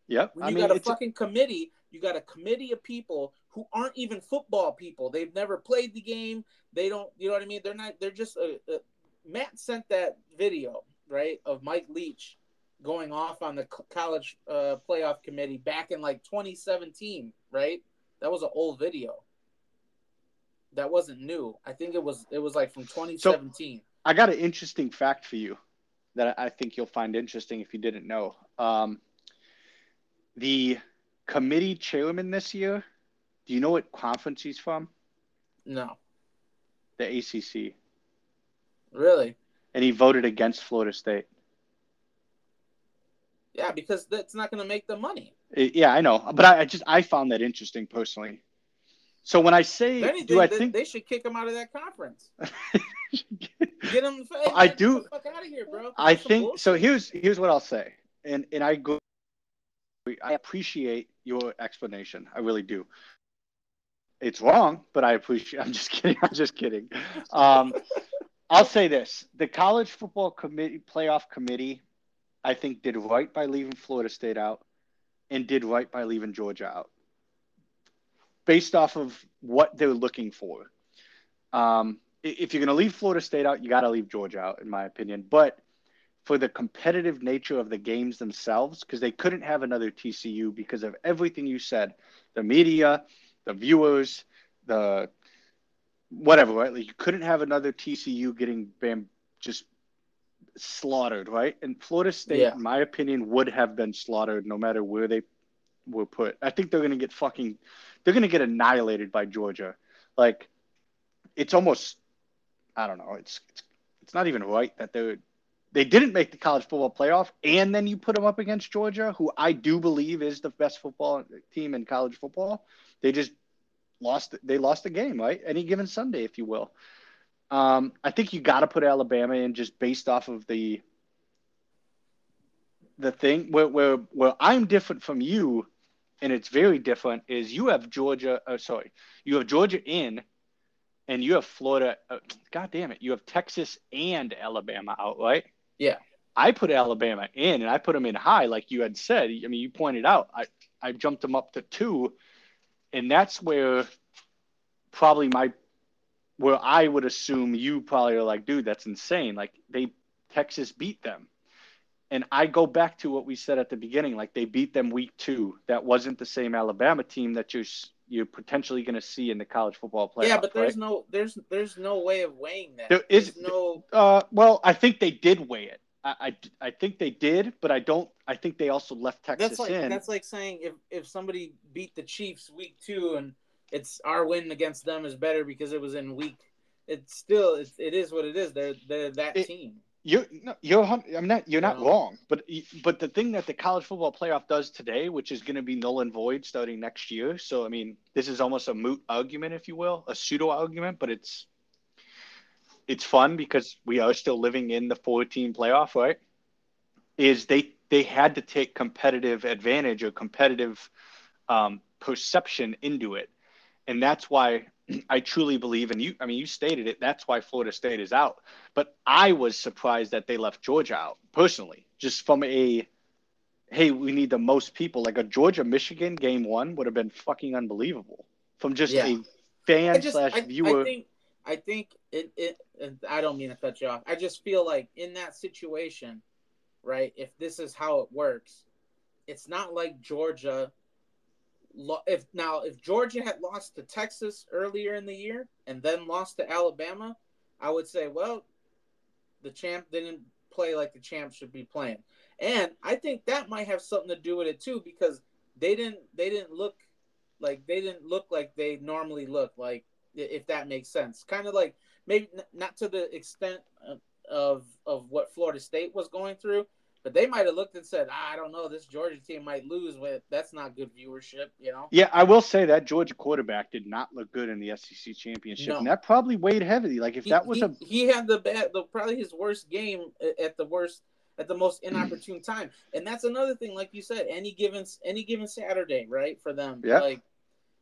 Yep. 0.08 0.32
When 0.36 0.46
I 0.46 0.50
you 0.50 0.56
mean, 0.56 0.68
got 0.68 0.76
a 0.76 0.80
fucking 0.80 1.14
committee, 1.14 1.72
you 1.92 2.02
got 2.02 2.16
a 2.16 2.22
committee 2.22 2.72
of 2.72 2.84
people 2.84 3.34
who 3.50 3.66
aren't 3.72 3.96
even 3.96 4.20
football 4.20 4.74
people. 4.74 5.10
They've 5.10 5.34
never 5.34 5.58
played 5.58 5.94
the 5.94 6.02
game. 6.02 6.44
They 6.74 6.90
don't, 6.90 7.10
you 7.18 7.28
know 7.28 7.34
what 7.34 7.44
I 7.44 7.46
mean? 7.46 7.62
They're 7.64 7.74
not. 7.74 7.94
They're 8.00 8.12
just. 8.12 8.36
A, 8.38 8.60
a, 8.68 8.80
Matt 9.26 9.58
sent 9.58 9.88
that 9.90 10.18
video 10.38 10.84
right 11.08 11.40
of 11.46 11.64
Mike 11.64 11.86
Leach 11.88 12.38
going 12.82 13.14
off 13.14 13.42
on 13.42 13.56
the 13.56 13.66
college 13.94 14.38
uh, 14.50 14.76
playoff 14.88 15.24
committee 15.24 15.58
back 15.58 15.92
in 15.92 16.02
like 16.02 16.24
2017, 16.24 17.32
right? 17.52 17.82
That 18.20 18.32
was 18.32 18.42
an 18.42 18.50
old 18.54 18.80
video. 18.80 19.24
That 20.76 20.92
wasn't 20.92 21.22
new. 21.22 21.56
I 21.66 21.72
think 21.72 21.96
it 21.96 22.04
was. 22.04 22.26
It 22.32 22.40
was 22.40 22.56
like 22.56 22.74
from 22.74 22.84
2017. 22.84 23.82
I 24.06 24.14
got 24.14 24.30
an 24.30 24.38
interesting 24.40 24.90
fact 24.90 25.26
for 25.26 25.36
you 25.38 25.58
that 26.16 26.38
I 26.38 26.50
think 26.50 26.78
you'll 26.78 26.86
find 26.86 27.16
interesting 27.16 27.62
if 27.62 27.74
you 27.74 27.80
didn't 27.80 28.06
know. 28.08 28.36
Um, 28.60 29.00
the 30.36 30.78
committee 31.28 31.76
chairman 31.76 32.30
this 32.32 32.54
year, 32.54 32.84
do 33.46 33.54
you 33.54 33.60
know 33.60 33.72
what 33.72 33.92
conference 33.92 34.42
he's 34.42 34.60
from? 34.60 34.90
no, 35.66 35.98
The 36.98 37.06
ACC. 37.20 37.74
really. 38.92 39.36
And 39.74 39.84
he 39.84 39.92
voted 39.92 40.26
against 40.26 40.64
Florida 40.64 40.94
State. 40.94 41.26
Yeah, 43.54 43.72
because 43.72 44.06
that's 44.08 44.36
not 44.36 44.52
going 44.52 44.62
to 44.62 44.68
make 44.68 44.86
the 44.88 44.98
money. 44.98 45.34
It- 45.52 45.76
yeah, 45.76 45.94
I 45.94 46.02
know, 46.02 46.20
but 46.34 46.44
I, 46.46 46.60
I 46.62 46.66
just 46.66 46.84
I 46.86 47.02
found 47.02 47.32
that 47.32 47.42
interesting 47.42 47.88
personally. 47.88 48.42
So 49.24 49.40
when 49.40 49.54
I 49.54 49.62
say, 49.62 50.04
anything, 50.04 50.26
do 50.26 50.42
I 50.42 50.48
they, 50.48 50.58
think 50.58 50.74
they 50.74 50.84
should 50.84 51.06
kick 51.08 51.26
him 51.26 51.36
out 51.38 51.48
of 51.48 51.54
that 51.54 51.72
conference. 51.72 52.30
Get 53.92 54.04
him. 54.04 54.26
Hey, 54.32 54.52
I 54.56 54.68
man, 54.68 54.76
do- 54.78 55.02
the 55.02 55.10
fuck 55.10 55.26
out 55.26 55.44
of 55.44 55.50
here, 55.50 55.66
bro. 55.70 55.92
I 55.98 56.16
think 56.16 56.44
bullshit. 56.46 56.60
so. 56.60 56.74
Here's 56.76 57.10
here's 57.10 57.40
what 57.40 57.50
I'll 57.50 57.60
say, 57.60 57.94
and 58.24 58.46
and 58.52 58.64
I 58.64 58.76
go. 58.76 59.00
I 60.24 60.34
appreciate 60.34 61.10
your 61.24 61.54
explanation. 61.60 62.28
I 62.36 62.40
really 62.40 62.62
do. 62.62 62.86
It's 64.22 64.42
wrong, 64.42 64.82
but 64.94 65.04
I 65.04 65.14
appreciate. 65.14 65.60
I'm 65.62 65.72
just 65.72 65.90
kidding. 65.92 66.18
I'm 66.22 66.34
just 66.34 66.56
kidding. 66.56 66.90
Um, 67.32 67.74
I'll 68.50 68.66
say 68.66 68.88
this: 68.88 69.26
the 69.36 69.48
college 69.48 69.90
football 69.90 70.32
committee 70.32 70.80
playoff 70.94 71.30
committee, 71.30 71.82
I 72.44 72.54
think, 72.54 72.82
did 72.82 72.96
right 72.98 73.32
by 73.34 73.46
leaving 73.46 73.74
Florida 73.74 74.10
State 74.10 74.38
out, 74.38 74.62
and 75.30 75.46
did 75.48 75.64
right 75.66 75.92
by 75.92 76.04
leaving 76.06 76.34
Georgia 76.34 76.68
out, 76.68 76.90
based 78.46 78.76
off 78.76 78.96
of 78.96 79.18
what 79.42 79.78
they're 79.78 79.94
looking 79.94 80.32
for. 80.32 80.72
Um, 81.52 82.00
if 82.24 82.54
you're 82.54 82.66
going 82.66 82.68
to 82.68 82.74
leave 82.74 82.96
Florida 82.96 83.22
State 83.22 83.46
out, 83.46 83.64
you 83.64 83.70
got 83.70 83.82
to 83.82 83.90
leave 83.90 84.08
Georgia 84.08 84.40
out, 84.40 84.62
in 84.62 84.70
my 84.70 84.86
opinion. 84.86 85.26
But 85.30 85.60
for 86.26 86.38
the 86.38 86.48
competitive 86.48 87.22
nature 87.22 87.60
of 87.60 87.70
the 87.70 87.78
games 87.78 88.18
themselves, 88.18 88.80
because 88.80 89.02
they 89.02 89.12
couldn't 89.12 89.42
have 89.42 89.62
another 89.62 89.92
TCU 89.92 90.56
because 90.56 90.84
of 90.84 90.96
everything 91.04 91.46
you 91.46 91.60
said 91.60 91.94
the 92.34 92.44
media, 92.44 93.04
the 93.46 93.54
viewers, 93.54 94.24
the 94.66 95.10
whatever, 96.10 96.54
right? 96.54 96.74
Like 96.74 96.88
you 96.88 96.94
couldn't 96.98 97.24
have 97.24 97.42
another 97.42 97.74
TCU 97.74 98.38
getting 98.38 98.70
bam, 98.80 99.10
just 99.40 99.66
slaughtered, 100.58 101.28
right? 101.28 101.58
And 101.62 101.82
Florida 101.84 102.12
State, 102.12 102.40
Yeah. 102.40 102.54
in 102.54 102.62
my 102.62 102.78
opinion, 102.80 103.30
would 103.30 103.50
have 103.50 103.76
been 103.76 103.94
slaughtered 103.94 104.46
no 104.46 104.58
matter 104.58 104.84
where 104.84 105.08
they 105.08 105.24
were 105.88 106.06
put. 106.06 106.38
I 106.42 106.52
think 106.52 106.72
they're 106.72 106.80
going 106.80 106.92
to 106.92 106.98
get 106.98 107.12
fucking, 107.12 107.58
they're 108.04 108.14
going 108.14 108.22
to 108.22 108.30
get 108.30 108.42
annihilated 108.42 109.12
by 109.12 109.26
Georgia. 109.26 109.76
Like, 110.18 110.48
it's 111.36 111.54
almost, 111.54 111.98
I 112.76 112.88
don't 112.88 112.98
know, 112.98 113.16
it's 113.20 113.42
it's, 113.50 113.64
it's 114.02 114.14
not 114.14 114.28
even 114.28 114.44
right 114.44 114.76
that 114.78 114.94
they're 114.94 115.18
they 115.74 115.86
didn't 115.86 116.14
make 116.14 116.32
the 116.32 116.38
college 116.38 116.64
football 116.64 116.94
playoff, 116.94 117.32
and 117.44 117.74
then 117.74 117.88
you 117.88 117.98
put 117.98 118.16
them 118.16 118.26
up 118.26 118.38
against 118.38 118.72
Georgia, 118.72 119.12
who 119.14 119.32
I 119.36 119.54
do 119.54 119.80
believe 119.80 120.22
is 120.22 120.40
the 120.40 120.52
best 120.52 120.80
football 120.80 121.24
team 121.52 121.74
in 121.74 121.86
college 121.86 122.18
football. 122.20 122.64
They 123.02 123.12
just 123.12 123.32
lost. 124.00 124.36
They 124.44 124.60
lost 124.60 124.84
the 124.84 124.92
game, 124.92 125.20
right? 125.20 125.42
Any 125.46 125.64
given 125.64 125.88
Sunday, 125.88 126.24
if 126.24 126.38
you 126.38 126.46
will. 126.46 126.72
Um, 127.50 127.94
I 128.04 128.12
think 128.12 128.34
you 128.34 128.40
got 128.40 128.62
to 128.62 128.68
put 128.68 128.84
Alabama 128.84 129.36
in 129.36 129.54
just 129.56 129.80
based 129.80 130.08
off 130.08 130.28
of 130.28 130.46
the 130.48 130.82
the 133.00 133.12
thing 133.12 133.52
where 133.52 133.68
where 133.68 133.98
where 134.12 134.34
I'm 134.40 134.68
different 134.68 135.04
from 135.04 135.22
you, 135.22 135.66
and 136.22 136.32
it's 136.32 136.50
very 136.50 136.80
different. 136.80 137.24
Is 137.28 137.52
you 137.52 137.68
have 137.68 137.90
Georgia? 137.90 138.42
Uh, 138.46 138.58
sorry, 138.58 138.92
you 139.26 139.36
have 139.36 139.48
Georgia 139.48 139.84
in, 139.84 140.22
and 141.08 141.24
you 141.24 141.36
have 141.36 141.46
Florida. 141.46 141.98
Uh, 142.10 142.20
God 142.52 142.70
damn 142.72 142.92
it, 142.92 143.00
you 143.02 143.12
have 143.12 143.26
Texas 143.26 143.78
and 143.92 144.34
Alabama 144.34 144.96
out, 144.98 145.18
right? 145.20 145.46
Yeah. 145.78 145.98
I 146.36 146.52
put 146.52 146.72
Alabama 146.72 147.28
in, 147.34 147.62
and 147.62 147.70
I 147.70 147.78
put 147.78 147.94
them 147.94 148.06
in 148.06 148.16
high, 148.16 148.46
like 148.46 148.72
you 148.72 148.82
had 148.82 148.98
said. 148.98 149.26
I 149.26 149.48
mean, 149.48 149.62
you 149.62 149.70
pointed 149.70 150.06
out. 150.06 150.30
I 150.34 150.46
I 150.82 150.92
jumped 150.92 151.22
them 151.22 151.36
up 151.36 151.54
to 151.54 151.62
two, 151.62 152.14
and 152.92 153.10
that's 153.10 153.42
where 153.42 153.86
probably 154.92 155.28
my 155.28 155.54
where 156.38 156.60
I 156.62 156.88
would 156.88 157.06
assume 157.06 157.54
you 157.54 157.82
probably 157.82 158.16
are 158.16 158.24
like, 158.24 158.46
dude, 158.46 158.66
that's 158.66 158.86
insane. 158.86 159.36
Like 159.36 159.52
they 159.70 159.94
Texas 160.34 160.72
beat 160.72 161.02
them. 161.04 161.28
And 162.12 162.26
I 162.32 162.46
go 162.46 162.68
back 162.68 163.00
to 163.00 163.10
what 163.10 163.26
we 163.26 163.36
said 163.36 163.58
at 163.58 163.70
the 163.70 163.78
beginning, 163.78 164.16
like 164.16 164.34
they 164.34 164.46
beat 164.46 164.74
them 164.74 164.90
week 164.90 165.12
two. 165.18 165.58
That 165.68 165.84
wasn't 165.84 166.20
the 166.20 166.26
same 166.26 166.54
Alabama 166.54 167.04
team 167.04 167.34
that 167.34 167.54
you're 167.54 167.64
you're 168.08 168.26
potentially 168.26 168.84
going 168.84 168.96
to 168.96 169.02
see 169.02 169.32
in 169.32 169.38
the 169.38 169.46
college 169.46 169.76
football 169.78 170.12
playoff. 170.16 170.28
yeah, 170.28 170.38
but 170.40 170.54
there's 170.54 170.74
right? 170.74 170.80
no 170.80 171.06
there's 171.10 171.38
there's 171.50 171.78
no 171.78 172.00
way 172.02 172.22
of 172.22 172.36
weighing 172.36 172.76
that. 172.78 172.90
There 172.90 173.04
is- 173.10 173.34
There's 173.34 173.48
no 173.48 173.84
Uh, 173.92 174.22
well, 174.32 174.60
I 174.64 174.74
think 174.74 175.00
they 175.00 175.12
did 175.12 175.48
weigh 175.48 175.66
it. 175.66 175.80
I, 176.06 176.16
I, 176.20 176.68
I 176.68 176.72
think 176.72 177.00
they 177.00 177.12
did, 177.12 177.54
but 177.62 177.72
I 177.72 177.80
don't. 177.80 178.10
I 178.28 178.36
think 178.36 178.58
they 178.58 178.68
also 178.70 178.94
left 178.94 179.24
Texas 179.24 179.50
that's 179.50 179.60
like 179.60 179.72
in. 179.72 179.90
that's 179.90 180.10
like 180.10 180.26
saying 180.26 180.60
if 180.62 180.74
if 180.92 181.08
somebody 181.08 181.54
beat 181.72 181.96
the 181.96 182.04
Chiefs 182.04 182.50
week 182.50 182.76
two 182.86 183.16
and 183.16 183.34
it's 183.72 184.02
our 184.04 184.26
win 184.26 184.52
against 184.52 184.86
them 184.86 185.06
is 185.06 185.16
better 185.16 185.46
because 185.46 185.72
it 185.72 185.80
was 185.80 185.96
in 185.96 186.16
week. 186.16 186.38
It's 186.88 187.16
still 187.18 187.56
it's, 187.56 187.72
it 187.80 187.94
is 187.94 188.12
what 188.12 188.26
it 188.26 188.36
is. 188.36 188.52
They're 188.52 188.76
they're 188.88 189.12
that 189.12 189.38
It- 189.38 189.48
team. 189.48 189.76
You're 190.04 190.26
no, 190.32 190.56
you're 190.62 190.84
I'm 190.84 191.28
not 191.28 191.48
you're 191.48 191.62
not 191.62 191.80
No. 191.80 191.86
wrong, 191.86 192.18
but 192.30 192.44
but 192.84 193.00
the 193.00 193.08
thing 193.08 193.32
that 193.34 193.46
the 193.48 193.54
college 193.54 193.86
football 193.86 194.12
playoff 194.14 194.48
does 194.48 194.70
today, 194.72 195.10
which 195.10 195.32
is 195.32 195.42
going 195.42 195.56
to 195.56 195.62
be 195.62 195.76
null 195.76 196.02
and 196.02 196.12
void 196.14 196.46
starting 196.46 196.80
next 196.80 197.12
year. 197.12 197.38
So 197.38 197.66
I 197.66 197.70
mean, 197.70 197.98
this 198.14 198.28
is 198.28 198.42
almost 198.42 198.68
a 198.68 198.74
moot 198.74 199.02
argument, 199.10 199.54
if 199.54 199.68
you 199.68 199.76
will, 199.76 200.04
a 200.08 200.16
pseudo 200.16 200.50
argument, 200.50 201.00
but 201.00 201.10
it's 201.10 201.48
it's 202.88 203.04
fun 203.04 203.38
because 203.38 203.78
we 203.86 204.00
are 204.00 204.14
still 204.14 204.40
living 204.40 204.72
in 204.72 204.88
the 204.88 204.96
14 204.96 205.54
playoff, 205.54 205.96
right? 205.96 206.18
Is 207.18 207.46
they 207.46 207.72
they 207.90 208.04
had 208.04 208.36
to 208.36 208.42
take 208.42 208.76
competitive 208.76 209.46
advantage 209.46 210.04
or 210.04 210.12
competitive 210.12 210.90
um, 211.50 211.82
perception 212.00 212.76
into 212.82 213.16
it, 213.16 213.30
and 213.88 214.02
that's 214.02 214.30
why 214.30 214.68
I 215.10 215.22
truly 215.22 215.58
believe, 215.58 215.92
and 215.92 216.02
you, 216.02 216.16
I 216.20 216.26
mean, 216.26 216.38
you 216.38 216.46
stated 216.46 216.88
it. 216.88 217.00
That's 217.00 217.28
why 217.28 217.42
Florida 217.42 217.72
State 217.72 218.00
is 218.00 218.12
out. 218.12 218.42
But 218.74 218.96
I 219.06 219.32
was 219.32 219.58
surprised 219.58 220.12
that 220.12 220.28
they 220.28 220.38
left 220.38 220.62
Georgia 220.62 220.96
out 220.96 221.18
personally, 221.32 221.86
just 221.98 222.26
from 222.26 222.44
a, 222.44 222.88
hey, 223.72 223.92
we 223.92 224.12
need 224.12 224.30
the 224.30 224.38
most 224.38 224.74
people. 224.74 225.04
Like 225.04 225.18
a 225.18 225.24
Georgia 225.24 225.64
Michigan 225.64 226.16
game 226.16 226.44
one 226.44 226.76
would 226.76 226.88
have 226.88 226.94
been 226.94 227.10
fucking 227.10 227.56
unbelievable 227.56 228.26
from 228.60 228.74
just 228.74 228.94
Yeah. 228.94 229.08
a 229.08 229.18
fan 229.66 230.02
just 230.02 230.16
slash 230.16 230.34
I, 230.34 230.42
viewer. 230.42 230.82
I 230.82 230.84
think 230.84 231.06
I 231.46 231.56
think 231.58 231.90
it, 232.12 232.32
it 232.38 232.58
and 232.82 232.98
I 233.08 233.22
don't 233.22 233.38
mean 233.38 233.50
to 233.50 233.56
cut 233.56 233.82
you 233.82 233.88
off. 233.88 234.04
I 234.08 234.16
just 234.16 234.44
feel 234.44 234.66
like 234.66 234.90
in 234.96 235.14
that 235.14 235.36
situation, 235.36 236.22
right? 236.84 237.14
If 237.16 237.36
this 237.38 237.60
is 237.60 237.74
how 237.74 238.00
it 238.00 238.10
works, 238.12 238.64
it's 239.28 239.48
not 239.48 239.74
like 239.74 240.00
Georgia. 240.02 240.72
If 242.06 242.26
now 242.34 242.62
if 242.62 242.82
Georgia 242.82 243.24
had 243.24 243.42
lost 243.42 243.76
to 243.76 243.84
Texas 243.84 244.46
earlier 244.52 244.94
in 244.96 245.06
the 245.06 245.16
year 245.16 245.48
and 245.68 245.82
then 245.82 246.08
lost 246.08 246.38
to 246.38 246.52
Alabama, 246.52 247.16
I 247.60 247.70
would 247.72 247.88
say, 247.88 248.08
well, 248.08 248.46
the 249.42 249.52
champ 249.52 249.88
didn't 249.92 250.20
play 250.52 250.76
like 250.76 250.94
the 250.94 251.00
champ 251.00 251.34
should 251.34 251.52
be 251.52 251.64
playing, 251.64 252.04
and 252.40 252.72
I 252.84 252.96
think 252.96 253.26
that 253.26 253.50
might 253.50 253.68
have 253.68 253.82
something 253.82 254.10
to 254.10 254.20
do 254.20 254.38
with 254.38 254.48
it 254.48 254.62
too 254.62 254.82
because 254.86 255.22
they 255.58 255.76
didn't 255.76 256.00
they 256.14 256.30
didn't 256.30 256.52
look 256.52 256.76
like 257.40 257.66
they 257.68 257.82
didn't 257.82 258.06
look 258.06 258.28
like 258.30 258.54
they 258.56 258.78
normally 258.78 259.26
look 259.26 259.54
like 259.58 259.86
if 260.16 260.46
that 260.46 260.68
makes 260.68 260.90
sense. 260.90 261.24
Kind 261.28 261.48
of 261.48 261.56
like 261.56 261.76
maybe 262.06 262.28
not 262.54 262.78
to 262.78 262.88
the 262.88 263.14
extent 263.16 263.62
of, 264.30 264.64
of 264.86 265.10
what 265.10 265.34
florida 265.34 265.60
state 265.60 265.94
was 265.94 266.08
going 266.08 266.36
through 266.36 266.66
But 267.04 267.14
they 267.14 267.28
might 267.28 267.46
have 267.46 267.56
looked 267.56 267.76
and 267.76 267.86
said, 267.86 268.08
ah, 268.10 268.32
I 268.32 268.38
don't 268.38 268.54
know, 268.54 268.70
this 268.70 268.86
Georgia 268.86 269.20
team 269.20 269.44
might 269.44 269.66
lose. 269.68 269.96
But 269.96 270.24
that's 270.30 270.54
not 270.54 270.76
good 270.76 270.90
viewership, 270.96 271.48
you 271.60 271.72
know. 271.74 271.88
Yeah, 271.92 272.10
I 272.14 272.24
will 272.24 272.42
say 272.42 272.64
that 272.66 272.86
Georgia 272.86 273.14
quarterback 273.14 273.72
did 273.72 273.86
not 273.86 274.14
look 274.14 274.32
good 274.32 274.48
in 274.48 274.60
the 274.60 274.76
SEC 274.78 275.14
championship, 275.16 275.68
No. 275.74 275.78
and 275.80 275.88
that 275.88 276.02
probably 276.04 276.38
weighed 276.38 276.64
heavily. 276.64 277.00
Like 277.00 277.18
if 277.18 277.26
He, 277.26 277.32
that 277.32 277.46
was 277.46 277.58
he, 277.58 277.64
a 277.66 277.70
he 277.82 278.08
had 278.08 278.26
the 278.28 278.40
bad, 278.40 278.70
the 278.74 278.84
probably 278.84 279.18
his 279.18 279.34
worst 279.34 279.70
game 279.70 280.12
at 280.42 280.56
the 280.56 280.66
worst 280.66 281.02
at 281.38 281.48
the 281.48 281.56
most 281.56 281.84
inopportune 281.84 282.42
time, 282.44 282.70
and 282.94 283.06
that's 283.06 283.26
another 283.26 283.56
thing. 283.56 283.76
Like 283.76 283.90
you 283.92 284.02
said, 284.02 284.28
any 284.30 284.52
given 284.52 284.86
any 285.04 285.24
given 285.24 285.48
Saturday, 285.48 286.06
right 286.10 286.40
for 286.42 286.54
them, 286.54 286.82
Yeah. 286.86 287.00
like 287.00 287.22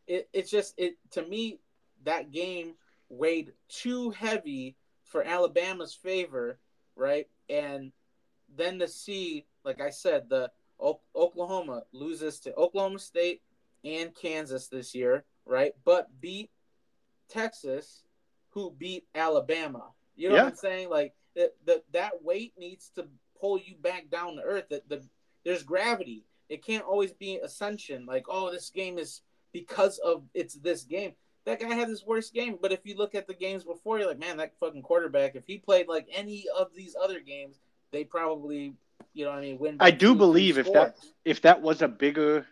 it, 0.08 0.30
it's 0.34 0.50
just 0.50 0.74
it 0.78 0.96
to 1.12 1.22
me 1.28 1.60
that 2.06 2.32
game 2.32 2.74
weighed 3.10 3.52
too 3.70 4.10
heavy 4.12 4.76
for 5.04 5.22
Alabama's 5.22 5.94
favor, 5.94 6.58
right? 6.96 7.28
And 7.50 7.92
then 8.56 8.80
to 8.80 8.88
see, 8.88 9.46
like 9.64 9.82
I 9.82 9.90
said, 9.90 10.30
the 10.30 10.52
O- 10.80 11.02
Oklahoma 11.16 11.84
loses 11.92 12.40
to 12.42 12.56
Oklahoma 12.56 13.00
State 13.00 13.42
and 13.84 14.14
Kansas 14.16 14.68
this 14.68 14.94
year, 14.96 15.24
right? 15.46 15.74
But 15.86 16.10
beat 16.20 16.50
Texas, 17.30 18.04
who 18.50 18.72
beat 18.78 19.06
Alabama. 19.16 19.92
You 20.16 20.30
know 20.30 20.36
Yeah. 20.36 20.44
what 20.44 20.50
I'm 20.54 20.58
saying? 20.58 20.90
Like 20.90 21.14
the, 21.36 21.52
the 21.66 21.84
that 21.94 22.24
weight 22.24 22.54
needs 22.58 22.90
to 22.96 23.08
pull 23.40 23.58
you 23.58 23.76
back 23.82 24.10
down 24.10 24.36
to 24.36 24.42
earth. 24.44 24.70
That 24.70 24.88
the 24.90 25.04
there's 25.46 25.64
gravity. 25.64 26.26
It 26.50 26.66
can't 26.66 26.84
always 26.84 27.14
be 27.14 27.38
ascension. 27.38 28.06
Like 28.06 28.26
oh, 28.28 28.52
this 28.52 28.70
game 28.70 28.98
is 28.98 29.22
because 29.54 29.98
of 30.00 30.24
it's 30.34 30.56
this 30.56 30.84
game. 30.84 31.14
That 31.46 31.60
guy 31.60 31.74
had 31.74 31.88
his 31.88 32.06
worst 32.06 32.34
game. 32.34 32.60
But 32.62 32.72
if 32.72 32.86
you 32.86 32.96
look 32.96 33.16
at 33.16 33.26
the 33.26 33.34
games 33.34 33.64
before, 33.64 33.98
you're 33.98 34.08
like, 34.08 34.20
man, 34.20 34.38
that 34.38 34.54
fucking 34.60 34.84
quarterback. 34.84 35.36
If 35.36 35.46
he 35.48 35.58
played 35.58 35.88
like 35.88 36.08
any 36.14 36.46
of 36.56 36.68
these 36.76 36.96
other 37.02 37.20
games, 37.20 37.60
they 37.92 38.04
probably, 38.04 38.74
you 39.14 39.26
know, 39.26 39.32
what 39.32 39.38
I 39.40 39.42
mean, 39.42 39.60
win. 39.60 39.78
I 39.80 39.92
do 39.92 40.16
believe 40.16 40.58
if 40.58 40.72
that- 40.74 40.98
if 41.26 41.42
that 41.42 41.62
was 41.62 41.82
a 41.82 41.88
bigger, 41.88 42.48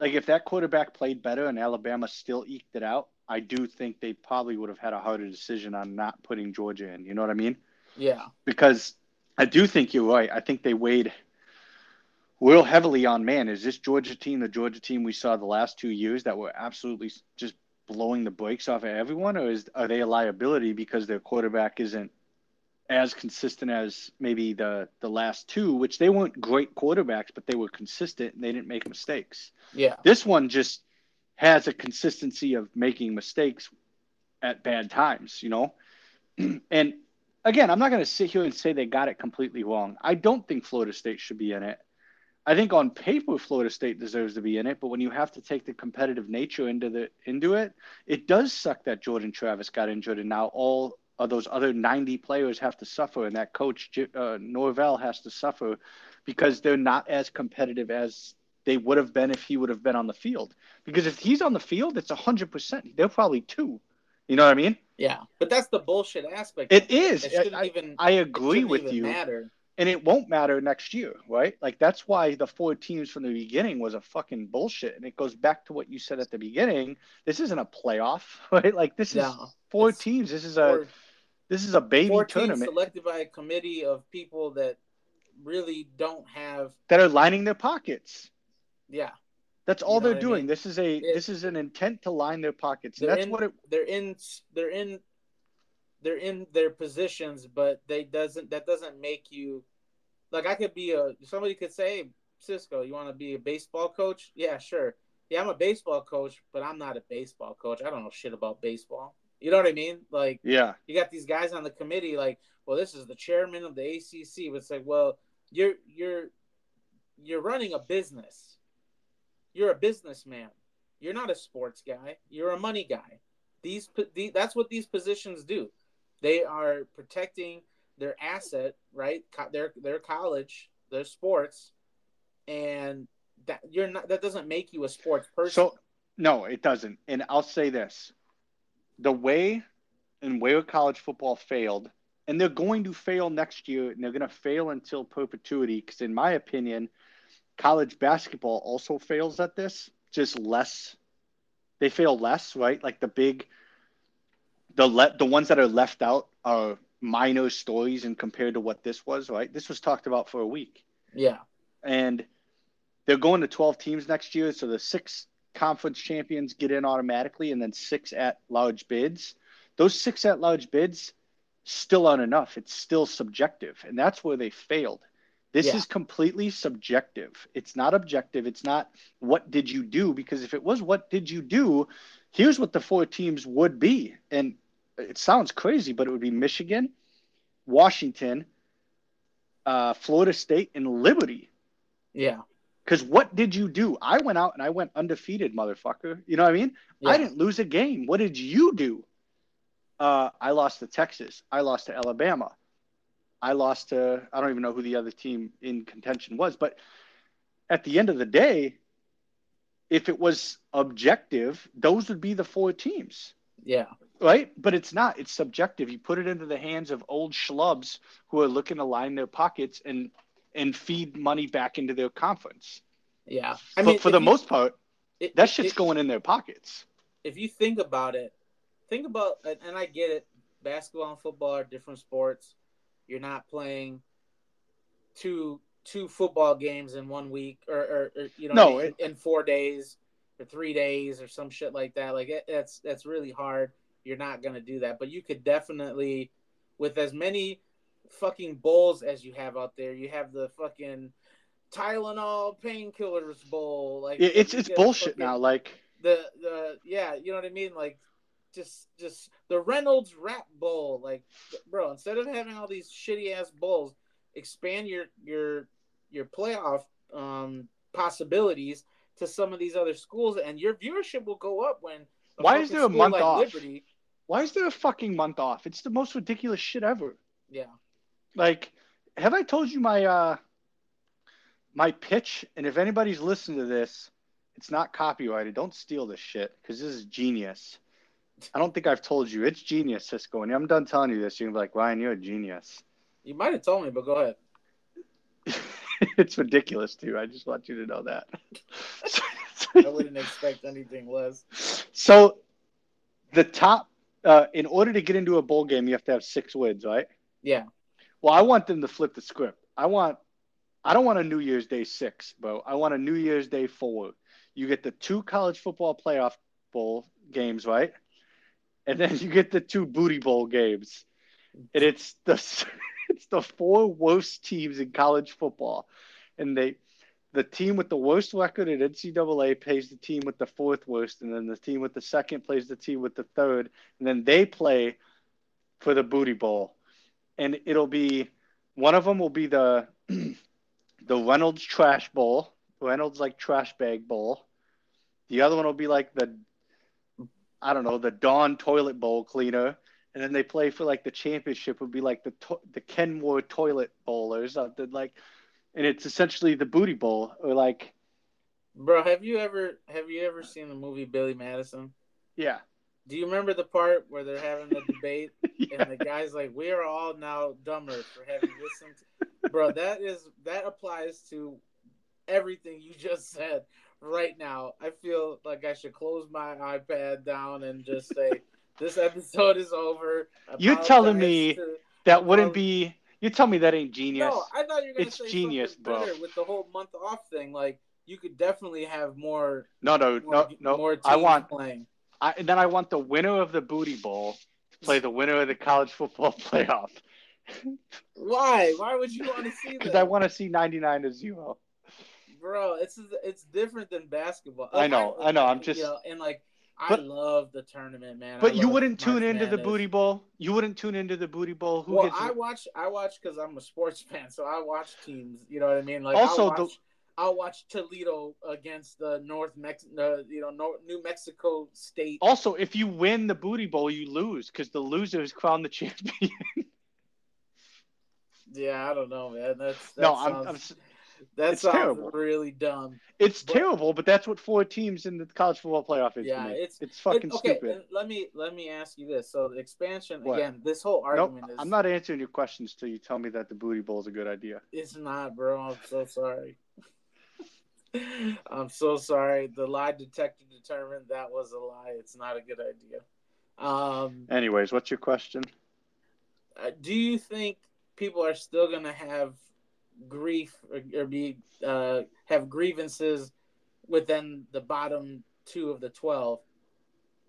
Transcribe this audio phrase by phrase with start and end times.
[0.00, 4.00] like if that quarterback played better and Alabama still eked it out, I do think
[4.00, 7.04] they probably would have had a harder decision on not putting Georgia in.
[7.06, 7.56] You know what I mean?
[7.96, 8.94] yeah, Because
[9.38, 10.30] I do think you're right.
[10.30, 11.12] I think they weighed
[12.40, 13.48] real heavily on man.
[13.48, 16.52] Is this Georgia team the Georgia team we saw the last two years that were
[16.54, 17.54] absolutely just
[17.86, 21.80] blowing the brakes off of everyone, or is are they a liability because their quarterback
[21.80, 22.10] isn't
[22.90, 27.54] as consistent as maybe the the last two, which they weren't great quarterbacks, but they
[27.56, 29.52] were consistent and they didn't make mistakes.
[29.72, 30.82] yeah, This one just
[31.36, 33.68] has a consistency of making mistakes
[34.42, 35.74] at bad times, you know?
[36.70, 36.94] and
[37.44, 39.96] again, I'm not going to sit here and say they got it completely wrong.
[40.02, 41.78] I don't think Florida State should be in it.
[42.46, 45.32] I think on paper Florida State deserves to be in it, but when you have
[45.32, 47.72] to take the competitive nature into the into it,
[48.06, 52.18] it does suck that Jordan Travis got injured and now all of those other 90
[52.18, 55.78] players have to suffer and that coach uh, Norvell has to suffer
[56.24, 58.34] because they're not as competitive as
[58.64, 60.54] they would have been if he would have been on the field.
[60.84, 62.96] Because if he's on the field, it's 100%.
[62.96, 63.80] They're probably two.
[64.28, 64.76] You know what I mean?
[64.96, 65.18] yeah.
[65.38, 66.72] But that's the bullshit aspect.
[66.72, 67.24] It is.
[67.24, 67.94] It shouldn't I, even.
[67.98, 69.02] I it agree shouldn't with even you.
[69.02, 69.50] Matter.
[69.76, 71.56] And it won't matter next year, right?
[71.60, 74.94] Like that's why the four teams from the beginning was a fucking bullshit.
[74.94, 76.96] And it goes back to what you said at the beginning.
[77.24, 78.72] This isn't a playoff, right?
[78.74, 80.30] Like this is No, four teams.
[80.30, 80.88] This is a Four,
[81.48, 84.78] this is a baby tournament selected by a committee of people that
[85.42, 86.72] really don't have.
[86.88, 88.30] that are lining their pockets.
[88.88, 89.10] Yeah,
[89.66, 90.40] That's all You know they're what I doing.
[90.40, 90.46] mean?
[90.46, 93.00] This is a It- this is an intent to line their pockets.
[93.00, 94.16] And that's in- what it they're in.
[94.52, 95.00] They're in.
[96.02, 98.50] They're in their positions, but they doesn't.
[98.50, 99.64] That doesn't make you.
[100.30, 101.12] Like I could be a.
[101.22, 104.30] Somebody could say, hey, Cisco, you want to be a baseball coach?
[104.34, 104.96] Yeah, sure.
[105.30, 107.80] Yeah, I'm a baseball coach, but I'm not a baseball coach.
[107.82, 109.16] I don't know shit about baseball.
[109.44, 109.98] You know what I mean?
[110.10, 110.72] Like yeah.
[110.86, 113.96] you got these guys on the committee like well this is the chairman of the
[113.96, 115.18] ACC but it's like well
[115.50, 116.30] you're you're
[117.22, 118.56] you're running a business.
[119.52, 120.48] You're a businessman.
[120.98, 122.16] You're not a sports guy.
[122.30, 123.20] You're a money guy.
[123.62, 125.70] These, po- the that's what these positions do.
[126.22, 127.60] They are protecting
[127.98, 129.24] their asset right?
[129.52, 131.72] Their their college their sports
[132.48, 133.08] and
[133.46, 135.52] that you're not that doesn't make you a sports person.
[135.52, 135.74] So
[136.16, 136.98] no, it doesn't.
[137.08, 138.10] And I'll say this:
[138.98, 139.62] the way
[140.22, 141.90] and where college football failed,
[142.26, 145.80] and they're going to fail next year, and they're going to fail until perpetuity.
[145.80, 146.88] Because in my opinion,
[147.58, 150.96] college basketball also fails at this, just less.
[151.80, 152.82] They fail less, right?
[152.82, 153.46] Like the big,
[154.74, 158.82] the le- the ones that are left out are minor stories, and compared to what
[158.82, 159.52] this was, right?
[159.52, 160.84] This was talked about for a week
[161.14, 161.38] yeah
[161.82, 162.24] and
[163.06, 167.52] they're going to 12 teams next year so the six conference champions get in automatically
[167.52, 169.34] and then six at large bids
[169.76, 171.12] those six at large bids
[171.64, 172.56] still aren't enough.
[172.58, 175.00] It's still subjective and that's where they failed.
[175.52, 175.76] This Yeah.
[175.76, 177.48] is completely subjective.
[177.54, 178.46] It's not objective.
[178.46, 178.90] It's not
[179.20, 180.12] what did you do?
[180.12, 181.88] Because if it was what did you do?
[182.32, 184.14] Here's what the four teams would be.
[184.30, 184.54] And
[184.98, 186.88] it sounds crazy but it would be michigan
[187.66, 188.44] washington
[189.66, 191.50] uh, florida state and liberty.
[192.12, 192.42] Yeah
[192.84, 193.96] because what did you do?
[194.00, 196.22] I went out and I went undefeated, motherfucker.
[196.26, 196.72] You know what I mean?
[197.04, 198.06] I didn't lose a game.
[198.06, 199.04] What did you do?
[199.98, 201.42] Uh, I lost to Texas.
[201.50, 202.52] I lost to Alabama.
[203.40, 206.56] I lost to, I don't even know who the other team in contention was.
[206.56, 206.78] But
[207.68, 208.76] at the end of the day,
[209.90, 213.86] if it was objective, those would be the four teams yeah
[214.20, 214.52] right?
[214.56, 215.18] But it's not.
[215.18, 215.90] It's subjective.
[215.90, 219.26] You put it into the hands of old schlubs who are looking to line their
[219.26, 220.10] pockets and
[220.54, 222.80] and feed money back into their conference.
[223.26, 224.74] yeah i but mean for the you- most part,
[225.20, 226.84] it- that shit's it- going in their pockets.
[227.24, 228.32] if you think about it,
[228.88, 230.26] think about and I get it.
[230.62, 232.54] Basketball and football are different sports.
[233.06, 234.02] You're not playing
[235.14, 239.00] two two football games in one week, or, or, or you know, No, in, it-
[239.00, 239.96] in four days
[240.40, 242.14] or three days or some shit like that.
[242.14, 243.72] Like it, that's that's really hard.
[244.04, 246.30] You're not gonna do that, but you could definitely,
[246.78, 247.60] with as many
[248.10, 251.12] fucking bowls as you have out there, you have the fucking
[251.72, 254.00] Tylenol painkillers bowl.
[254.02, 255.36] Like It- it's it's bullshit fucking- now.
[255.36, 257.74] Like the the yeah, you know what I mean?
[257.74, 257.98] Like
[258.54, 261.00] just just the Reynolds Wrap Bowl.
[261.02, 261.22] Like,
[261.70, 263.94] bro, instead of having all these shitty ass bowls,
[264.34, 265.68] expand your your
[266.10, 268.84] your playoff um possibilities
[269.16, 272.06] to some of these other schools, and your viewership will go up when.
[272.36, 273.40] Why is there a month like off?
[273.40, 273.84] Liberty,
[274.26, 275.66] why is there a fucking month off?
[275.66, 277.16] It's the most ridiculous shit ever.
[277.48, 277.66] yeah,
[278.34, 278.72] Like,
[279.16, 280.36] have I told you my uh
[281.74, 282.44] my pitch?
[282.56, 284.10] And if anybody's listening to this,
[284.56, 285.54] it's not copyrighted.
[285.54, 287.78] Don't steal this shit because this is genius.
[288.52, 289.44] I don't think I've told you.
[289.44, 290.42] It's genius, Cisco.
[290.42, 291.38] And I'm done telling you this.
[291.38, 292.82] You're gonna be like, Ryan, you're a genius.
[293.22, 294.36] you might have told me, but go ahead.
[296.18, 297.18] it's ridiculous too.
[297.18, 298.26] I just want you to know that.
[299.76, 301.44] I wouldn't expect anything less.
[301.92, 302.38] So,
[303.32, 303.88] the top,
[304.24, 306.84] uh, in order to get into a bowl game, you have to have six wins,
[306.84, 307.06] right?
[307.42, 307.64] Yeah,
[308.24, 309.62] Well, I want them to flip the script.
[309.76, 310.16] I want,
[310.82, 312.62] I don't want a New Year's Day six, bro.
[312.64, 314.12] I want a New Year's Day four.
[314.54, 316.32] You get the two college football playoff
[316.72, 317.92] bowl games, right?
[318.86, 321.04] And then you get the two booty bowl games,
[321.74, 322.32] and it's the
[323.10, 325.86] it's the four worst teams in college football,
[326.38, 326.76] and they
[327.34, 331.20] the team with the worst record at NCAA plays the team with the fourth worst,
[331.20, 333.68] and then the team with the second plays the team with the third,
[333.98, 334.96] and then they play
[335.80, 336.74] for the booty bowl,
[337.38, 338.30] and it'll be
[338.74, 340.36] one of them will be the the
[341.08, 344.46] Reynolds Trash Bowl, Reynolds like trash bag bowl.
[345.28, 346.36] The other one will be like the
[347.62, 349.78] I don't know the Dawn Toilet Bowl cleaner,
[350.14, 353.42] and then they play for like the championship would be like the to- the Kenmore
[353.42, 355.12] Toilet Bowl or uh, something like,
[355.74, 357.92] and it's essentially the booty bowl or like
[358.76, 359.02] bro.
[359.02, 361.94] Have you ever have you ever seen the movie Billy Madison?
[362.36, 362.58] yeah
[363.06, 366.52] Do you remember the part where they're having the debate yeah and the guy's like,
[366.54, 368.96] "We are all now dumber for having listened."
[369.42, 369.50] To...
[369.50, 371.56] Bro, that is that applies to
[372.28, 373.62] everything you just said
[374.00, 374.72] right now.
[374.80, 378.42] I feel like I should close my iPad down and just say,
[378.78, 380.28] "This episode is over."
[380.58, 382.96] You're telling me to- that wouldn't be.
[383.20, 384.34] You tell me that ain't genius.
[384.34, 386.00] No, I thought you were gonna It's say genius, something bro.
[386.00, 387.52] better with the whole month off thing.
[387.52, 389.66] Like, you could definitely have more.
[389.80, 390.76] No, no, more no, no.
[390.76, 391.48] More I want.
[391.48, 391.86] playing.
[392.24, 394.38] I, and then I want the winner of the booty bowl
[394.72, 396.90] to play the winner of the college football playoff
[398.14, 398.72] Why?
[398.78, 399.94] Why would you want to see because?
[399.94, 401.58] I want to see ninety nine to zero.
[402.40, 406.18] bro it's it's different than basketball I know, I know, I'm just you know, and
[406.18, 406.40] like
[406.78, 410.24] i love the tournament man But you wouldn't tune into the booty bowl.
[410.38, 411.82] You wouldn't tune into the booty bowl.
[411.82, 414.96] Who well gets i watch i watch because i'm a sports fan so i watch
[415.04, 416.80] teams you know what i mean like Also, watch,
[417.16, 422.18] I'll watch Toledo against the North Mex, uh, you know, Nor- New Mexico State.
[422.20, 425.68] Also, if you win the booty bowl, you lose because the loser is crowned the
[425.68, 426.30] champion.
[428.52, 429.56] Yeah, I don't know, man.
[429.58, 430.54] That's that no, sounds, I'm, I'm.
[430.54, 430.74] s-
[431.36, 432.10] that sounds terrible.
[432.12, 433.00] really dumb.
[433.18, 436.26] It's But- terrible, but that's what four teams in the college football playoff is.
[436.26, 437.84] Yeah, it's- it's fucking It- okay, stupid.
[437.90, 439.30] let me let me ask you this.
[439.32, 440.38] So the expansion What?
[440.38, 443.30] again, this whole Nope, argument is I'm not answering your questions till you tell me
[443.30, 444.60] that the booty bowl is a good idea.
[444.70, 445.60] It's not, bro.
[445.60, 446.56] I'm so sorry.
[448.50, 449.46] I'm so sorry.
[449.46, 451.92] The lie detector determined that was a lie.
[451.98, 453.00] It's not a good idea.
[453.58, 455.42] Um, Anyways, what's your question?
[456.62, 457.56] uh, do you think
[457.96, 459.34] people are still gonna have
[460.08, 463.32] grief or, or be uh, have grievances
[463.86, 466.40] within the bottom two of the twelve?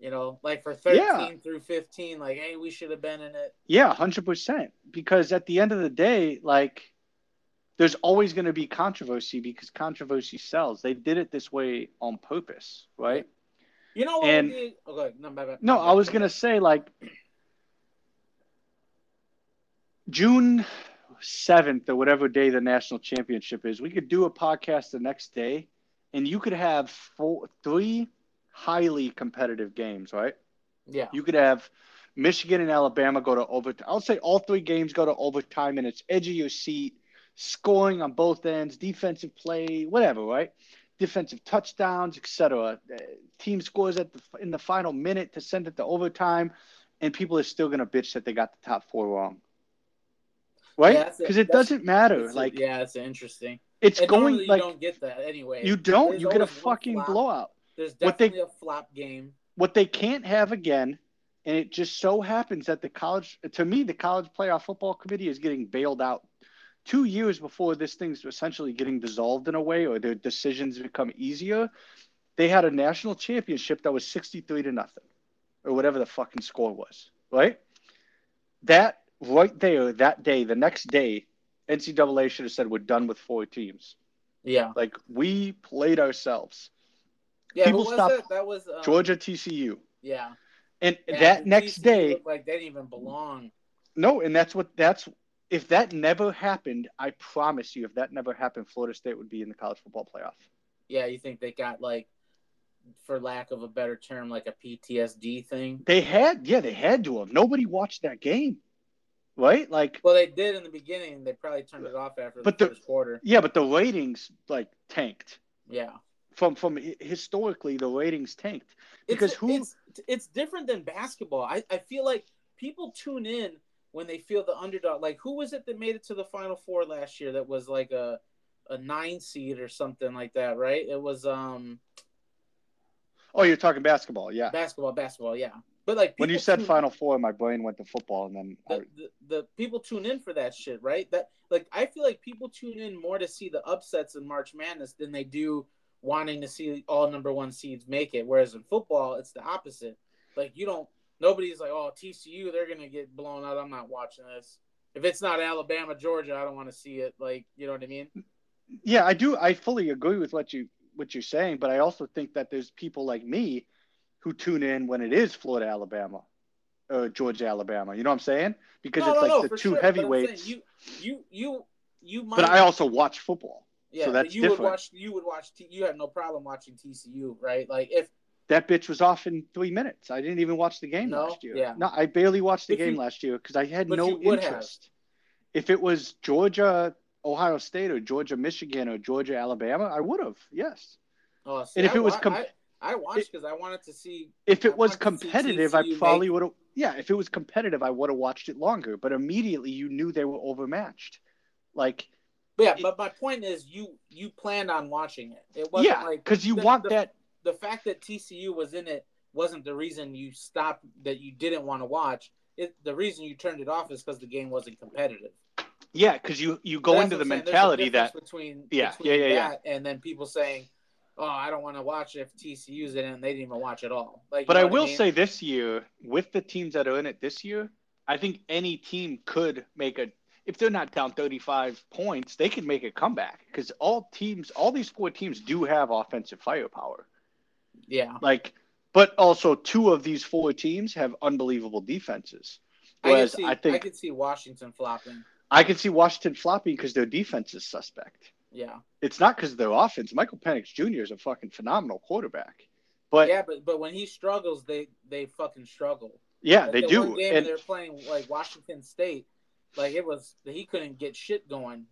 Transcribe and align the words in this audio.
You 0.00 0.10
know, 0.10 0.38
like 0.42 0.62
for 0.62 0.74
thirteen 0.74 0.98
Yeah. 1.00 1.30
through 1.42 1.60
fifteen, 1.60 2.18
like, 2.18 2.36
hey, 2.38 2.56
we 2.56 2.70
should 2.70 2.90
have 2.90 3.00
been 3.00 3.20
in 3.20 3.34
it. 3.34 3.54
Yeah, 3.66 3.94
hundred 3.94 4.26
percent. 4.26 4.72
Because 4.90 5.32
at 5.32 5.46
the 5.46 5.60
end 5.60 5.72
of 5.72 5.78
the 5.78 5.88
day, 5.90 6.38
like, 6.42 6.92
there's 7.78 7.94
always 7.96 8.32
going 8.32 8.46
to 8.46 8.52
be 8.52 8.66
controversy 8.66 9.40
because 9.40 9.70
controversy 9.70 10.38
sells. 10.38 10.82
They 10.82 10.94
did 10.94 11.18
it 11.18 11.30
this 11.30 11.52
way 11.52 11.88
on 12.00 12.18
purpose, 12.18 12.86
right? 12.96 13.26
You 13.94 14.04
know 14.04 14.18
what? 14.18 14.30
And- 14.30 14.52
okay, 14.52 14.74
oh, 14.86 15.10
no, 15.18 15.30
my 15.30 15.44
bad. 15.44 15.58
No, 15.62 15.78
I 15.78 15.92
was 15.92 16.10
gonna 16.10 16.28
say 16.28 16.60
like 16.60 16.86
June 20.10 20.64
seventh 21.20 21.88
or 21.88 21.96
whatever 21.96 22.28
day 22.28 22.50
the 22.50 22.60
national 22.60 23.00
championship 23.00 23.64
is. 23.64 23.80
We 23.80 23.90
could 23.90 24.08
do 24.08 24.24
a 24.24 24.30
podcast 24.30 24.90
the 24.90 25.00
next 25.00 25.34
day, 25.34 25.68
and 26.12 26.28
you 26.28 26.38
could 26.38 26.52
have 26.52 26.90
four, 27.16 27.48
three 27.64 28.08
highly 28.50 29.10
competitive 29.10 29.74
games, 29.74 30.12
right? 30.12 30.34
Yeah. 30.86 31.08
You 31.12 31.22
could 31.22 31.34
have 31.34 31.68
Michigan 32.14 32.60
and 32.60 32.70
Alabama 32.70 33.20
go 33.20 33.34
to 33.34 33.46
overtime. 33.46 33.86
I'll 33.88 34.00
say 34.00 34.18
all 34.18 34.38
three 34.38 34.60
games 34.60 34.92
go 34.92 35.04
to 35.06 35.14
overtime, 35.14 35.78
and 35.78 35.86
it's 35.86 36.02
edge 36.08 36.28
of 36.28 36.34
your 36.34 36.48
seat, 36.48 36.94
scoring 37.36 38.02
on 38.02 38.12
both 38.12 38.44
ends, 38.46 38.76
defensive 38.76 39.34
play, 39.36 39.84
whatever, 39.84 40.22
right? 40.22 40.52
Defensive 40.98 41.44
touchdowns, 41.44 42.16
etc. 42.16 42.80
Uh, 42.92 42.96
Team 43.38 43.60
scores 43.60 43.98
at 43.98 44.12
the 44.12 44.20
in 44.40 44.50
the 44.50 44.58
final 44.58 44.92
minute 44.92 45.32
to 45.34 45.40
send 45.40 45.66
it 45.68 45.76
to 45.76 45.84
overtime, 45.84 46.50
and 47.02 47.12
people 47.14 47.38
are 47.38 47.42
still 47.44 47.68
gonna 47.68 47.86
bitch 47.86 48.14
that 48.14 48.24
they 48.24 48.32
got 48.32 48.52
the 48.52 48.58
top 48.66 48.82
four 48.90 49.06
wrong, 49.06 49.36
right? 50.78 51.12
Because 51.18 51.36
it 51.36 51.48
doesn't 51.48 51.84
matter. 51.84 52.24
It's 52.24 52.32
a- 52.32 52.36
like 52.36 52.58
yeah, 52.58 52.80
it's 52.80 52.96
interesting. 52.96 53.60
it's 53.82 54.00
And 54.00 54.08
going 54.08 54.22
normally 54.22 54.46
like 54.46 54.62
you 54.62 54.68
don't 54.68 54.80
get 54.80 55.00
that 55.02 55.20
anyway. 55.20 55.66
you 55.66 55.76
don't. 55.76 56.10
There's 56.12 56.22
You 56.22 56.30
get 56.30 56.40
a 56.40 56.46
fucking 56.46 56.94
flop. 56.94 57.06
blowout. 57.06 57.50
There's 57.76 57.94
what 58.00 58.16
they- 58.18 58.28
definitely 58.30 58.50
a 58.50 58.58
flop 58.58 58.94
game. 58.94 59.34
what 59.56 59.74
they 59.74 59.84
can't 59.84 60.24
have 60.26 60.52
again, 60.52 60.98
and 61.44 61.56
it 61.56 61.70
just 61.72 61.98
so 61.98 62.22
happens 62.22 62.66
that 62.66 62.80
the 62.80 62.88
college, 62.88 63.38
to 63.52 63.64
me, 63.66 63.82
the 63.82 63.92
college 63.92 64.28
playoff 64.38 64.62
football 64.62 64.94
committee 64.94 65.28
is 65.28 65.38
getting 65.38 65.66
bailed 65.66 66.00
out 66.00 66.26
two 66.86 67.04
years 67.04 67.38
before 67.38 67.74
this 67.74 67.94
thing's 67.94 68.24
essentially 68.24 68.72
getting 68.72 69.00
dissolved 69.00 69.48
in 69.48 69.54
a 69.54 69.60
way, 69.60 69.86
or 69.86 69.98
their 69.98 70.14
decisions 70.14 70.78
become 70.78 71.12
easier, 71.16 71.68
they 72.36 72.48
had 72.48 72.64
a 72.64 72.70
national 72.70 73.14
championship 73.14 73.82
that 73.82 73.92
was 73.92 74.06
63 74.06 74.62
to 74.62 74.72
nothing, 74.72 75.04
or 75.64 75.72
whatever 75.72 75.98
the 75.98 76.06
fucking 76.06 76.42
score 76.42 76.72
was, 76.72 77.10
right? 77.30 77.58
That 78.62 79.00
right 79.20 79.58
there, 79.58 79.92
that 79.94 80.22
day, 80.22 80.44
the 80.44 80.54
next 80.54 80.84
day, 80.84 81.26
NCAA 81.68 82.30
should 82.30 82.44
have 82.44 82.52
said 82.52 82.70
we're 82.70 82.78
done 82.78 83.06
with 83.06 83.18
four 83.18 83.44
teams. 83.44 83.96
Yeah. 84.44 84.72
Like 84.76 84.94
we 85.08 85.52
played 85.52 85.98
ourselves. 85.98 86.70
Yeah. 87.54 87.64
People 87.64 87.84
who 87.84 87.96
was 87.96 88.12
it? 88.12 88.24
That 88.30 88.46
was 88.46 88.66
um, 88.68 88.82
Georgia 88.84 89.16
TCU. 89.16 89.78
Yeah. 90.02 90.30
And 90.80 90.96
Yeah, 91.08 91.20
that 91.20 91.46
next 91.46 91.80
TCU 91.80 91.82
day, 91.82 92.22
like 92.24 92.46
they 92.46 92.52
didn't 92.52 92.68
even 92.68 92.86
belong. 92.86 93.50
no, 93.96 94.20
and 94.20 94.36
that's 94.36 94.54
what 94.54 94.76
that's 94.76 95.08
if 95.50 95.68
that 95.68 95.92
never 95.92 96.32
happened, 96.32 96.88
I 96.98 97.10
promise 97.10 97.76
you, 97.76 97.84
if 97.84 97.94
that 97.94 98.12
never 98.12 98.32
happened, 98.32 98.68
Florida 98.68 98.94
State 98.94 99.16
would 99.16 99.28
be 99.30 99.42
in 99.42 99.48
the 99.48 99.54
college 99.54 99.78
football 99.82 100.08
playoff. 100.12 100.32
Yeah, 100.88 101.06
you 101.06 101.18
think 101.18 101.40
they 101.40 101.52
got 101.52 101.80
like, 101.80 102.08
for 103.04 103.18
lack 103.18 103.50
of 103.50 103.62
a 103.62 103.68
better 103.68 103.96
term, 103.96 104.28
like 104.28 104.46
a 104.46 104.52
PTSD 104.64 105.46
thing? 105.46 105.82
They 105.86 106.00
had, 106.00 106.46
yeah, 106.46 106.60
they 106.60 106.72
had 106.72 107.04
to 107.04 107.18
have. 107.20 107.32
Nobody 107.32 107.66
watched 107.66 108.02
that 108.02 108.20
game, 108.20 108.58
right? 109.36 109.68
Like, 109.70 110.00
Well, 110.04 110.14
they 110.14 110.26
did 110.26 110.54
in 110.54 110.62
the 110.62 110.68
beginning. 110.70 111.24
They 111.24 111.32
probably 111.32 111.62
turned 111.64 111.86
it 111.86 111.94
off 111.96 112.18
after 112.18 112.42
But 112.42 112.58
the 112.58 112.66
the- 112.66 112.70
first 112.70 112.84
quarter. 112.86 113.20
yeah, 113.24 113.40
but 113.40 113.54
the 113.54 113.64
ratings 113.64 114.30
like 114.48 114.68
tanked 114.88 115.40
Yeah. 115.68 115.92
from 116.36 116.54
from 116.54 116.78
historically 117.00 117.76
the 117.76 117.88
ratings 117.88 118.34
tanked 118.36 118.74
because 119.08 119.32
it's, 119.32 119.40
who 119.40 119.50
it's 119.50 119.76
it's 120.06 120.26
different 120.28 120.66
than 120.68 120.82
basketball. 120.82 121.42
I, 121.42 121.64
I 121.70 121.78
feel 121.78 122.04
like 122.04 122.26
people 122.56 122.92
tune 122.92 123.26
in 123.26 123.56
when 123.96 124.06
they 124.06 124.18
feel 124.18 124.44
the 124.44 124.54
underdog. 124.54 125.00
Like 125.00 125.18
who 125.22 125.36
was 125.36 125.54
it 125.54 125.64
that 125.64 125.78
made 125.78 125.96
it 125.96 126.04
to 126.08 126.14
the 126.14 126.24
final 126.24 126.54
four 126.54 126.84
last 126.84 127.18
year 127.18 127.32
that 127.32 127.48
was 127.48 127.66
like 127.66 127.92
a 127.92 128.20
a 128.68 128.76
nine 128.76 129.20
seed 129.20 129.58
or 129.58 129.68
something 129.68 130.12
like 130.12 130.34
that, 130.34 130.58
right? 130.58 130.86
It 130.86 131.00
was 131.00 131.24
um 131.24 131.80
oh 133.34 133.42
you're 133.42 133.56
talking 133.56 133.82
basketball, 133.82 134.30
yeah. 134.30 134.50
basketball, 134.50 134.92
basketball, 134.92 135.34
yeah. 135.34 135.54
But 135.86 135.96
like 135.96 136.14
When 136.18 136.28
you 136.28 136.38
said 136.38 136.56
tune- 136.58 136.66
Final 136.66 136.90
Four, 136.90 137.18
my 137.18 137.32
brain 137.32 137.62
went 137.62 137.78
to 137.78 137.84
football, 137.84 138.26
and 138.26 138.36
then 138.36 138.56
I, 138.68 138.78
the, 138.78 138.86
the, 138.96 139.10
the 139.28 139.46
people 139.56 139.80
tune 139.80 140.04
in 140.04 140.20
for 140.20 140.34
that 140.34 140.52
shit, 140.52 140.82
right? 140.82 141.10
That 141.10 141.30
like 141.50 141.66
I 141.72 141.86
feel 141.86 142.02
like 142.02 142.20
people 142.20 142.50
tune 142.50 142.78
in 142.78 143.00
more 143.00 143.18
to 143.18 143.26
see 143.26 143.48
the 143.48 143.62
upsets 143.64 144.14
in 144.14 144.28
March 144.28 144.52
Madness 144.54 144.92
than 144.92 145.10
they 145.10 145.24
do 145.24 145.64
wanting 146.02 146.42
to 146.42 146.48
see 146.48 146.84
all 146.86 147.10
number 147.10 147.32
one 147.32 147.50
seeds 147.50 147.86
make 147.88 148.12
it. 148.12 148.26
Whereas 148.26 148.54
in 148.54 148.62
football, 148.62 149.14
it's 149.14 149.32
the 149.32 149.42
opposite. 149.42 149.96
Like 150.36 150.52
you 150.54 150.66
don't 150.66 150.88
nobody's 151.20 151.60
like, 151.60 151.70
oh 151.70 151.90
TCU, 151.96 152.52
they're 152.52 152.68
gonna 152.68 152.88
get 152.88 153.14
blown 153.14 153.44
out. 153.44 153.58
I'm 153.58 153.70
not 153.70 153.88
watching 153.88 154.24
this. 154.34 154.58
If 154.94 155.04
it's 155.04 155.20
not 155.20 155.40
Alabama, 155.40 155.94
Georgia, 155.94 156.36
I 156.36 156.44
don't 156.44 156.56
want 156.56 156.68
to 156.68 156.74
see 156.74 156.96
it. 156.96 157.14
Like 157.18 157.46
you 157.56 157.66
know 157.66 157.72
what 157.72 157.82
I 157.82 157.86
mean? 157.86 158.08
yeah, 158.82 159.04
I 159.04 159.14
do. 159.14 159.36
I 159.36 159.54
fully 159.54 159.90
agree 159.90 160.18
with 160.18 160.32
what 160.32 160.52
you 160.52 160.68
what 160.94 161.14
you're 161.14 161.22
saying, 161.22 161.58
but 161.58 161.70
I 161.70 161.78
also 161.78 162.06
think 162.06 162.34
that 162.34 162.50
there's 162.50 162.70
people 162.70 163.04
like 163.04 163.24
me 163.24 163.66
who 164.20 164.32
tune 164.32 164.62
in 164.62 164.86
when 164.86 165.02
it 165.02 165.12
is 165.12 165.34
Florida, 165.34 165.66
Alabama, 165.66 166.22
or 166.90 167.08
Georgia, 167.08 167.46
Alabama. 167.46 167.94
You 167.94 168.02
know 168.02 168.10
what 168.10 168.14
I'm 168.14 168.20
saying? 168.20 168.54
Because 168.82 169.02
no, 169.02 169.12
it's 169.12 169.16
no, 169.16 169.22
like 169.22 169.30
no, 169.30 169.42
the 169.42 169.48
two 169.50 169.56
sure. 169.56 169.72
Saying 169.72 169.82
heavyweights. 169.82 170.46
You 170.46 170.62
you 171.00 171.24
you 171.30 171.64
you 172.00 172.22
might. 172.24 172.36
But 172.36 172.50
I 172.50 172.60
also 172.60 172.86
watch 172.86 173.20
football. 173.20 173.66
yeah, 173.92 174.06
so 174.06 174.12
that's 174.12 174.34
you 174.34 174.48
would 174.50 174.58
watch. 174.58 174.90
You 174.92 175.12
would 175.14 175.24
watch. 175.24 175.52
T- 175.54 175.68
you 175.70 175.84
have 175.84 175.96
no 175.96 176.06
problem 176.06 176.44
watching 176.44 176.74
TCU, 176.74 177.36
right? 177.40 177.68
Like 177.68 177.88
if 177.92 178.08
That 178.48 178.68
bitch 178.68 178.88
was 178.88 179.00
off 179.00 179.26
in 179.26 179.44
three 179.54 179.70
minutes. 179.72 180.10
I 180.10 180.20
didn't 180.20 180.38
even 180.38 180.56
watch 180.56 180.80
the 180.80 180.86
game 180.86 181.10
No? 181.10 181.24
last 181.26 181.42
year. 181.42 181.56
Yeah. 181.56 181.74
No, 181.76 181.90
I 181.92 182.06
barely 182.06 182.40
watched 182.40 182.68
the 182.68 182.74
But 182.76 182.84
game 182.84 182.92
you- 182.94 183.00
last 183.00 183.22
year 183.22 183.38
because 183.38 183.56
I 183.56 183.64
had 183.66 183.88
no 183.88 184.06
would 184.16 184.40
have. 184.42 184.52
interest. 184.52 184.90
If 185.52 185.68
it 185.70 185.80
was 185.80 186.12
Georgia, 186.22 186.94
Ohio 187.24 187.58
State, 187.58 187.90
or 187.90 187.98
Georgia, 187.98 188.36
Michigan, 188.36 188.88
or 188.88 188.98
Georgia, 188.98 189.36
Alabama, 189.36 189.84
I 189.84 190.00
would 190.00 190.20
have. 190.20 190.36
Yes. 190.52 190.96
oh, 191.44 191.64
see, 191.64 191.80
And 191.80 191.86
if 191.86 191.92
I 191.92 191.96
it 191.96 192.00
was 192.02 192.16
com- 192.16 192.34
I, 192.34 192.46
I 192.80 192.94
watched 192.94 193.32
because 193.32 193.44
I 193.44 193.52
wanted 193.54 193.82
to 193.84 193.92
see. 193.92 194.30
If 194.46 194.64
I 194.64 194.68
it 194.68 194.76
was 194.76 194.92
to 194.92 194.96
see 194.96 195.00
competitive, 195.00 195.74
I 195.74 195.82
probably 195.98 196.28
make- 196.28 196.34
would 196.34 196.42
have. 196.42 196.52
Yeah, 196.74 196.94
if 196.96 197.10
it 197.10 197.14
was 197.14 197.28
competitive, 197.28 197.82
I 197.82 197.90
would 197.90 198.10
have 198.10 198.18
watched 198.18 198.48
it 198.48 198.58
longer. 198.58 198.96
But 198.96 199.12
immediately, 199.12 199.70
you 199.70 199.88
knew 199.88 200.12
they 200.12 200.24
were 200.26 200.38
overmatched. 200.40 201.18
Like, 201.74 202.06
But 202.56 202.62
yeah, 202.64 202.74
it- 202.76 202.82
but 202.82 202.96
my 202.98 203.08
point 203.08 203.42
is, 203.44 203.66
you 203.66 203.98
you 204.10 204.30
planned 204.30 204.70
on 204.70 204.88
watching 204.90 205.32
it. 205.32 205.44
It 205.54 205.72
wasn't 205.72 205.88
yeah, 205.96 206.02
like 206.04 206.22
because 206.22 206.46
you 206.46 206.54
the- 206.54 206.62
want 206.62 206.84
the- 206.84 206.90
that. 206.90 207.14
The 207.46 207.54
fact 207.54 207.84
that 207.84 208.00
TCU 208.00 208.54
was 208.54 208.74
in 208.74 208.88
it 208.88 209.06
wasn't 209.32 209.64
the 209.64 209.74
reason 209.74 210.14
you 210.14 210.32
stopped 210.32 210.84
that 211.04 211.20
you 211.20 211.30
didn't 211.32 211.62
want 211.64 211.80
to 211.80 211.86
watch. 211.86 212.32
It 212.56 212.74
the 212.82 212.94
reason 212.94 213.24
you 213.24 213.36
turned 213.36 213.60
it 213.60 213.68
off 213.68 213.90
is 213.92 214.02
because 214.02 214.18
the 214.18 214.26
game 214.26 214.50
wasn't 214.50 214.80
competitive. 214.80 215.30
Yeah, 215.92 216.14
because 216.14 216.40
you 216.40 216.58
you 216.64 216.80
go 216.80 217.00
into 217.00 217.16
the 217.16 217.24
saying. 217.24 217.44
Mentality 217.44 217.88
that 217.90 218.12
between 218.12 218.64
Yeah, 218.70 218.90
between 218.90 219.20
yeah, 219.20 219.26
yeah, 219.26 219.34
yeah. 219.34 219.72
and 219.72 219.86
then 219.86 220.00
people 220.00 220.26
saying, 220.26 220.66
"Oh, 221.16 221.24
I 221.24 221.50
don't 221.50 221.62
want 221.62 221.76
to 221.76 221.82
watch 221.82 222.16
if 222.16 222.34
TCU's 222.36 222.96
in 222.96 223.04
it," 223.04 223.12
and 223.14 223.22
they 223.22 223.32
didn't 223.32 223.46
even 223.48 223.60
watch 223.60 223.84
at 223.84 223.92
all. 223.92 224.24
Like, 224.32 224.46
But 224.48 224.56
I 224.56 224.64
will 224.64 224.86
mean? 224.86 224.96
say 224.96 225.10
this 225.12 225.40
year, 225.40 225.86
with 226.04 226.32
the 226.32 226.40
teams 226.42 226.74
that 226.74 226.88
are 226.88 226.98
in 226.98 227.06
it 227.06 227.20
this 227.20 227.44
year, 227.44 227.70
I 228.08 228.16
think 228.16 228.40
any 228.48 228.76
team 228.76 229.20
could 229.24 229.64
make 229.76 229.98
a. 230.00 230.10
If 230.44 230.58
they're 230.58 230.70
not 230.70 230.92
down 230.92 231.12
35 231.12 231.82
points, 231.90 232.36
they 232.36 232.48
can 232.48 232.66
make 232.66 232.84
a 232.84 232.90
comeback 232.90 233.46
because 233.46 233.70
all 233.78 234.08
teams, 234.12 234.50
all 234.52 234.72
these 234.72 234.88
four 234.88 235.10
teams 235.10 235.40
do 235.40 235.64
have 235.64 235.90
offensive 235.90 236.40
firepower. 236.40 237.06
Yeah, 237.86 238.16
Like, 238.20 238.54
but 238.92 239.14
also 239.16 239.54
two 239.54 239.92
of 239.92 240.02
these 240.02 240.24
four 240.24 240.52
teams 240.52 240.94
have 240.94 241.14
unbelievable 241.22 241.80
defenses. 241.80 242.60
I 243.02 243.12
could 243.12 243.30
see. 243.30 243.44
I 243.44 243.50
I, 243.50 243.78
could 243.78 243.96
see 243.96 244.10
Washington 244.10 244.72
flopping. 244.72 245.24
I 245.50 245.62
can 245.64 245.76
see 245.76 245.88
Washington 245.88 246.34
flopping 246.34 246.74
because 246.74 246.92
their 246.92 247.06
defense 247.06 247.54
is 247.54 247.66
suspect. 247.66 248.32
Yeah, 248.50 248.78
It's 249.02 249.20
not 249.20 249.36
because 249.36 249.52
of 249.52 249.58
their 249.58 249.70
offense. 249.70 250.14
Michael 250.14 250.38
Penix 250.38 250.66
Jr. 250.72 251.02
is 251.02 251.10
a 251.10 251.18
fucking 251.18 251.50
phenomenal 251.50 251.98
quarterback. 251.98 252.62
But 253.10 253.28
yeah, 253.28 253.42
but 253.46 253.64
but 253.64 253.78
when 253.78 253.92
he 253.92 254.06
struggles, 254.06 254.64
they 254.64 254.88
they 255.08 255.26
fucking 255.26 255.66
struggle. 255.66 256.18
Yeah, 256.42 256.70
they 256.70 256.80
the 256.80 256.86
do. 256.86 257.20
And 257.20 257.44
they're 257.46 257.58
playing 257.58 258.02
like 258.08 258.30
Washington 258.30 258.82
State, 258.82 259.26
like 259.76 259.94
it 259.94 260.04
was 260.06 260.34
he 260.44 260.64
couldn't 260.64 260.98
get 260.98 261.14
shit 261.16 261.48
going. 261.48 261.86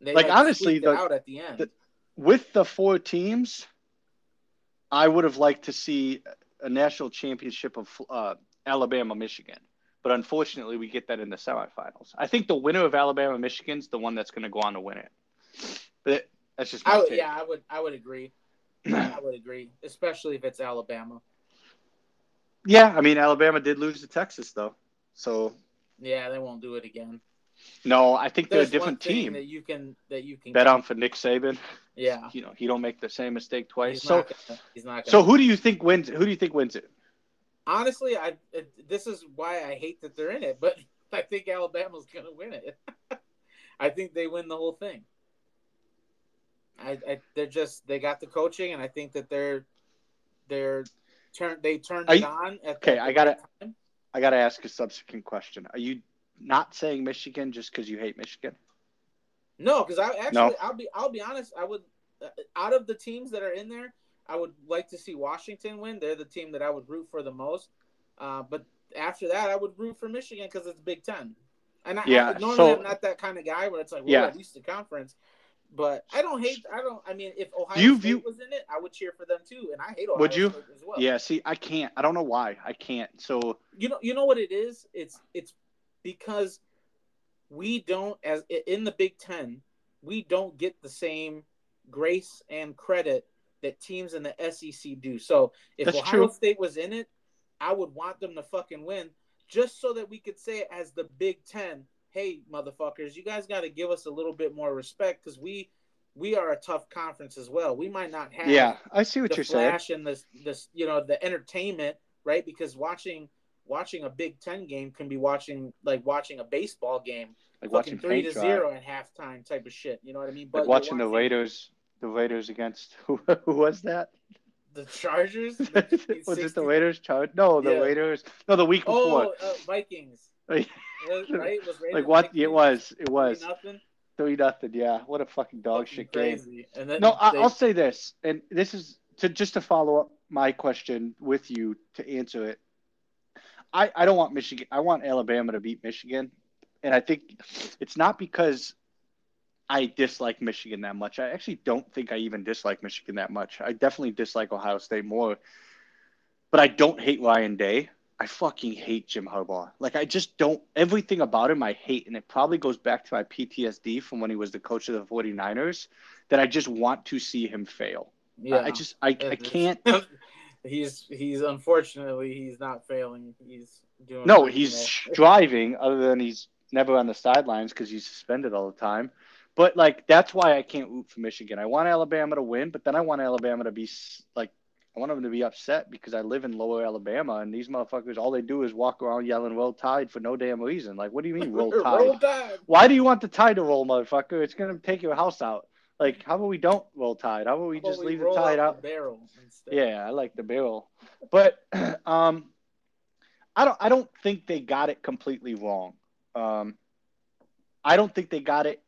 They 0.00 0.12
Like, 0.12 0.26
honestly, 0.28 0.78
squeaked 0.78 0.84
the- 0.84 0.92
out 0.92 1.12
at 1.12 1.24
the 1.24 1.40
end. 1.40 1.58
the- 1.58 1.70
with 2.16 2.52
the 2.52 2.64
four 2.64 2.98
teams, 2.98 3.66
I 4.94 5.08
would 5.08 5.24
have 5.24 5.38
liked 5.38 5.64
to 5.64 5.72
see 5.72 6.22
a 6.60 6.68
national 6.68 7.10
championship 7.10 7.76
of 7.76 7.88
uh, 8.08 8.34
Alabama, 8.64 9.16
Michigan. 9.16 9.58
But 10.04 10.12
unfortunately, 10.12 10.76
we 10.76 10.88
get 10.88 11.08
that 11.08 11.18
in 11.18 11.30
the 11.30 11.36
semifinals. 11.36 12.14
I 12.16 12.28
think 12.28 12.46
the 12.46 12.54
winner 12.54 12.84
of 12.84 12.94
Alabama, 12.94 13.36
Michigan's 13.38 13.88
the 13.88 13.98
one 13.98 14.14
that's 14.14 14.30
going 14.30 14.44
to 14.44 14.50
go 14.50 14.60
on 14.60 14.74
to 14.74 14.80
win 14.80 14.98
it. 14.98 15.10
But 16.04 16.28
that's 16.56 16.70
just 16.70 16.86
my 16.86 16.94
I 16.94 17.06
yeah, 17.10 17.34
I 17.36 17.42
would 17.42 17.62
I 17.68 17.80
would 17.80 17.94
agree. 17.94 18.32
I 18.86 19.18
would 19.20 19.34
agree, 19.34 19.70
especially 19.82 20.36
if 20.36 20.44
it's 20.44 20.60
Alabama. 20.60 21.20
yeah, 22.66 22.94
I 22.94 23.00
mean, 23.00 23.18
Alabama 23.18 23.58
did 23.60 23.78
lose 23.78 24.02
to 24.02 24.06
Texas, 24.06 24.52
though. 24.52 24.74
So, 25.14 25.54
Yeah, 25.98 26.28
they 26.28 26.38
won't 26.38 26.60
do 26.60 26.76
it 26.76 26.84
again. 26.84 27.20
No, 27.84 28.14
I 28.14 28.28
think 28.28 28.48
they're 28.50 28.62
a 28.62 28.66
different 28.66 29.00
team. 29.00 29.32
that 29.34 29.44
you 29.44 29.62
can 29.62 29.96
that 30.08 30.24
you 30.24 30.36
can 30.36 30.52
Bet 30.52 30.66
on 30.66 30.82
for 30.82 30.94
Nick 30.94 31.14
Saban. 31.14 31.58
Yeah, 31.96 32.28
You 32.32 32.42
know, 32.42 32.52
he 32.56 32.66
don't 32.66 32.80
make 32.80 33.00
the 33.00 33.08
same 33.08 33.34
mistake 33.34 33.68
twice. 33.68 34.00
he's 34.00 34.02
So, 34.02 34.16
not 34.16 34.32
gonna, 34.48 34.60
he's 34.74 34.84
not. 34.84 34.90
Gonna. 35.04 35.10
so 35.10 35.22
who 35.22 35.36
do 35.36 35.44
you 35.44 35.56
think 35.56 35.82
wins? 35.82 36.08
Who 36.08 36.24
do 36.24 36.30
you 36.30 36.36
think 36.36 36.54
wins 36.54 36.74
it? 36.76 36.90
honestly, 37.66 38.16
I 38.16 38.34
this 38.88 39.06
is 39.06 39.24
why 39.36 39.62
I 39.64 39.74
hate 39.76 40.00
that 40.02 40.16
they're 40.16 40.30
in 40.32 40.42
it, 40.42 40.58
but 40.60 40.76
I 41.12 41.22
think 41.22 41.48
Alabama's 41.48 42.06
gonna 42.12 42.32
win 42.32 42.52
it. 42.52 42.76
I 43.80 43.90
think 43.90 44.14
they 44.14 44.26
win 44.26 44.48
the 44.48 44.56
whole 44.56 44.72
thing. 44.72 45.02
I, 46.78 46.98
I 47.08 47.20
they're 47.34 47.46
just 47.46 47.86
they 47.86 47.98
got 47.98 48.20
the 48.20 48.26
coaching, 48.26 48.72
and 48.72 48.82
I 48.82 48.88
think 48.88 49.12
that 49.12 49.28
they're 49.30 49.64
they're 50.48 50.84
turn 51.32 51.58
they 51.62 51.78
turned 51.78 52.08
Are 52.08 52.14
it 52.16 52.24
on. 52.24 52.58
At 52.64 52.76
okay, 52.76 52.96
the 52.96 53.02
I 53.02 53.12
gotta-. 53.12 53.38
I 54.16 54.20
got 54.20 54.30
to 54.30 54.36
ask 54.36 54.64
a 54.64 54.68
subsequent 54.68 55.24
question. 55.24 55.66
Are 55.72 55.78
you 55.78 56.00
not 56.40 56.74
saying 56.74 57.04
Michigan 57.04 57.52
just 57.52 57.70
because 57.70 57.88
you 57.88 57.98
hate 57.98 58.16
Michigan? 58.16 58.54
No, 59.58 59.84
because 59.84 59.98
I 59.98 60.08
actually 60.18 60.32
No. 60.32 60.54
I'll 60.60 60.74
be 60.74 60.88
I'll 60.94 61.10
be 61.10 61.20
honest. 61.20 61.52
I 61.58 61.64
would 61.64 61.82
uh, 62.22 62.28
out 62.56 62.72
of 62.72 62.86
the 62.86 62.94
teams 62.94 63.30
that 63.32 63.42
are 63.42 63.52
in 63.52 63.68
there, 63.68 63.94
I 64.26 64.36
would 64.36 64.52
like 64.66 64.88
to 64.90 64.98
see 64.98 65.14
Washington 65.14 65.78
win. 65.78 65.98
They're 66.00 66.14
the 66.14 66.24
team 66.24 66.52
that 66.52 66.62
I 66.62 66.70
would 66.70 66.88
root 66.88 67.08
for 67.10 67.22
the 67.22 67.32
most. 67.32 67.68
Uh, 68.18 68.42
but 68.42 68.64
after 68.96 69.28
that, 69.28 69.50
I 69.50 69.56
would 69.56 69.72
root 69.76 69.98
for 69.98 70.08
Michigan 70.08 70.48
because 70.50 70.66
it's 70.66 70.78
Big 70.80 71.02
Ten. 71.02 71.34
And 71.84 71.98
I, 72.00 72.04
Yeah, 72.06 72.30
I, 72.30 72.38
normally 72.38 72.56
so- 72.56 72.76
I'm 72.76 72.82
not 72.82 73.02
that 73.02 73.18
kind 73.18 73.38
of 73.38 73.44
guy 73.44 73.68
where 73.68 73.80
it's 73.80 73.92
like, 73.92 74.02
well, 74.04 74.12
Yeah. 74.12 74.26
at 74.26 74.36
least 74.36 74.54
the 74.54 74.60
conference. 74.60 75.16
But 75.76 76.04
I 76.12 76.22
don't 76.22 76.40
hate. 76.40 76.64
I 76.72 76.78
don't. 76.82 77.02
I 77.06 77.14
mean, 77.14 77.32
if 77.36 77.48
Ohio 77.52 77.82
You 77.82 77.94
State 77.94 78.02
view- 78.02 78.22
was 78.24 78.38
in 78.38 78.52
it, 78.52 78.64
I 78.72 78.78
would 78.78 78.92
cheer 78.92 79.12
for 79.16 79.26
them 79.26 79.40
too. 79.48 79.70
And 79.72 79.80
I 79.82 79.92
hate 79.96 80.08
Ohio 80.08 80.20
Would 80.20 80.36
you? 80.36 80.50
State 80.50 80.62
as 80.72 80.84
well. 80.86 81.00
Yeah, 81.00 81.16
see, 81.16 81.42
I 81.44 81.56
can't. 81.56 81.92
I 81.96 82.02
don't 82.02 82.14
know 82.14 82.22
why. 82.22 82.56
I 82.64 82.72
can't. 82.74 83.10
So, 83.20 83.58
you 83.76 83.88
know 83.88 83.98
you 84.00 84.14
know 84.14 84.24
what 84.24 84.38
it 84.38 84.52
is 84.52 84.86
it's 84.94 85.18
it's 85.32 85.52
because 86.04 86.60
we 87.50 87.80
don't 87.80 88.16
as 88.22 88.44
in 88.68 88.84
the 88.84 88.92
big 88.92 89.18
10 89.18 89.60
we 90.02 90.22
don't 90.22 90.56
get 90.56 90.80
the 90.82 90.88
same 90.88 91.42
grace 91.90 92.42
and 92.48 92.76
credit 92.76 93.26
that 93.62 93.80
teams 93.80 94.14
in 94.14 94.22
the 94.22 94.34
sec 94.50 95.00
do 95.00 95.18
so 95.18 95.52
if 95.76 95.86
That's 95.86 95.98
ohio 95.98 96.26
true. 96.26 96.32
state 96.32 96.60
was 96.60 96.76
in 96.76 96.92
it 96.92 97.08
i 97.60 97.72
would 97.72 97.92
want 97.92 98.20
them 98.20 98.36
to 98.36 98.42
fucking 98.44 98.84
win 98.84 99.10
just 99.48 99.80
so 99.80 99.92
that 99.94 100.08
we 100.08 100.18
could 100.18 100.38
say 100.38 100.66
as 100.70 100.92
the 100.92 101.08
big 101.18 101.44
10 101.44 101.84
hey, 102.14 102.42
motherfuckers, 102.50 103.16
you 103.16 103.24
guys 103.24 103.46
got 103.46 103.62
to 103.62 103.68
give 103.68 103.90
us 103.90 104.06
a 104.06 104.10
little 104.10 104.32
bit 104.32 104.54
more 104.54 104.72
respect 104.72 105.22
because 105.22 105.38
we 105.38 105.68
we 106.14 106.36
are 106.36 106.52
a 106.52 106.56
tough 106.56 106.88
conference 106.88 107.36
as 107.36 107.50
well. 107.50 107.76
We 107.76 107.88
might 107.88 108.12
not 108.12 108.32
have 108.32 108.48
Yeah, 108.48 108.76
I 108.92 109.02
see 109.02 109.20
what 109.20 109.30
the 109.30 109.38
you're 109.38 109.44
saying. 109.44 109.70
flash 109.70 109.90
and 109.90 110.06
this 110.06 110.24
this 110.44 110.68
you 110.72 110.86
know 110.86 111.04
the 111.04 111.22
entertainment, 111.22 111.96
right? 112.24 112.46
Because 112.46 112.76
watching 112.76 113.28
watching 113.66 114.04
a 114.04 114.10
Big 114.10 114.40
Ten 114.40 114.66
game 114.66 114.90
can 114.90 115.08
be 115.08 115.16
watching 115.16 115.72
like 115.84 116.04
watching 116.04 116.40
a 116.40 116.44
baseball 116.44 117.00
game, 117.00 117.28
Like 117.62 117.70
fucking 117.70 117.72
watching 117.72 117.98
three 117.98 118.22
to 118.22 118.32
zero 118.32 118.72
at 118.72 118.84
halftime 118.84 119.44
type 119.46 119.66
of 119.66 119.72
shit. 119.72 120.00
You 120.02 120.12
know 120.12 120.18
what 120.20 120.28
I 120.28 120.32
mean? 120.32 120.48
Like 120.52 120.62
you're 120.62 120.68
watching 120.68 120.98
the 120.98 121.08
Raiders, 121.08 121.70
the 122.00 122.08
Raiders 122.08 122.48
against 122.48 122.94
who? 123.06 123.20
Who 123.44 123.54
was 123.54 123.82
that? 123.82 124.08
the 124.74 124.84
Chargers. 124.86 125.56
was 126.26 126.38
it 126.38 126.54
the 126.54 126.62
Raiders? 126.64 126.98
Char- 126.98 127.28
No, 127.34 127.60
the 127.60 127.74
Yeah. 127.74 127.78
Raiders. 127.78 128.24
No, 128.48 128.56
the 128.56 128.64
week 128.66 128.84
before. 128.84 129.26
Oh, 129.26 129.34
uh, 129.40 129.52
Vikings. 129.66 130.20
Like 130.48 130.68
Was, 131.08 131.30
right? 131.30 131.64
Was 131.66 131.80
Raiders 131.80 132.04
what? 132.06 132.24
Vikings 132.26 132.42
It 132.42 132.50
was. 132.52 132.92
It 132.98 133.08
was 133.08 133.40
Nothing. 133.42 133.80
three 134.16 134.34
nothing. 134.36 134.70
Yeah. 134.74 134.98
What 135.06 135.20
a 135.20 135.26
fucking 135.26 135.60
dog 135.62 135.86
shit 135.86 136.12
game. 136.12 136.36
crazy. 136.38 136.66
And 136.76 136.90
then 136.90 137.00
No, 137.00 137.16
I, 137.18 137.30
they- 137.30 137.38
I'll 137.38 137.48
say 137.50 137.72
this, 137.72 138.14
and 138.24 138.42
this 138.50 138.74
is 138.74 138.98
to 139.18 139.28
just 139.28 139.54
to 139.54 139.60
follow 139.60 140.00
up 140.00 140.10
my 140.28 140.50
question 140.50 141.14
with 141.20 141.50
you 141.52 141.76
to 141.94 142.10
answer 142.10 142.44
it. 142.44 142.58
I, 143.74 143.90
I 143.94 144.06
don't 144.06 144.16
want 144.16 144.32
Michigan. 144.32 144.66
I 144.70 144.80
want 144.80 145.04
Alabama 145.04 145.52
to 145.52 145.60
beat 145.60 145.82
Michigan, 145.82 146.30
and 146.82 146.94
I 146.94 147.00
think 147.00 147.22
it's 147.80 147.96
not 147.96 148.18
because 148.18 148.74
I 149.68 149.86
dislike 149.86 150.40
Michigan 150.40 150.82
that 150.82 150.94
much. 150.94 151.18
I 151.18 151.30
actually 151.30 151.56
don't 151.64 151.92
think 151.92 152.12
I 152.12 152.16
even 152.18 152.44
dislike 152.44 152.82
Michigan 152.82 153.16
that 153.16 153.30
much. 153.30 153.60
I 153.60 153.72
definitely 153.72 154.12
dislike 154.12 154.52
Ohio 154.52 154.78
State 154.78 155.04
more, 155.04 155.36
but 156.52 156.60
I 156.60 156.68
don't 156.68 157.00
hate 157.00 157.20
Ryan 157.20 157.56
Day. 157.56 157.90
I 158.20 158.26
fucking 158.26 158.74
hate 158.74 159.08
Jim 159.08 159.26
Harbaugh. 159.26 159.72
Like 159.80 159.96
I 159.96 160.04
just 160.04 160.38
don't 160.38 160.62
everything 160.76 161.20
about 161.20 161.50
him 161.50 161.62
I 161.64 161.72
hate 161.72 162.06
and 162.06 162.16
it 162.16 162.28
probably 162.28 162.58
goes 162.58 162.76
back 162.76 163.04
to 163.06 163.14
my 163.14 163.24
PTSD 163.24 164.00
from 164.02 164.20
when 164.20 164.30
he 164.30 164.36
was 164.36 164.52
the 164.52 164.60
coach 164.60 164.88
of 164.88 164.94
the 164.94 165.02
49ers 165.02 165.88
that 166.28 166.38
I 166.38 166.46
just 166.46 166.68
want 166.68 167.04
to 167.06 167.18
see 167.18 167.48
him 167.48 167.64
fail. 167.64 168.12
yeah. 168.40 168.60
I 168.60 168.70
just 168.70 168.94
I, 169.02 169.08
I 169.08 169.36
can't 169.36 169.80
he's 170.64 171.06
he's 171.08 171.40
unfortunately 171.42 172.34
he's 172.34 172.58
not 172.58 172.86
failing. 172.86 173.34
He's 173.46 173.80
doing 174.06 174.26
No, 174.26 174.46
he's 174.46 174.76
striving 174.76 175.76
other 175.76 175.98
than 175.98 176.20
he's 176.20 176.48
never 176.72 176.96
on 176.96 177.06
the 177.06 177.14
sidelines 177.14 177.72
cuz 177.72 177.90
he's 177.90 178.06
suspended 178.06 178.52
all 178.52 178.70
the 178.70 178.78
time. 178.78 179.10
But 179.56 179.76
like 179.76 180.06
that's 180.06 180.34
why 180.34 180.56
I 180.56 180.62
can't 180.62 180.90
root 180.90 181.10
for 181.10 181.20
Michigan. 181.20 181.58
I 181.58 181.66
want 181.66 181.88
Alabama 181.88 182.36
to 182.36 182.42
win, 182.42 182.70
but 182.70 182.84
then 182.84 182.96
I 182.96 183.02
want 183.02 183.20
Alabama 183.20 183.64
to 183.64 183.72
be 183.72 183.88
like 184.34 184.50
I 184.96 185.00
want 185.00 185.10
them 185.10 185.22
to 185.24 185.28
be 185.28 185.42
upset 185.42 185.90
because 185.90 186.14
I 186.14 186.20
live 186.20 186.44
in 186.44 186.56
lower 186.56 186.84
Alabama 186.84 187.36
and 187.36 187.52
these 187.52 187.68
motherfuckers 187.68 188.16
all 188.16 188.30
they 188.30 188.42
do 188.42 188.62
is 188.62 188.72
walk 188.72 189.02
around 189.02 189.26
yelling 189.26 189.56
roll 189.56 189.72
tide 189.72 190.10
for 190.10 190.20
no 190.20 190.36
damn 190.36 190.60
reason. 190.60 190.96
Like 190.96 191.12
what 191.12 191.22
do 191.22 191.28
you 191.28 191.34
mean 191.34 191.52
roll 191.60 191.70
tide? 191.70 192.06
Roll 192.06 192.18
Tide. 192.18 192.58
Why 192.66 192.88
do 192.88 192.94
you 192.94 193.04
want 193.04 193.20
the 193.20 193.28
tide 193.28 193.56
to 193.56 193.62
roll, 193.62 193.86
motherfucker? 193.86 194.42
It's 194.42 194.54
gonna 194.54 194.78
take 194.78 195.02
your 195.02 195.14
house 195.14 195.42
out. 195.42 195.68
Like, 196.00 196.24
how 196.24 196.34
about 196.34 196.48
we 196.48 196.58
don't 196.58 196.84
roll 196.96 197.14
tide? 197.14 197.46
How 197.46 197.54
about 197.56 197.68
we 197.68 197.76
How 197.76 197.80
about 197.82 197.88
just 197.90 198.00
we 198.00 198.06
leave 198.06 198.18
the 198.18 198.24
roll 198.24 198.34
tide 198.34 198.58
out? 198.58 198.82
the 198.82 198.88
barrel 198.88 199.20
instead? 199.42 199.74
Yeah, 199.74 200.04
I 200.06 200.10
like 200.10 200.34
the 200.34 200.42
barrel, 200.42 200.90
but 201.30 201.58
um, 202.06 202.46
I 203.54 203.64
don't. 203.64 203.76
I 203.80 203.88
don't 203.88 204.10
think 204.22 204.46
they 204.46 204.60
got 204.60 204.90
it 204.90 205.02
completely 205.02 205.54
wrong. 205.54 205.94
Um, 206.34 206.74
I 207.84 207.96
don't 207.96 208.12
think 208.12 208.30
they 208.30 208.40
got 208.40 208.66
it 208.66 208.82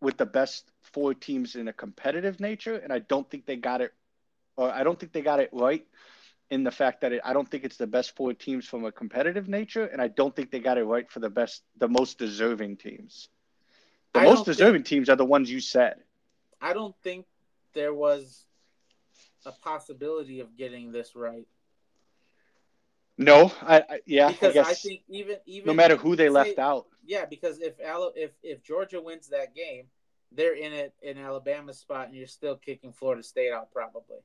with 0.00 0.18
the 0.18 0.26
best 0.26 0.70
four 0.92 1.14
teams 1.14 1.56
in 1.56 1.66
a 1.68 1.72
competitive 1.72 2.40
nature, 2.40 2.76
and 2.76 2.92
I 2.92 2.98
don't 2.98 3.28
think 3.30 3.46
they 3.46 3.56
got 3.56 3.80
it, 3.80 3.94
or 4.56 4.70
I 4.70 4.82
don't 4.84 5.00
think 5.00 5.12
they 5.12 5.22
got 5.22 5.40
it 5.40 5.48
right 5.52 5.86
in 6.50 6.62
the 6.62 6.70
fact 6.70 7.00
that 7.00 7.12
it, 7.12 7.22
I 7.24 7.32
don't 7.32 7.50
think 7.50 7.64
it's 7.64 7.78
the 7.78 7.86
best 7.86 8.14
four 8.16 8.34
teams 8.34 8.66
from 8.66 8.84
a 8.84 8.92
competitive 8.92 9.48
nature, 9.48 9.86
and 9.86 10.02
I 10.02 10.08
don't 10.08 10.36
think 10.36 10.50
they 10.50 10.60
got 10.60 10.76
it 10.76 10.84
right 10.84 11.10
for 11.10 11.20
the 11.20 11.30
best, 11.30 11.62
the 11.78 11.88
most 11.88 12.18
deserving 12.18 12.76
teams. 12.76 13.28
The 14.12 14.20
I 14.20 14.24
most 14.24 14.36
don't 14.36 14.44
think- 14.44 14.56
deserving 14.58 14.82
teams 14.82 15.08
are 15.08 15.16
the 15.16 15.24
ones 15.24 15.50
you 15.50 15.60
said. 15.60 16.02
I 16.64 16.72
don't 16.72 16.96
think 17.02 17.26
there 17.74 17.92
was 17.92 18.46
a 19.44 19.52
possibility 19.52 20.40
of 20.40 20.56
getting 20.56 20.92
this 20.92 21.14
right 21.14 21.46
No, 23.18 23.52
I, 23.60 23.76
I 23.88 24.00
yeah, 24.06 24.30
because 24.30 24.56
I 24.56 24.62
I, 24.70 24.74
think 24.74 25.02
even 25.08 25.36
even 25.46 25.66
no 25.66 25.74
matter 25.74 25.96
who 25.96 26.16
they 26.16 26.26
say- 26.26 26.30
left 26.40 26.58
out. 26.58 26.86
Yeah, 27.06 27.26
because 27.26 27.60
if 27.60 27.74
if 27.78 28.32
if 28.42 28.62
Georgia 28.62 29.00
wins 29.00 29.28
that 29.28 29.54
game, 29.54 29.84
they're 30.32 30.56
in 30.56 30.72
it 30.72 30.94
in 31.02 31.18
Alabama's 31.18 31.78
spot, 31.78 32.08
and 32.08 32.16
you're 32.16 32.26
still 32.26 32.56
kicking 32.56 32.92
Florida 32.92 33.22
State 33.22 33.52
out 33.52 33.70
probably. 33.70 34.20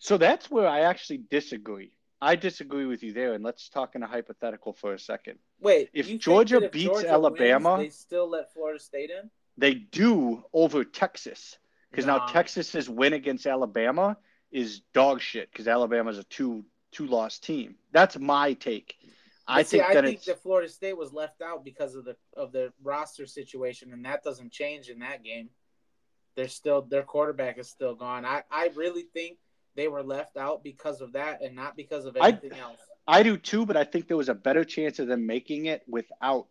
So 0.00 0.18
that's 0.18 0.50
where 0.50 0.66
I 0.68 0.80
actually 0.80 1.22
disagree. 1.30 1.92
I 2.20 2.34
disagree 2.34 2.86
with 2.86 3.04
you 3.04 3.12
there, 3.12 3.34
and 3.34 3.44
let's 3.44 3.68
talk 3.68 3.94
in 3.94 4.02
a 4.02 4.06
hypothetical 4.06 4.72
for 4.72 4.92
a 4.94 4.98
second. 4.98 5.38
Wait, 5.60 5.88
If 5.92 6.06
Georgia 6.18 6.60
if 6.60 6.72
beats 6.72 6.86
Georgia 6.86 7.08
Alabama- 7.10 7.76
wins, 7.78 7.84
they 7.84 7.90
still 7.90 8.28
let 8.28 8.52
Florida 8.52 8.80
State 8.80 9.10
in? 9.10 9.30
They 9.56 9.74
do 9.74 10.44
over 10.52 10.84
Texas 10.84 11.56
because 11.90 12.06
now 12.06 12.26
Texas's 12.26 12.88
win 12.88 13.12
against 13.12 13.46
Alabama 13.46 14.16
is 14.50 14.80
dog 14.94 15.20
shit 15.20 15.50
because 15.50 15.68
Alabama's 15.68 16.18
a 16.18 16.24
two 16.24 16.64
two 16.92 17.06
loss 17.06 17.38
team. 17.38 17.76
That's 17.92 18.18
my 18.18 18.54
take. 18.54 18.94
I 19.46 19.62
see, 19.62 19.78
think 19.78 19.90
I 19.90 19.94
that 19.94 20.04
think 20.04 20.22
that 20.24 20.42
Florida 20.42 20.68
State 20.68 20.96
was 20.96 21.12
left 21.12 21.40
out 21.40 21.64
because 21.64 21.94
of 21.94 22.04
the 22.04 22.16
of 22.36 22.52
the 22.52 22.72
roster 22.82 23.26
situation, 23.26 23.92
and 23.92 24.04
that 24.04 24.22
doesn't 24.22 24.52
change 24.52 24.88
in 24.90 24.98
that 25.00 25.24
game. 25.24 25.48
They're 26.36 26.48
still 26.48 26.82
their 26.82 27.02
quarterback 27.02 27.58
is 27.58 27.68
still 27.68 27.94
gone. 27.94 28.24
I 28.24 28.42
I 28.50 28.70
really 28.76 29.04
think 29.14 29.38
they 29.74 29.88
were 29.88 30.02
left 30.02 30.36
out 30.36 30.62
because 30.62 31.00
of 31.00 31.12
that, 31.12 31.40
and 31.42 31.54
not 31.56 31.76
because 31.76 32.04
of 32.04 32.16
I- 32.20 32.28
anything 32.28 32.52
else. 32.58 32.80
I 33.06 33.22
do 33.22 33.38
too, 33.38 33.64
but 33.64 33.78
I 33.78 33.84
think 33.84 34.06
there 34.06 34.18
was 34.18 34.28
a 34.28 34.34
better 34.34 34.64
chance 34.64 34.98
of 34.98 35.06
them 35.06 35.26
making 35.26 35.64
it 35.64 35.82
without 35.88 36.46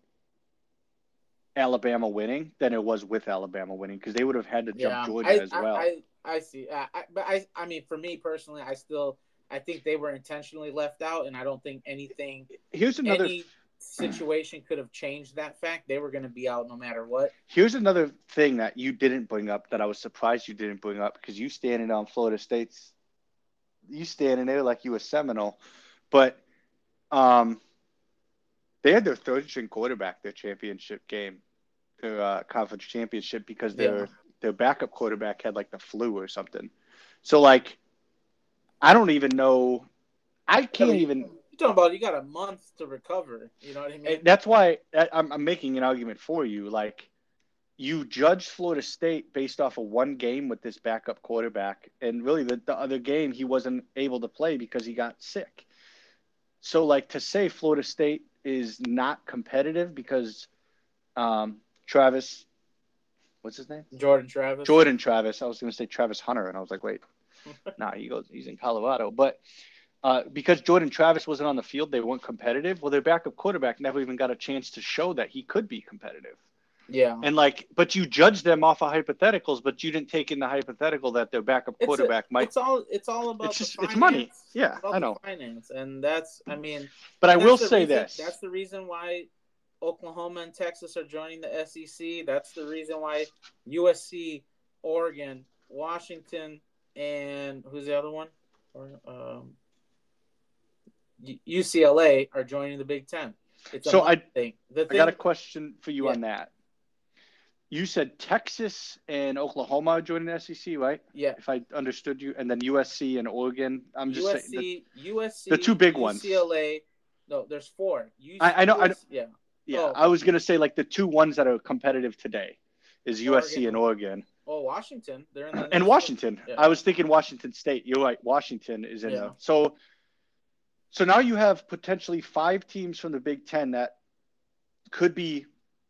Alabama 1.58 2.08
winning 2.08 2.52
than 2.60 2.74
it 2.74 2.84
was 2.84 3.04
with 3.04 3.28
Alabama 3.28 3.74
winning 3.74 3.98
because 3.98 4.14
they 4.14 4.24
would 4.24 4.36
have 4.36 4.46
had 4.46 4.68
to 4.68 4.74
jump 4.74 5.08
Georgia 5.08 5.30
I, 5.30 5.34
as 5.40 5.52
well. 5.52 5.76
I, 5.76 5.98
I, 6.24 6.40
see, 6.40 6.68
I, 6.72 6.88
I, 6.94 7.04
but 7.14 7.26
I, 7.28 7.48
I 7.56 7.66
mean, 7.66 7.84
for 7.88 7.98
me 7.98 8.18
personally, 8.18 8.62
I 8.62 8.76
still, 8.76 9.18
I 9.50 9.60
think 9.60 9.84
they 9.84 9.96
were 9.96 10.12
intentionally 10.12 10.72
left 10.72 11.02
out, 11.02 11.26
and 11.26 11.36
I 11.36 11.44
don't 11.44 11.62
think 11.64 11.84
anything, 11.86 12.48
Here's 12.72 13.00
another 13.00 13.26
any 13.26 13.44
situation 13.80 14.62
could 14.68 14.78
have 14.78 14.92
changed 14.92 15.36
that 15.36 15.60
fact. 15.60 15.88
They 15.88 15.98
were 15.98 16.12
going 16.12 16.24
to 16.24 16.30
be 16.30 16.48
out 16.48 16.68
no 16.68 16.78
matter 16.78 17.06
what. 17.06 17.32
Here's 17.48 17.76
another 17.76 18.12
thing 18.30 18.58
that 18.58 18.78
you 18.78 18.92
didn't 18.92 19.26
bring 19.26 19.50
up 19.50 19.70
that 19.72 19.82
I 19.82 19.86
was 19.86 20.00
surprised 20.00 20.48
you 20.48 20.54
didn't 20.54 20.82
bring 20.82 21.00
up 21.00 21.20
because 21.20 21.40
you 21.40 21.50
standing 21.50 21.92
on 21.92 22.06
Florida 22.06 22.38
State's, 22.38 22.94
you 23.90 24.06
standing 24.06 24.46
there 24.46 24.64
like 24.64 24.86
you 24.86 24.92
were 24.92 25.00
Seminole, 25.00 25.60
but 26.12 26.40
um, 27.12 27.62
they 28.84 28.92
had 28.92 29.06
their 29.06 29.16
third 29.16 29.50
string 29.50 29.68
quarterback 29.68 30.22
their 30.22 30.32
championship 30.32 31.08
game, 31.08 31.40
their 32.02 32.22
uh, 32.22 32.44
conference 32.44 32.84
championship 32.84 33.46
because 33.46 33.76
their 33.76 34.02
Yeah. 34.02 34.06
their 34.42 34.54
backup 34.54 34.92
quarterback 34.92 35.42
had 35.42 35.56
like 35.56 35.72
the 35.72 35.80
flu 35.80 36.18
or 36.18 36.28
something. 36.28 36.70
So 37.22 37.42
like, 37.42 37.78
I 38.82 38.94
don't 38.94 39.10
even 39.12 39.36
know. 39.36 39.86
I 40.48 40.64
can't 40.66 40.92
mean, 40.92 41.00
even. 41.02 41.20
You're 41.52 41.58
talking 41.58 41.72
about 41.74 41.94
you 41.94 42.00
got 42.00 42.16
a 42.16 42.24
month 42.24 42.62
to 42.78 42.86
recover. 42.86 43.52
You 43.62 43.74
know 43.74 43.82
what 43.82 43.92
I 43.92 43.98
mean? 43.98 44.20
That's 44.24 44.46
why 44.46 44.78
I- 44.96 45.10
I'm, 45.12 45.32
I'm 45.32 45.44
making 45.44 45.78
an 45.78 45.84
argument 45.84 46.20
for 46.20 46.46
you. 46.46 46.70
Like, 46.70 47.10
you 47.78 48.06
judged 48.06 48.50
Florida 48.50 48.82
State 48.82 49.34
based 49.34 49.60
off 49.60 49.78
of 49.78 49.86
one 49.86 50.16
game 50.16 50.50
with 50.50 50.62
this 50.62 50.78
backup 50.78 51.22
quarterback, 51.22 51.90
and 52.02 52.24
really 52.24 52.44
the, 52.44 52.62
the 52.66 52.78
other 52.78 53.00
game 53.00 53.32
he 53.32 53.44
wasn't 53.44 53.86
able 53.96 54.20
to 54.22 54.28
play 54.28 54.58
because 54.58 54.86
he 54.86 54.94
got 54.94 55.22
sick. 55.22 55.66
So, 56.62 56.86
like, 56.86 57.10
to 57.10 57.20
say 57.20 57.50
Florida 57.50 57.84
State 57.84 58.24
is 58.44 58.80
not 58.82 59.26
competitive 59.26 59.94
because 59.96 60.48
um, 61.16 61.58
Travis, 61.88 62.46
what's 63.42 63.58
his 63.58 63.70
name? 63.70 63.86
Jordan 63.96 64.28
Travis. 64.28 64.68
Jordan 64.68 64.98
Travis. 64.98 65.42
I 65.42 65.46
was 65.46 65.60
going 65.60 65.72
to 65.72 65.76
say 65.76 65.86
Travis 65.86 66.20
Hunter, 66.20 66.48
and 66.48 66.58
I 66.58 66.60
was 66.62 66.70
like, 66.70 66.84
wait, 66.84 67.02
nah, 67.78 67.94
he 67.94 68.08
goes, 68.08 68.28
he's 68.32 68.48
in 68.48 68.58
Colorado. 68.58 69.10
But 69.10 69.40
uh, 70.04 70.24
because 70.32 70.62
Jordan 70.62 70.90
Travis 70.90 71.26
wasn't 71.26 71.48
on 71.48 71.56
the 71.56 71.64
field, 71.64 71.92
they 71.92 72.02
weren't 72.02 72.22
competitive. 72.22 72.82
Well, 72.82 72.92
their 72.92 73.02
backup 73.02 73.36
quarterback 73.36 73.80
never 73.80 74.00
even 74.02 74.16
got 74.16 74.30
a 74.32 74.36
chance 74.36 74.72
to 74.72 74.82
show 74.82 75.14
that 75.14 75.30
he 75.30 75.44
could 75.44 75.68
be 75.68 75.82
competitive. 75.82 76.36
Yeah. 76.90 77.20
And 77.22 77.36
like, 77.36 77.68
but 77.76 77.96
you 77.96 78.06
judge 78.06 78.44
them 78.44 78.64
off 78.64 78.82
of 78.82 78.94
hypotheticals, 78.94 79.62
but 79.62 79.84
you 79.84 79.92
didn't 79.92 80.10
take 80.10 80.32
in 80.32 80.40
the 80.40 80.48
hypothetical 80.48 81.12
that 81.14 81.32
their 81.32 81.42
backup 81.42 81.76
It's 81.80 81.84
a- 81.84 81.86
quarterback 81.86 82.32
might. 82.32 82.48
It's 82.48 82.56
all. 82.56 82.86
It's 82.90 83.10
all 83.10 83.30
about. 83.32 83.50
It's 83.50 83.58
the 83.58 83.64
just- 83.66 83.78
it's 83.84 83.96
money. 83.98 84.32
Yeah, 84.54 84.76
It's 84.78 84.86
I 84.94 85.00
know. 85.00 85.18
finance, 85.22 85.70
and 85.70 86.02
that's. 86.02 86.42
I 86.48 86.56
mean, 86.56 86.90
But 87.20 87.30
I 87.30 87.36
will 87.36 87.58
say 87.58 87.82
reason- 87.82 87.90
this. 87.90 88.16
That's 88.16 88.38
the 88.40 88.50
reason 88.50 88.88
why 88.88 89.26
Oklahoma 89.82 90.42
and 90.42 90.54
Texas 90.54 90.98
are 90.98 91.04
joining 91.04 91.42
the 91.42 91.66
SEC. 91.66 92.26
That's 92.26 92.52
the 92.54 92.66
reason 92.66 93.00
why 93.00 93.26
USC, 93.68 94.44
Oregon, 94.82 95.46
Washington, 95.70 96.62
and 96.96 97.64
who's 97.70 97.86
the 97.86 97.98
other 97.98 98.10
one? 98.10 98.28
Or, 98.74 99.00
um, 99.08 99.54
UCLA 101.48 102.30
are 102.34 102.44
joining 102.44 102.78
the 102.78 102.86
Big 102.86 103.08
Ten. 103.08 103.34
It's 103.74 103.90
So 103.90 104.02
I- 104.04 104.16
thing. 104.18 104.54
The 104.72 104.82
I 104.90 104.96
got 104.96 105.10
a 105.10 105.14
question 105.14 105.76
for 105.82 105.92
you 105.92 106.06
Yeah. 106.06 106.12
on 106.12 106.22
that. 106.22 106.52
You 107.70 107.86
said 107.86 108.18
Texas 108.18 108.98
and 109.10 109.38
Oklahoma 109.38 109.92
are 109.92 110.02
joining 110.02 110.26
the 110.28 110.34
SEC, 110.40 110.78
right? 110.78 111.02
yeah. 111.14 111.34
If 111.38 111.50
I 111.50 111.62
understood 111.74 112.22
you, 112.22 112.34
and 112.38 112.50
then 112.50 112.62
USC 112.62 113.18
and 113.20 113.28
Oregon. 113.28 113.84
I'm 113.94 114.14
just 114.14 114.26
saying. 114.50 114.54
USC, 114.54 114.86
USC, 114.96 115.50
the 115.50 115.58
two 115.58 115.76
big 115.76 115.98
ones. 115.98 116.24
UCLA. 116.24 116.82
No, 117.28 117.46
there's 117.46 117.68
four. 117.68 118.10
UC, 118.22 118.38
I- 118.40 118.62
I 118.62 118.66
know- 118.66 118.80
I 118.80 118.88
know- 118.88 118.96
Yeah. 119.10 119.26
Yeah, 119.68 119.80
Oh. 119.82 119.92
I 119.96 120.08
was 120.08 120.24
gonna 120.24 120.40
say 120.40 120.58
like 120.58 120.76
the 120.76 120.84
two 120.84 121.06
ones 121.08 121.36
that 121.36 121.46
are 121.48 121.60
competitive 121.60 122.18
today 122.18 122.58
is 123.06 123.22
USC 123.22 123.58
Oregon. 123.58 123.68
and 123.68 123.78
Oregon 123.78 124.26
Oh, 124.50 124.62
Washington. 124.62 125.28
They're 125.34 125.48
in 125.48 125.56
the 125.58 125.74
and 125.74 125.86
Washington. 125.86 126.42
Yeah. 126.48 126.56
I 126.58 126.70
was 126.70 126.82
thinking 126.82 127.08
Washington 127.10 127.52
State. 127.52 127.86
You're 127.86 128.02
right. 128.02 128.18
Washington 128.24 128.86
is 128.86 129.04
in 129.04 129.10
Yeah. 129.12 129.20
there. 129.20 129.32
So, 129.40 129.76
so 130.90 131.04
now 131.04 131.20
you 131.20 131.36
have 131.36 131.68
potentially 131.68 132.22
five 132.22 132.66
teams 132.66 132.98
from 132.98 133.12
the 133.12 133.20
Big 133.20 133.46
Ten 133.46 133.72
that 133.72 133.98
could 134.92 135.14
be 135.14 135.46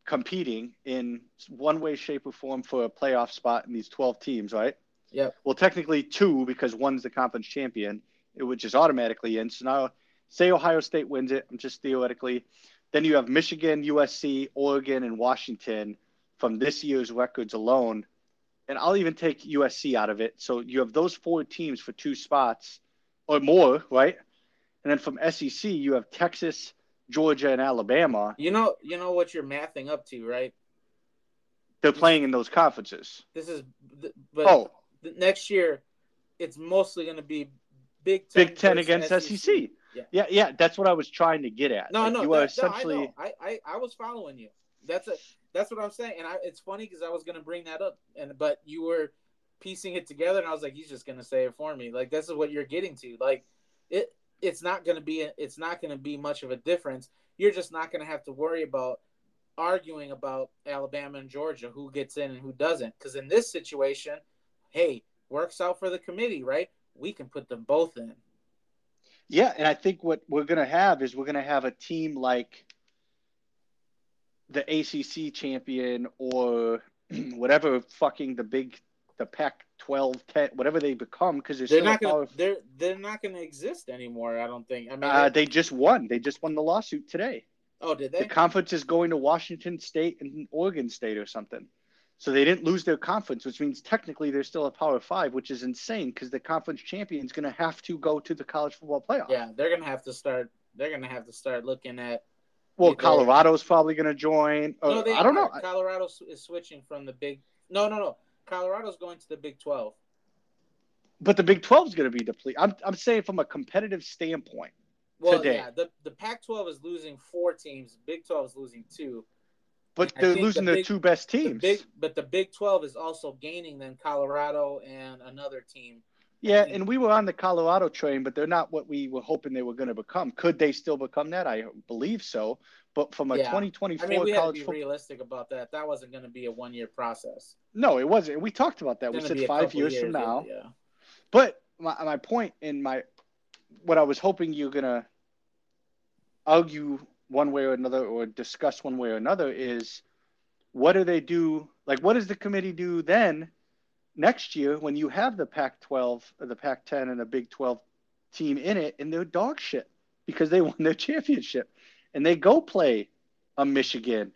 competing 0.05 0.73
in 0.85 1.21
one 1.49 1.79
way, 1.81 1.95
shape, 1.95 2.25
or 2.25 2.31
form 2.31 2.63
for 2.63 2.85
a 2.85 2.89
playoff 2.89 3.31
spot 3.31 3.67
in 3.67 3.73
these 3.73 3.89
12 3.89 4.19
teams, 4.19 4.53
right? 4.53 4.75
Yeah. 5.11 5.29
Well, 5.43 5.53
technically 5.53 6.01
two 6.01 6.45
because 6.47 6.73
one's 6.73 7.03
the 7.03 7.11
conference 7.11 7.45
champion, 7.45 8.01
which 8.35 8.65
is 8.65 8.73
automatically 8.73 9.37
in. 9.37 9.51
So 9.51 9.65
now, 9.65 9.91
say 10.29 10.51
Ohio 10.51 10.79
State 10.79 11.07
wins 11.07 11.31
it. 11.31 11.45
I'm 11.51 11.59
just 11.59 11.81
theoretically. 11.83 12.43
Then 12.91 13.05
you 13.05 13.15
have 13.15 13.27
Michigan, 13.27 13.83
USC, 13.83 14.49
Oregon, 14.55 15.03
and 15.03 15.17
Washington 15.17 15.97
from 16.37 16.57
this 16.57 16.83
year's 16.83 17.11
records 17.11 17.53
alone. 17.53 18.05
And 18.67 18.77
I'll 18.77 18.97
even 18.97 19.13
take 19.13 19.43
USC 19.43 19.95
out 19.95 20.09
of 20.09 20.21
it. 20.21 20.35
So 20.37 20.59
you 20.61 20.79
have 20.79 20.93
those 20.93 21.15
four 21.15 21.43
teams 21.43 21.79
for 21.79 21.91
two 21.91 22.15
spots 22.15 22.79
or 23.27 23.39
more, 23.39 23.83
right? 23.89 24.17
And 24.83 24.91
then 24.91 24.99
from 24.99 25.19
SEC, 25.31 25.71
you 25.71 25.93
have 25.93 26.09
Texas, 26.11 26.73
Georgia, 27.09 27.51
and 27.51 27.61
Alabama. 27.61 28.35
You 28.37 28.51
know, 28.51 28.75
you 28.81 28.97
know 28.97 29.11
what 29.11 29.33
you're 29.33 29.43
mathing 29.43 29.89
up 29.89 30.05
to, 30.07 30.25
right? 30.25 30.53
They're 31.81 31.91
playing 31.91 32.23
in 32.23 32.31
those 32.31 32.49
conferences. 32.49 33.23
This 33.33 33.49
is, 33.49 33.63
but 34.33 34.47
Oh, 34.47 34.71
the 35.01 35.13
next 35.17 35.49
year, 35.49 35.81
it's 36.39 36.57
mostly 36.57 37.05
going 37.05 37.17
to 37.17 37.23
be 37.23 37.51
Big 38.03 38.29
Ten, 38.29 38.47
Big 38.47 38.55
Ten 38.57 38.77
against 38.77 39.09
SEC. 39.09 39.21
SEC. 39.21 39.69
Yeah. 39.97 40.03
yeah, 40.11 40.25
yeah. 40.29 40.51
That's 40.57 40.77
what 40.77 40.87
I 40.87 40.93
was 40.93 41.09
trying 41.09 41.43
to 41.43 41.49
get 41.49 41.71
at. 41.71 41.91
No, 41.91 42.03
Like, 42.03 42.13
no, 42.13 42.21
you 42.23 42.33
are 42.33 42.47
that- 42.47 42.57
no, 42.61 42.67
essentially. 42.69 43.13
I. 43.17 43.23
I, 43.25 43.33
I, 43.41 43.59
I 43.73 43.77
was 43.77 43.93
following 43.93 44.37
you. 44.37 44.49
That's 44.87 45.07
a, 45.07 45.13
that's 45.53 45.71
what 45.71 45.83
I'm 45.83 45.91
saying. 45.91 46.13
And 46.17 46.27
I, 46.27 46.35
it's 46.43 46.59
funny 46.59 46.85
because 46.85 47.01
I 47.01 47.09
was 47.09 47.23
going 47.23 47.35
to 47.35 47.41
bring 47.41 47.65
that 47.65 47.81
up, 47.81 47.97
and 48.15 48.37
but 48.37 48.61
you 48.65 48.83
were 48.83 49.11
piecing 49.59 49.95
it 49.95 50.07
together, 50.07 50.39
and 50.39 50.47
I 50.47 50.51
was 50.51 50.61
like, 50.61 50.73
he's 50.73 50.89
just 50.89 51.05
going 51.05 51.17
to 51.17 51.25
say 51.25 51.45
it 51.45 51.55
for 51.57 51.75
me. 51.75 51.91
Like 51.91 52.09
this 52.11 52.29
is 52.29 52.35
what 52.35 52.51
you're 52.51 52.63
getting 52.63 52.95
to. 52.97 53.17
Like 53.19 53.45
it, 53.89 54.13
it's 54.41 54.61
not 54.61 54.85
going 54.85 54.95
to 54.97 55.01
be, 55.03 55.27
it's 55.37 55.57
not 55.57 55.81
going 55.81 55.91
to 55.91 55.97
be 55.97 56.15
much 56.15 56.43
of 56.43 56.51
a 56.51 56.57
difference. 56.57 57.09
You're 57.37 57.51
just 57.51 57.71
not 57.71 57.91
going 57.91 58.03
to 58.05 58.09
have 58.11 58.23
to 58.25 58.31
worry 58.31 58.63
about 58.63 58.99
arguing 59.57 60.11
about 60.11 60.51
Alabama 60.67 61.17
and 61.17 61.29
Georgia 61.29 61.69
who 61.73 61.91
gets 61.91 62.17
in 62.17 62.31
and 62.31 62.39
who 62.39 62.53
doesn't. 62.53 62.93
Because 62.97 63.15
in 63.15 63.27
this 63.27 63.51
situation, 63.51 64.17
hey, 64.69 65.03
works 65.29 65.59
out 65.59 65.79
for 65.79 65.89
the 65.89 65.99
committee, 65.99 66.43
right? 66.43 66.69
We 66.95 67.11
can 67.11 67.27
put 67.27 67.49
them 67.49 67.63
both 67.67 67.97
in. 67.97 68.13
Yeah, 69.29 69.53
and 69.57 69.67
I 69.67 69.73
think 69.73 70.03
what 70.03 70.21
we're 70.29 70.45
going 70.45 70.59
to 70.59 70.65
have 70.65 71.01
is 71.01 71.15
we're 71.15 71.25
going 71.25 71.35
to 71.35 71.41
have 71.41 71.65
a 71.65 71.71
team 71.71 72.15
like 72.15 72.65
the 74.49 74.61
ACC 74.61 75.33
champion 75.33 76.07
or 76.17 76.81
whatever 77.33 77.81
fucking 77.81 78.35
the 78.35 78.43
big 78.43 78.79
the 79.17 79.25
Pac 79.25 79.65
12 79.79 80.27
10 80.27 80.49
whatever 80.53 80.79
they 80.79 80.93
become 80.93 81.37
because 81.37 81.59
They're 81.69 81.83
not 81.83 81.99
gonna. 82.01 82.27
They're 82.35 82.57
they're 82.77 82.97
not 82.99 83.21
gonna 83.21 83.39
exist 83.39 83.89
anymore. 83.89 84.39
I 84.39 84.47
don't 84.47 84.67
think. 84.67 84.91
I 84.91 84.95
mean, 84.95 85.09
uh, 85.09 85.29
they 85.29 85.45
just 85.45 85.71
won. 85.71 86.07
They 86.07 86.19
just 86.19 86.41
won 86.43 86.55
the 86.55 86.61
lawsuit 86.61 87.09
today. 87.09 87.45
oh, 87.81 87.95
did 87.95 88.11
they? 88.11 88.19
The 88.19 88.25
conference 88.25 88.73
is 88.73 88.83
going 88.83 89.09
to 89.09 89.17
Washington 89.17 89.79
State 89.79 90.17
and 90.21 90.47
Oregon 90.51 90.89
State 90.89 91.17
or 91.17 91.25
something. 91.25 91.67
So 92.19 92.31
they 92.31 92.43
didn't 92.43 92.63
lose 92.63 92.83
their 92.83 92.97
conference, 92.97 93.45
which 93.45 93.59
means 93.59 93.81
technically 93.81 94.31
they're 94.31 94.43
still 94.43 94.65
a 94.65 94.71
Power 94.71 94.99
Five, 94.99 95.33
which 95.33 95.51
is 95.51 95.63
insane 95.63 96.07
because 96.07 96.31
the 96.31 96.39
conference 96.39 96.81
champion 96.81 97.23
is 97.25 97.31
going 97.31 97.43
to 97.43 97.51
have 97.51 97.81
to 97.83 97.97
go 97.99 98.19
to 98.19 98.33
the 98.33 98.43
college 98.43 98.73
football 98.73 99.05
playoff. 99.07 99.29
Yeah, 99.29 99.51
they're 99.55 99.69
gonna 99.69 99.85
have 99.89 100.03
to 100.03 100.13
start. 100.13 100.49
They're 100.75 100.89
gonna 100.89 101.07
have 101.07 101.25
to 101.25 101.31
start 101.31 101.63
looking 101.63 101.99
at. 101.99 102.23
Well, 102.75 102.91
Either- 102.91 103.01
Colorado's 103.01 103.63
probably 103.63 103.95
going 103.95 104.05
to 104.05 104.13
join. 104.13 104.75
or- 104.83 104.95
no, 104.95 105.01
they 105.01 105.13
I 105.13 105.23
don't 105.23 105.33
know. 105.33 105.49
Colorado 105.61 106.07
is 106.27 106.43
switching 106.43 106.83
from 106.87 107.05
the 107.05 107.13
big. 107.13 107.41
No, 107.69 107.89
no, 107.89 107.97
no. 107.97 108.17
Colorado's 108.45 108.97
going 108.97 109.17
to 109.17 109.29
the 109.29 109.37
Big 109.37 109.59
Twelve. 109.59 109.93
But 111.19 111.37
the 111.37 111.43
Big 111.43 111.63
12 111.63 111.87
is 111.87 111.95
going 111.95 112.11
to 112.11 112.15
be 112.15 112.23
depleted. 112.23 112.61
I'm, 112.61 112.75
I'm 112.85 112.95
saying 112.95 113.23
from 113.23 113.39
a 113.39 113.45
competitive 113.45 114.03
standpoint. 114.03 114.71
Well, 115.19 115.39
Today. 115.39 115.55
yeah. 115.55 115.71
The 115.71 115.89
the 116.03 116.11
Pac-12 116.11 116.69
is 116.69 116.83
losing 116.83 117.17
four 117.17 117.53
teams. 117.53 117.97
Big 118.05 118.25
12 118.25 118.51
is 118.51 118.55
losing 118.55 118.83
two. 118.95 119.25
But 119.97 120.13
they're 120.19 120.35
losing 120.35 120.63
the 120.65 120.75
their 120.75 120.83
two 120.83 120.99
best 120.99 121.29
The 121.31 121.37
teams. 121.39 121.61
big, 121.61 121.79
but 121.99 122.15
the 122.15 122.23
Big 122.23 122.53
12 122.53 122.85
is 122.85 122.95
also 122.95 123.33
gaining 123.41 123.79
then 123.79 123.97
Colorado 124.01 124.79
and 124.87 125.21
another 125.21 125.61
team. 125.61 126.03
yeah, 126.41 126.65
and 126.69 126.87
we 126.87 126.97
were 126.99 127.09
on 127.09 127.25
the 127.25 127.33
Colorado 127.33 127.89
train, 127.89 128.21
but 128.23 128.35
they're 128.35 128.45
not 128.47 128.71
what 128.71 128.87
we 128.87 129.07
were 129.07 129.21
hoping 129.21 129.53
they 129.53 129.63
were 129.63 129.73
going 129.73 129.87
to 129.87 129.95
become. 129.95 130.31
Could 130.31 130.59
they 130.59 130.71
still 130.71 130.95
become 130.97 131.31
that? 131.31 131.47
I 131.47 131.63
believe 131.87 132.21
so. 132.21 132.59
But 132.93 133.13
from 133.13 133.31
a 133.31 133.37
Yeah. 133.37 133.45
2024 133.45 134.05
I 134.05 134.09
mean, 134.09 134.23
we 134.23 134.29
had 134.31 134.35
to 134.35 134.41
college 134.41 134.65
be 134.65 134.71
realistic 134.71 135.19
about 135.19 135.49
that. 135.49 135.71
That 135.71 135.87
wasn't 135.87 136.11
going 136.11 136.23
to 136.23 136.29
be 136.29 136.45
a 136.45 136.51
one-year 136.51 136.87
process. 136.87 137.55
No, 137.73 137.97
it 137.99 138.07
wasn't. 138.07 138.41
We 138.41 138.51
talked 138.51 138.81
about 138.81 138.99
that. 139.01 139.13
We 139.13 139.21
said 139.21 139.39
five 139.45 139.65
couple 139.65 139.79
years, 139.81 139.99
from 139.99 140.11
now. 140.11 140.45
Yeah. 140.47 140.53
yeah. 140.53 140.69
But 141.31 141.61
my, 141.79 141.95
my 142.03 142.17
point 142.17 142.53
in 142.61 142.81
my 142.81 143.03
what 143.83 143.97
I 143.97 144.03
was 144.03 144.17
hoping 144.19 144.53
you're 144.53 144.71
gonna 144.71 145.05
argue 146.45 146.99
one 147.29 147.51
way 147.51 147.63
or 147.63 147.73
another 147.73 148.05
or 148.05 148.25
discuss 148.25 148.83
one 148.83 148.97
way 148.97 149.09
or 149.09 149.15
another 149.15 149.51
is 149.51 150.01
what 150.71 150.93
do 150.93 151.03
they 151.03 151.19
do 151.19 151.67
like 151.85 151.99
what 151.99 152.13
does 152.13 152.27
the 152.27 152.35
committee 152.35 152.71
do 152.71 153.01
then 153.01 153.49
next 154.15 154.55
year 154.55 154.77
when 154.77 154.95
you 154.95 155.09
have 155.09 155.37
the 155.37 155.45
Pac 155.45 155.79
12 155.81 156.33
uh, 156.41 156.45
the 156.45 156.55
Pac 156.55 156.85
10 156.85 157.09
and 157.09 157.19
the 157.19 157.25
Big 157.25 157.49
12 157.49 157.79
team 158.33 158.57
in 158.57 158.77
it 158.77 158.95
and 158.99 159.11
they're 159.11 159.25
dog 159.25 159.59
shit 159.59 159.89
because 160.25 160.49
they 160.49 160.61
won 160.67 160.75
their 160.79 160.93
championship 160.93 161.69
and 162.13 162.25
they 162.25 162.35
go 162.35 162.61
play 162.61 163.09
a 163.57 163.65
Michigan 163.65 164.31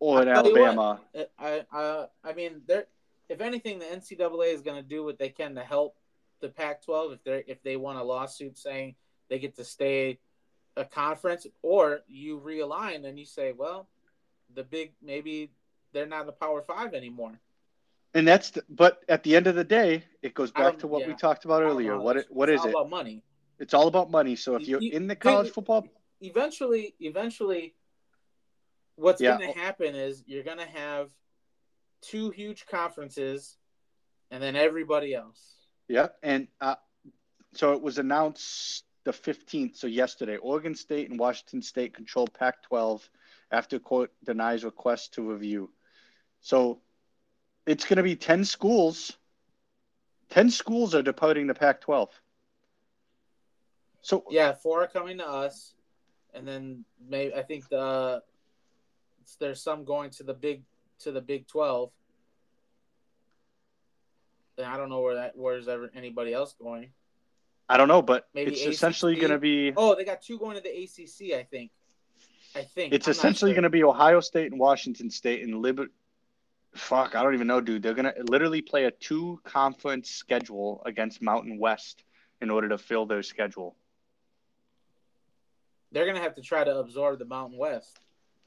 or 0.00 0.22
an 0.22 0.28
I'll 0.28 0.42
tell 0.42 0.46
you 0.46 0.52
what, 0.52 0.68
Alabama. 0.68 1.00
Uh, 1.14 1.22
I, 1.38 1.64
I, 1.72 2.06
I 2.24 2.32
mean, 2.32 2.62
there. 2.66 2.86
If 3.28 3.40
anything, 3.40 3.78
the 3.78 3.84
NCAA 3.84 4.54
is 4.54 4.62
going 4.62 4.82
to 4.82 4.88
do 4.88 5.04
what 5.04 5.18
they 5.18 5.28
can 5.28 5.54
to 5.56 5.62
help 5.62 5.96
the 6.40 6.48
Pac-12 6.48 7.14
if 7.14 7.24
they 7.24 7.44
if 7.46 7.62
they 7.62 7.76
want 7.76 7.98
a 7.98 8.02
lawsuit 8.02 8.56
saying 8.56 8.94
they 9.28 9.38
get 9.38 9.56
to 9.56 9.64
stay 9.64 10.18
a 10.78 10.84
conference, 10.84 11.46
or 11.62 12.00
you 12.06 12.40
realign 12.40 13.04
and 13.06 13.18
you 13.18 13.26
say, 13.26 13.52
well, 13.52 13.88
the 14.54 14.62
big 14.64 14.92
maybe 15.02 15.50
they're 15.92 16.06
not 16.06 16.26
the 16.26 16.32
Power 16.32 16.62
Five 16.62 16.94
anymore. 16.94 17.38
And 18.14 18.26
that's 18.26 18.50
the, 18.50 18.64
but 18.70 19.00
at 19.08 19.22
the 19.22 19.36
end 19.36 19.46
of 19.46 19.54
the 19.54 19.64
day, 19.64 20.02
it 20.22 20.32
goes 20.34 20.50
back 20.50 20.78
to 20.78 20.86
what 20.86 21.06
we 21.06 21.14
talked 21.14 21.44
about 21.44 21.62
earlier. 21.62 21.98
What 21.98 22.16
it, 22.16 22.26
what 22.30 22.48
it's 22.48 22.60
is 22.60 22.60
all 22.62 22.68
it? 22.68 22.70
About 22.72 22.90
money. 22.90 23.22
It's 23.58 23.74
all 23.74 23.88
about 23.88 24.10
money. 24.10 24.34
So 24.36 24.54
if 24.56 24.66
you're 24.66 24.80
You- 24.80 24.92
in 24.92 25.06
the 25.06 25.16
college 25.16 25.50
football, 25.50 25.86
Eventually, 26.20 26.94
eventually, 26.98 27.74
what's 28.96 29.20
Yeah. 29.20 29.36
going 29.38 29.52
to 29.52 29.58
happen 29.58 29.94
is 29.94 30.24
you're 30.26 30.42
going 30.42 30.58
to 30.58 30.66
have 30.66 31.10
two 32.00 32.30
huge 32.30 32.66
conferences, 32.66 33.56
and 34.30 34.42
then 34.42 34.56
everybody 34.56 35.14
else. 35.14 35.40
yeah. 35.88 36.08
And 36.22 36.48
uh, 36.60 36.74
so 37.54 37.72
it 37.74 37.82
was 37.82 37.98
announced 37.98 38.84
the 39.08 39.32
15th, 39.32 39.74
so 39.74 39.86
yesterday, 39.86 40.36
Oregon 40.36 40.74
State 40.74 41.08
and 41.08 41.18
Washington 41.18 41.62
State 41.62 41.94
control 41.94 42.26
Pac-12 42.26 43.08
after 43.50 43.78
court 43.78 44.12
denies 44.22 44.64
request 44.64 45.14
to 45.14 45.22
review. 45.22 45.70
So 46.42 46.82
it's 47.64 47.86
going 47.86 47.96
to 47.96 48.02
be 48.02 48.16
10 48.16 48.44
schools. 48.44 49.16
10 50.28 50.50
schools 50.50 50.94
are 50.94 51.00
departing 51.00 51.46
the 51.46 51.54
Pac-12. 51.54 52.08
So 54.02 54.24
Yeah, 54.30 54.52
four 54.52 54.82
are 54.82 54.86
coming 54.86 55.16
to 55.18 55.26
us, 55.26 55.72
and 56.34 56.46
then 56.46 56.84
maybe 57.08 57.34
I 57.34 57.42
think 57.42 57.66
the 57.70 58.22
there's 59.40 59.62
some 59.62 59.84
going 59.84 60.10
to 60.10 60.22
the 60.22 60.34
big 60.34 60.62
to 61.00 61.12
the 61.12 61.20
Big 61.20 61.46
Twelve. 61.46 61.90
And 64.56 64.66
I 64.66 64.76
don't 64.76 64.88
know 64.88 65.00
where 65.00 65.16
that 65.16 65.36
where's 65.36 65.68
ever 65.68 65.90
anybody 65.94 66.32
else 66.32 66.54
going. 66.54 66.90
I 67.68 67.76
don't 67.76 67.88
know, 67.88 68.00
but 68.02 68.28
Maybe 68.34 68.52
it's 68.52 68.62
ACC? 68.62 68.68
essentially 68.72 69.16
going 69.16 69.30
to 69.30 69.38
be 69.38 69.72
Oh, 69.76 69.94
they 69.94 70.04
got 70.04 70.22
two 70.22 70.38
going 70.38 70.56
to 70.56 70.62
the 70.62 70.70
ACC. 70.70 71.34
I 71.38 71.42
think. 71.42 71.70
I 72.56 72.62
think 72.62 72.94
It's 72.94 73.06
I'm 73.06 73.12
essentially 73.12 73.50
sure. 73.50 73.56
going 73.56 73.64
to 73.64 73.70
be 73.70 73.84
Ohio 73.84 74.20
State 74.20 74.50
and 74.50 74.58
Washington 74.60 75.10
State 75.10 75.42
and 75.44 75.60
Liber. 75.62 75.88
Fuck, 76.74 77.14
I 77.14 77.22
don't 77.22 77.34
even 77.34 77.46
know, 77.46 77.60
dude. 77.60 77.82
They're 77.82 77.94
going 77.94 78.12
to 78.12 78.22
literally 78.24 78.62
play 78.62 78.84
a 78.84 78.90
two 78.90 79.40
conference 79.44 80.10
schedule 80.10 80.82
against 80.86 81.20
Mountain 81.20 81.58
West 81.58 82.04
in 82.40 82.50
order 82.50 82.68
to 82.70 82.78
fill 82.78 83.04
their 83.06 83.22
schedule. 83.22 83.76
They're 85.92 86.06
gonna 86.06 86.20
have 86.20 86.34
to 86.36 86.42
try 86.42 86.64
to 86.64 86.76
absorb 86.78 87.18
the 87.18 87.24
Mountain 87.24 87.58
West. 87.58 87.98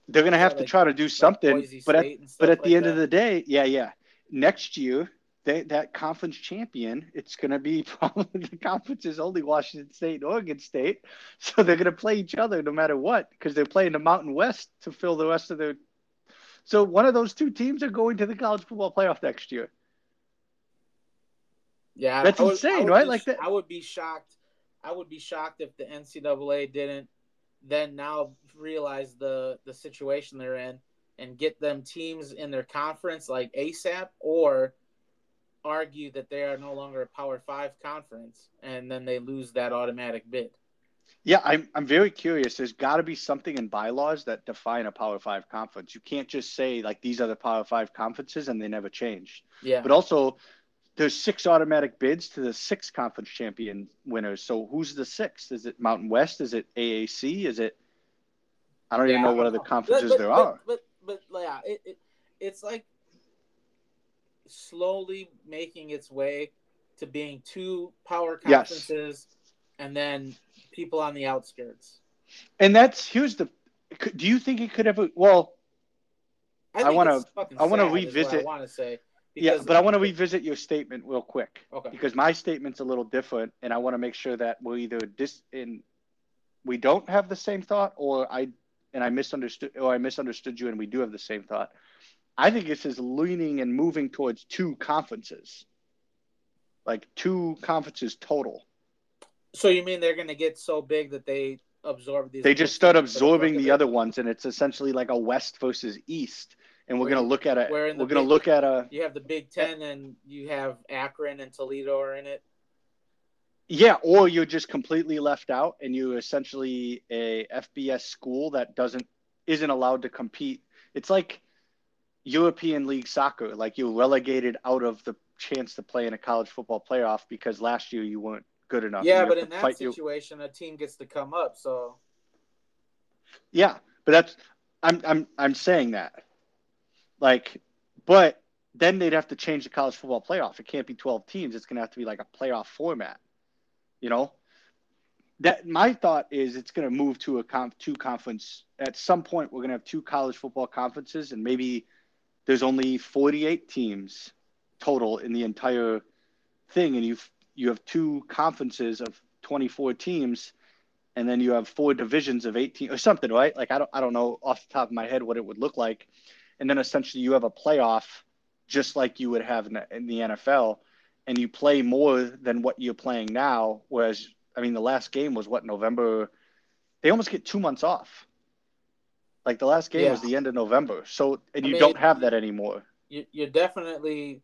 They're 0.08 0.22
going 0.24 0.34
to 0.34 0.40
have 0.40 0.54
to 0.54 0.60
like- 0.60 0.68
try 0.68 0.84
to 0.84 0.94
do 0.94 1.08
something, 1.10 1.58
Like 1.62 1.84
but 1.86 1.96
at, 1.96 2.06
but 2.40 2.50
at 2.50 2.64
the 2.64 2.70
like 2.70 2.76
end 2.78 2.86
of 2.86 2.96
the 2.98 3.08
day, 3.08 3.44
yeah, 3.48 3.64
yeah. 3.64 3.92
Next 4.30 4.76
year, 4.78 5.10
they, 5.44 5.64
that 5.64 5.94
conference 5.94 6.36
champion, 6.38 7.12
it's 7.14 7.36
going 7.36 7.52
to 7.52 7.60
be 7.60 7.84
probably 8.00 8.42
the 8.48 8.58
conference 8.58 9.06
is 9.06 9.20
only 9.20 9.42
Washington 9.42 9.92
State 9.94 10.16
and 10.16 10.24
Oregon 10.24 10.60
State, 10.60 11.04
so 11.40 11.64
they're 11.64 11.76
going 11.76 11.86
to 11.86 11.92
play 11.92 12.16
each 12.16 12.36
other 12.36 12.62
no 12.62 12.72
matter 12.72 12.96
what 12.98 13.30
because 13.32 13.54
they're 13.54 13.66
playing 13.66 13.94
the 13.94 14.00
Mountain 14.00 14.34
West 14.34 14.70
to 14.82 14.92
fill 14.92 15.16
the 15.16 15.28
rest 15.28 15.52
of 15.52 15.58
their. 15.58 15.76
So 16.64 16.84
one 16.84 17.06
of 17.06 17.14
those 17.14 17.34
two 17.34 17.50
teams 17.50 17.82
are 17.82 17.90
going 17.90 18.18
to 18.18 18.26
the 18.26 18.36
college 18.36 18.66
football 18.66 18.94
playoff 18.94 19.24
next 19.24 19.52
year. 19.52 19.72
Yeah, 21.96 22.24
That's 22.24 22.40
would- 22.40 22.52
insane, 22.52 22.88
right? 22.88 23.04
be- 23.04 23.10
Like 23.10 23.26
that- 23.26 23.42
I 23.42 23.48
would 23.48 23.68
be 23.68 23.82
shocked. 23.82 24.36
I 24.84 24.92
would 24.92 25.10
be 25.10 25.20
shocked 25.20 25.62
if 25.62 25.76
the 25.78 25.86
NCAA 25.86 26.72
didn't 26.72 27.08
then 27.64 27.96
now 27.96 28.32
realize 28.56 29.16
the 29.16 29.60
the 29.66 29.74
situation 29.74 30.40
they're 30.40 30.56
in 30.56 30.80
and 31.20 31.38
get 31.38 31.60
them 31.60 31.84
teams 31.84 32.32
in 32.32 32.50
their 32.50 32.64
conference 32.64 33.30
like 33.30 33.52
ASAP 33.54 34.10
or 34.20 34.74
argue 35.66 36.12
that 36.12 36.30
they 36.30 36.44
are 36.44 36.58
no 36.58 36.74
longer 36.74 37.02
a 37.02 37.08
Power 37.08 37.42
Five 37.46 37.72
conference 37.84 38.50
and 38.64 38.90
then 38.92 39.06
they 39.06 39.20
lose 39.20 39.52
that 39.54 39.74
automatic 39.74 40.30
bid. 40.30 40.52
Yeah, 41.24 41.42
I'm 41.44 41.70
I'm 41.76 41.86
very 41.86 42.10
curious. 42.10 42.56
There's 42.56 42.74
got 42.74 42.98
to 42.98 43.04
be 43.04 43.16
something 43.16 43.58
in 43.58 43.68
bylaws 43.68 44.24
that 44.26 44.46
define 44.46 44.86
a 44.88 44.92
Power 44.92 45.20
Five 45.20 45.48
conference. 45.50 45.94
You 45.94 46.02
can't 46.02 46.28
just 46.28 46.56
say 46.56 46.82
like 46.82 47.02
these 47.02 47.22
are 47.22 47.28
the 47.28 47.36
Power 47.36 47.64
Five 47.64 47.94
conferences 47.94 48.48
and 48.50 48.62
they 48.62 48.68
never 48.68 48.90
change. 48.90 49.44
Yeah. 49.62 49.82
But 49.82 49.92
also, 49.92 50.38
there's 50.96 51.16
six 51.16 51.46
automatic 51.46 52.00
bids 52.00 52.30
to 52.30 52.42
the 52.42 52.54
six 52.54 52.90
conference 52.90 53.30
champion 53.30 53.88
winners. 54.06 54.42
So 54.44 54.68
who's 54.72 54.96
the 54.96 55.06
sixth? 55.06 55.52
Is 55.52 55.66
it 55.66 55.80
Mountain 55.80 56.10
West? 56.10 56.42
Is 56.42 56.54
it 56.54 56.66
AAC? 56.76 57.46
Is 57.46 57.60
it? 57.60 57.78
I 58.90 58.98
don't 58.98 59.08
Yeah, 59.08 59.14
even 59.20 59.24
know 59.26 59.34
what 59.34 59.46
other 59.46 59.60
conferences 59.60 60.10
But- 60.12 60.18
but- 60.18 60.18
there 60.18 60.30
but- 60.30 60.48
are. 60.48 60.60
But 60.66 60.80
but, 61.04 61.22
yeah, 61.42 61.60
it, 61.66 61.82
it 61.86 61.98
it's 62.40 62.62
like 62.64 62.86
slowly 64.48 65.30
making 65.48 65.90
its 65.92 66.10
way 66.12 66.52
to 66.98 67.06
being 67.08 67.42
two 67.46 67.92
power 68.08 68.40
Yes. 68.46 68.70
conferences 68.70 69.28
and 69.80 69.96
then 69.96 70.36
people 70.72 71.00
on 71.00 71.14
the 71.14 71.26
outskirts. 71.26 72.00
And 72.60 72.76
that's 72.76 73.08
here's 73.08 73.36
the. 73.36 73.50
Do 74.16 74.26
you 74.28 74.40
think 74.40 74.62
it 74.62 74.74
could 74.74 74.88
ever? 74.88 75.10
Well, 75.16 75.54
I, 76.74 76.84
I 76.84 76.90
wanna- 76.92 77.24
I 77.36 77.42
is 77.44 77.58
what 77.60 77.92
revisit- 77.92 78.42
I 78.42 78.44
want 78.44 78.62
to 78.62 78.68
say. 78.68 79.00
yeah, 79.36 79.58
but 79.66 79.76
I 79.76 79.82
want 79.82 79.96
to 79.96 80.00
revisit 80.00 80.42
your 80.44 80.56
statement 80.56 81.04
real 81.06 81.22
quick. 81.22 81.66
Okay. 81.74 81.90
because 81.90 82.16
my 82.16 82.32
statement's 82.32 82.80
a 82.80 82.84
little 82.84 83.04
different 83.04 83.54
and 83.62 83.74
i 83.74 83.78
want 83.78 83.94
to 83.94 83.98
make 83.98 84.14
sure 84.14 84.38
that 84.38 84.62
we're 84.62 84.78
either 84.78 85.00
dis 85.00 85.42
in 85.52 85.84
we 86.66 86.78
don't 86.78 87.10
have 87.10 87.28
the 87.30 87.36
same 87.36 87.62
thought 87.62 87.94
or 87.98 88.32
i 88.32 88.48
and 88.94 89.04
i 89.04 89.10
misunderstood 89.10 89.72
or 89.78 89.94
i 89.94 89.98
misunderstood 89.98 90.60
you 90.60 90.68
and 90.70 90.78
we 90.78 90.86
do 90.86 91.00
have 91.00 91.12
the 91.12 91.20
same 91.20 91.44
thought 91.44 91.72
i 92.42 92.52
think 92.52 92.68
this 92.68 92.86
is 92.86 93.00
leaning 93.00 93.62
and 93.62 93.74
moving 93.74 94.10
towards 94.10 94.44
two 94.46 94.76
conferences 94.78 95.66
like 96.86 97.08
two 97.16 97.58
conferences 97.62 98.16
total 98.16 98.66
So 99.54 99.68
you 99.70 99.84
mean 99.84 100.00
they're 100.00 100.16
gonna 100.16 100.36
get 100.36 100.58
so 100.58 100.82
big 100.82 101.12
that 101.12 101.26
they 101.26 101.60
absorb 101.84 102.32
these? 102.32 102.44
they 102.44 102.54
just 102.54 102.76
start 102.76 102.96
teams 102.96 103.14
for 103.14 103.20
the 103.20 103.26
absorbing 103.26 103.58
the 103.58 103.72
other 103.72 103.88
ones 103.88 104.18
and 104.18 104.28
it's 104.30 104.46
essentially 104.46 104.92
like 104.92 105.10
a 105.10 105.18
west 105.18 105.60
versus 105.60 105.98
east 106.08 106.56
and 106.88 107.00
we're 107.00 107.10
going 107.10 107.24
to 107.24 107.28
look 107.28 107.46
at 107.46 107.58
it 107.58 107.72
where 107.72 107.88
in 107.88 107.98
we're 107.98 108.06
going 108.06 108.22
to 108.24 108.30
look 108.30 108.48
at 108.48 108.64
a 108.64 108.88
You 108.92 109.04
have 109.04 109.14
the 109.14 109.22
Big 109.22 109.50
Ten 109.50 109.82
and 109.82 110.16
you 110.26 110.50
have 110.50 110.78
Akron 110.90 111.40
and 111.40 111.54
Toledo 111.54 112.00
are 112.00 112.16
in 112.16 112.28
it. 112.28 112.44
Yeah, 113.70 113.96
or 114.04 114.28
you're 114.28 114.46
just 114.46 114.68
completely 114.68 115.20
left 115.20 115.50
out 115.50 115.78
and 115.82 115.96
you're 115.96 116.18
essentially 116.18 117.04
a 117.10 117.48
FBS 117.48 118.02
school 118.02 118.52
that 118.52 118.76
doesn't 118.76 119.08
isn't 119.48 119.70
allowed 119.70 120.02
to 120.02 120.10
compete. 120.10 120.62
It's 120.94 121.10
like 121.10 121.40
European 122.24 122.88
League 122.88 123.08
soccer, 123.08 123.56
like 123.56 123.78
you're 123.78 123.94
relegated 123.94 124.58
out 124.64 124.84
of 124.84 125.04
the 125.04 125.16
chance 125.38 125.76
to 125.76 125.84
play 125.84 126.08
in 126.08 126.14
a 126.14 126.18
college 126.18 126.50
football 126.50 126.84
playoff 126.88 127.22
because 127.30 127.60
last 127.60 127.92
year 127.92 128.04
you 128.04 128.20
weren't 128.20 128.46
good 128.70 128.84
enough. 128.84 129.04
yeah, 129.04 129.26
but 129.26 129.38
in 129.38 129.50
that 129.50 129.78
situation, 129.78 130.42
a 130.42 130.48
team 130.48 130.76
gets 130.76 130.96
to 130.98 131.06
come 131.06 131.34
up. 131.34 131.56
So 131.58 131.96
Yeah, 133.52 133.78
but 134.06 134.12
that's 134.12 134.38
I'm 134.84 135.02
I'm 135.06 135.28
I'm 135.38 135.56
saying 135.56 135.92
that. 135.92 136.14
Like, 137.20 137.62
but 138.06 138.42
then 138.74 139.00
they'd 139.00 139.14
have 139.14 139.28
to 139.28 139.36
change 139.36 139.64
the 139.64 139.70
college 139.70 139.96
football 139.96 140.26
playoff. 140.28 140.60
It 140.60 140.68
can't 140.68 140.88
be 140.88 140.96
12 140.96 141.26
teams. 141.28 141.56
It's 141.56 141.66
going 141.66 141.76
to 141.76 141.82
have 141.82 141.92
to 141.92 142.00
be 142.00 142.06
like 142.06 142.22
a 142.22 142.38
playoff 142.38 142.66
format. 142.66 143.20
You 144.00 144.10
know? 144.10 144.32
That 145.42 145.68
my 145.68 145.94
thought 145.94 146.28
is 146.32 146.56
it's 146.56 146.72
going 146.72 146.90
to 146.90 146.96
move 146.96 147.18
to 147.20 147.40
a 147.40 147.44
conf, 147.44 147.76
two 147.80 147.96
conference 147.96 148.64
at 148.78 148.96
some 148.96 149.24
point 149.24 149.52
we're 149.52 149.62
going 149.62 149.70
to 149.70 149.76
have 149.76 149.84
two 149.84 150.04
college 150.04 150.38
football 150.38 150.68
conferences 150.68 151.32
and 151.32 151.44
maybe 151.44 151.88
there's 152.46 152.64
only 152.64 152.98
48 152.98 153.70
teams 153.70 154.32
total 154.80 155.20
in 155.20 155.34
the 155.34 155.44
entire 155.44 156.02
thing 156.72 156.96
and 156.96 157.06
you 157.06 157.18
you 157.54 157.70
have 157.70 157.84
two 157.86 158.24
conferences 158.28 159.02
of 159.02 159.22
24 159.44 159.94
teams 159.94 160.54
and 161.16 161.28
then 161.28 161.42
you 161.42 161.52
have 161.52 161.68
four 161.68 161.94
divisions 161.94 162.46
of 162.46 162.56
18 162.56 162.90
or 162.90 162.98
something, 162.98 163.32
right? 163.32 163.56
Like 163.56 163.72
I 163.72 163.78
don't 163.78 163.90
I 163.94 164.02
don't 164.02 164.14
know 164.14 164.40
off 164.42 164.66
the 164.68 164.74
top 164.74 164.88
of 164.88 164.94
my 164.94 165.08
head 165.08 165.24
what 165.24 165.38
it 165.38 165.46
would 165.46 165.58
look 165.58 165.78
like. 165.78 166.08
And 166.60 166.70
then 166.70 166.78
essentially 166.78 167.24
you 167.24 167.34
have 167.34 167.44
a 167.44 167.52
playoff 167.52 168.06
just 168.68 168.96
like 168.96 169.20
you 169.20 169.30
would 169.32 169.44
have 169.44 169.68
in 169.68 169.74
the, 169.74 169.88
in 169.92 170.08
the 170.08 170.20
NFL 170.20 170.78
and 171.28 171.38
you 171.38 171.48
play 171.48 171.82
more 171.82 172.22
than 172.22 172.62
what 172.62 172.80
you're 172.80 172.94
playing 172.94 173.28
now 173.32 173.82
whereas 173.90 174.28
I 174.56 174.62
mean 174.62 174.74
the 174.74 174.82
last 174.82 175.12
game 175.12 175.34
was 175.34 175.48
what 175.48 175.66
November 175.66 176.32
they 177.02 177.10
almost 177.10 177.32
get 177.32 177.46
2 177.46 177.60
months 177.60 177.84
off. 177.84 178.28
Like 179.46 179.60
the 179.60 179.66
last 179.66 179.90
game 179.90 180.04
Yeah. 180.04 180.12
was 180.12 180.22
the 180.22 180.36
end 180.36 180.48
of 180.48 180.54
November. 180.54 181.04
So 181.06 181.42
and 181.54 181.66
I 181.66 181.68
you 181.68 181.74
mean, 181.74 181.80
don't 181.80 181.98
have 181.98 182.22
that 182.22 182.34
anymore. 182.34 182.84
you, 183.10 183.26
you're 183.32 183.48
definitely. 183.48 184.42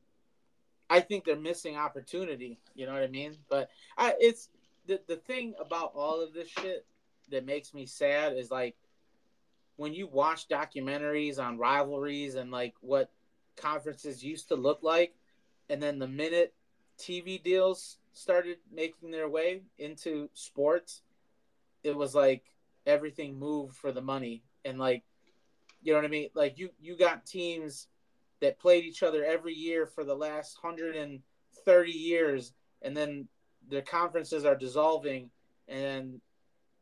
I 0.90 1.02
think 1.02 1.26
they're 1.26 1.36
missing 1.36 1.76
opportunity. 1.76 2.60
You 2.74 2.86
know 2.86 2.94
what 2.94 3.04
I 3.04 3.08
mean? 3.08 3.36
But 3.50 3.70
I, 3.98 4.14
it's 4.20 4.50
the 4.88 5.02
the 5.08 5.18
thing 5.18 5.54
about 5.60 5.92
all 5.96 6.22
of 6.22 6.34
this 6.34 6.48
shit 6.50 6.86
that 7.30 7.46
makes 7.46 7.74
me 7.74 7.86
sad 7.86 8.34
is 8.38 8.50
like 8.50 8.76
when 9.76 9.94
you 9.94 10.08
watch 10.08 10.48
documentaries 10.48 11.40
on 11.40 11.58
rivalries 11.58 12.36
and 12.36 12.52
like 12.52 12.74
what 12.82 13.12
conferences 13.56 14.24
used 14.24 14.48
to 14.48 14.56
look 14.56 14.80
like, 14.82 15.14
and 15.70 15.82
then 15.82 16.00
the 16.00 16.08
minute 16.08 16.54
TV 16.98 17.42
deals 17.44 17.98
started 18.14 18.58
making 18.72 19.12
their 19.12 19.30
way 19.30 19.62
into 19.78 20.30
sports, 20.34 21.04
it 21.84 21.96
was 21.96 22.16
like 22.16 22.44
everything 22.88 23.38
moved 23.38 23.76
for 23.76 23.92
the 23.92 24.02
money 24.02 24.42
and 24.68 24.78
like 24.78 25.04
you 25.82 25.94
know 25.94 26.00
what 26.00 26.06
I 26.06 26.10
mean? 26.10 26.30
Like 26.36 26.58
you 26.58 26.70
you 26.80 26.98
got 26.98 27.26
teams 27.26 27.88
that 28.42 28.60
played 28.60 28.84
each 28.84 29.04
other 29.04 29.24
every 29.24 29.54
year 29.54 29.86
for 29.86 30.04
the 30.04 30.16
last 30.16 30.62
130 30.62 31.92
years 31.92 32.54
and 32.82 32.96
then 32.96 33.28
their 33.70 33.82
conferences 33.82 34.46
are 34.46 34.56
dissolving 34.56 35.30
and 35.68 36.22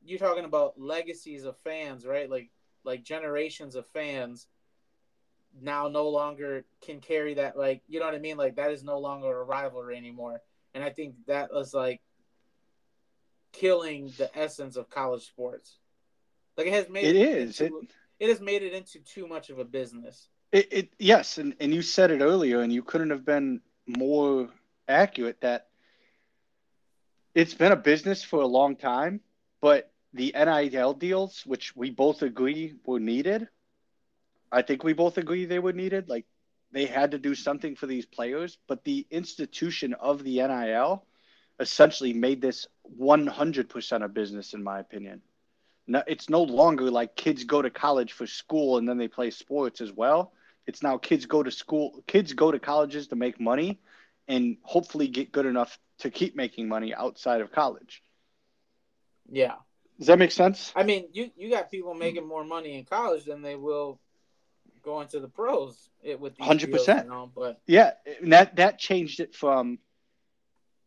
you're 0.03 0.19
talking 0.19 0.45
about 0.45 0.79
legacies 0.79 1.45
of 1.45 1.57
fans, 1.59 2.05
right? 2.05 2.29
Like 2.29 2.49
like 2.83 3.03
generations 3.03 3.75
of 3.75 3.87
fans 3.87 4.47
now 5.61 5.87
no 5.87 6.09
longer 6.09 6.65
can 6.81 6.99
carry 6.99 7.35
that 7.35 7.57
like 7.57 7.81
you 7.87 7.99
know 7.99 8.05
what 8.05 8.15
I 8.15 8.19
mean? 8.19 8.37
Like 8.37 8.55
that 8.55 8.71
is 8.71 8.83
no 8.83 8.99
longer 8.99 9.39
a 9.39 9.43
rivalry 9.43 9.97
anymore. 9.97 10.41
And 10.73 10.83
I 10.83 10.89
think 10.89 11.15
that 11.27 11.53
was 11.53 11.73
like 11.73 12.01
killing 13.53 14.11
the 14.17 14.35
essence 14.37 14.75
of 14.75 14.89
college 14.89 15.25
sports. 15.25 15.79
Like 16.57 16.67
it 16.67 16.73
has 16.73 16.89
made 16.89 17.05
It 17.05 17.15
is. 17.15 17.61
into- 17.61 17.87
it 18.19 18.29
has 18.29 18.39
made 18.39 18.63
it 18.63 18.73
into 18.73 18.99
too 18.99 19.27
much 19.27 19.49
of 19.49 19.59
a 19.59 19.65
business. 19.65 20.29
It, 20.51 20.67
it 20.71 20.89
yes, 20.99 21.37
and, 21.37 21.55
and 21.59 21.73
you 21.73 21.81
said 21.81 22.11
it 22.11 22.21
earlier, 22.21 22.61
and 22.61 22.71
you 22.71 22.81
couldn't 22.81 23.09
have 23.09 23.25
been 23.25 23.61
more 23.87 24.49
accurate 24.87 25.41
that 25.41 25.67
it's 27.33 27.53
been 27.53 27.73
a 27.73 27.75
business 27.77 28.23
for 28.23 28.41
a 28.41 28.47
long 28.47 28.77
time, 28.77 29.19
but 29.59 29.91
the 30.13 30.33
NIL 30.33 30.93
deals, 30.93 31.43
which 31.45 31.75
we 31.75 31.89
both 31.89 32.21
agree 32.21 32.73
were 32.85 32.99
needed, 33.01 33.49
I 34.51 34.61
think 34.61 34.83
we 34.83 34.93
both 34.93 35.17
agree 35.17 35.43
they 35.45 35.59
were 35.59 35.73
needed. 35.73 36.07
Like 36.07 36.25
they 36.71 36.85
had 36.85 37.11
to 37.11 37.17
do 37.17 37.35
something 37.35 37.75
for 37.75 37.87
these 37.87 38.05
players, 38.05 38.57
but 38.67 38.85
the 38.85 39.05
institution 39.11 39.93
of 39.93 40.23
the 40.23 40.37
NIL 40.37 41.03
essentially 41.59 42.13
made 42.13 42.41
this 42.41 42.67
100% 42.99 44.03
a 44.03 44.07
business, 44.07 44.53
in 44.53 44.63
my 44.63 44.79
opinion. 44.79 45.21
No, 45.87 46.03
it's 46.07 46.29
no 46.29 46.41
longer 46.43 46.89
like 46.89 47.15
kids 47.15 47.43
go 47.43 47.61
to 47.61 47.69
college 47.69 48.13
for 48.13 48.25
school 48.25 48.77
and 48.77 48.87
then 48.89 48.97
they 48.97 49.07
play 49.07 49.29
sports 49.29 49.81
as 49.81 49.91
well. 49.91 50.33
It's 50.65 50.81
now 50.81 50.97
kids 50.97 51.25
go 51.25 51.43
to 51.43 51.51
school, 51.51 52.03
kids 52.07 52.33
go 52.33 52.51
to 52.51 52.59
colleges 52.59 53.07
to 53.09 53.15
make 53.15 53.39
money 53.39 53.79
and 54.27 54.57
hopefully 54.63 55.07
get 55.07 55.31
good 55.31 55.45
enough 55.45 55.77
to 55.99 56.09
keep 56.09 56.35
making 56.35 56.67
money 56.67 56.93
outside 56.93 57.41
of 57.41 57.51
college. 57.51 58.01
Yeah. 59.31 59.55
Does 59.99 60.07
that 60.07 60.19
make 60.19 60.31
sense? 60.31 60.73
I 60.75 60.83
mean, 60.83 61.07
you 61.13 61.31
you 61.37 61.49
got 61.49 61.71
people 61.71 61.93
making 61.93 62.27
more 62.27 62.43
money 62.43 62.77
in 62.77 62.83
college 62.85 63.25
than 63.25 63.41
they 63.41 63.55
will 63.55 63.99
going 64.83 65.07
to 65.09 65.19
the 65.19 65.27
pros 65.27 65.89
it, 66.03 66.19
with 66.19 66.35
these 66.35 66.47
100%. 66.47 66.65
deals, 66.65 66.87
you 66.87 67.03
know, 67.09 67.31
but 67.33 67.61
Yeah, 67.65 67.91
that 68.23 68.55
that 68.57 68.77
changed 68.77 69.19
it 69.19 69.33
from 69.33 69.79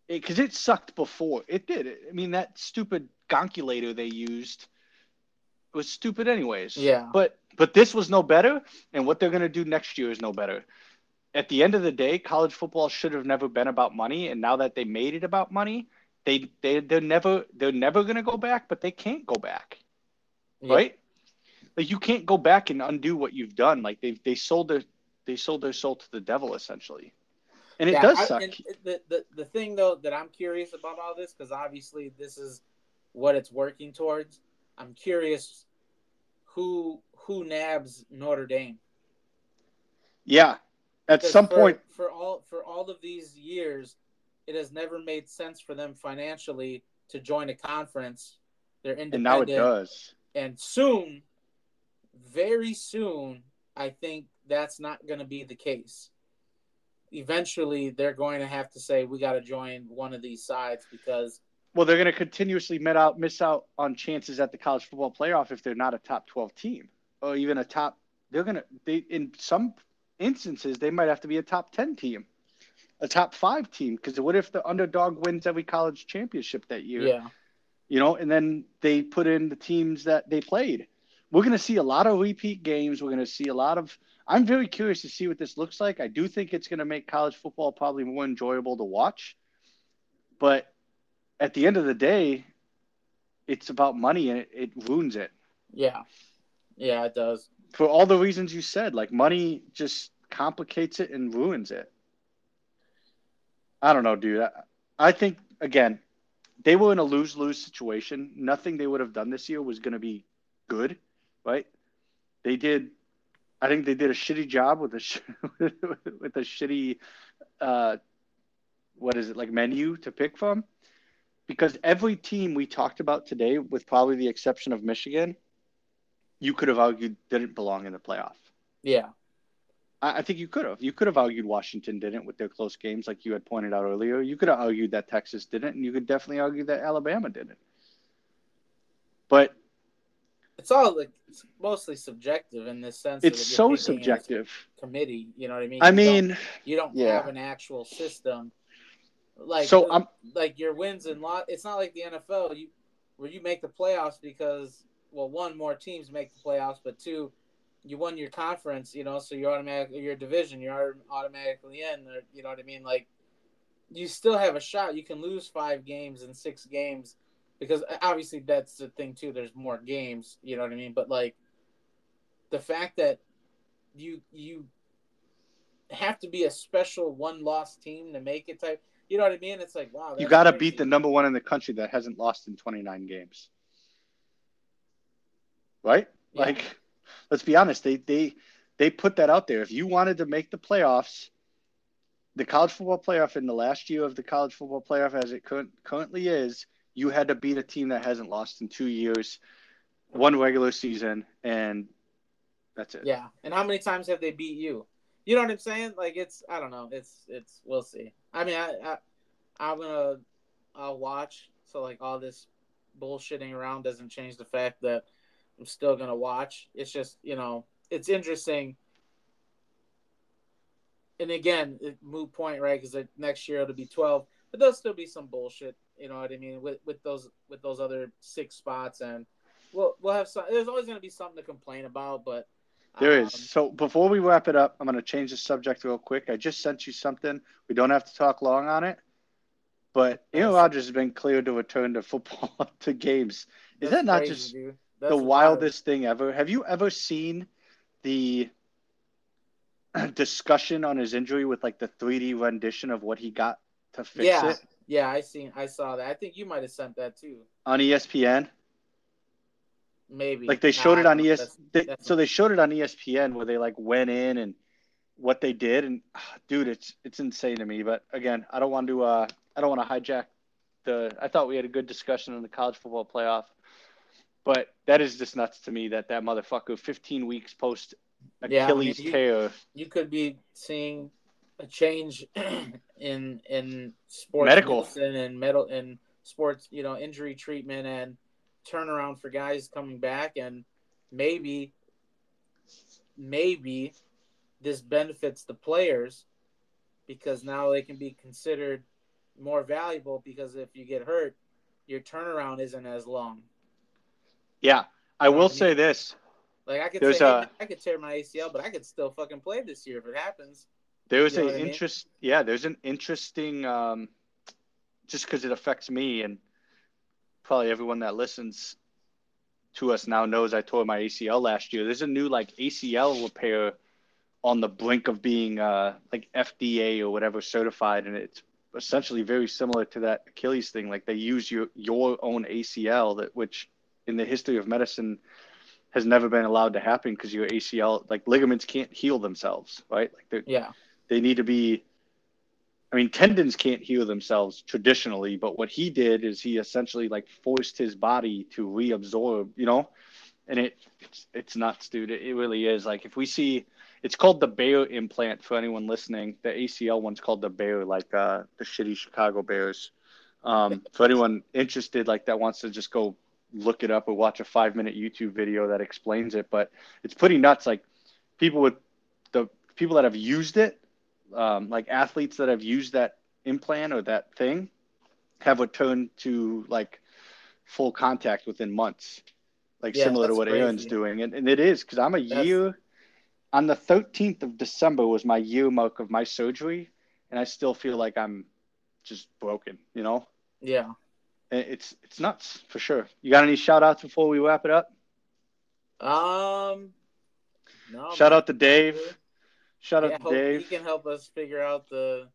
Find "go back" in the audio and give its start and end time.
18.32-18.68, 19.32-19.78, 22.26-22.70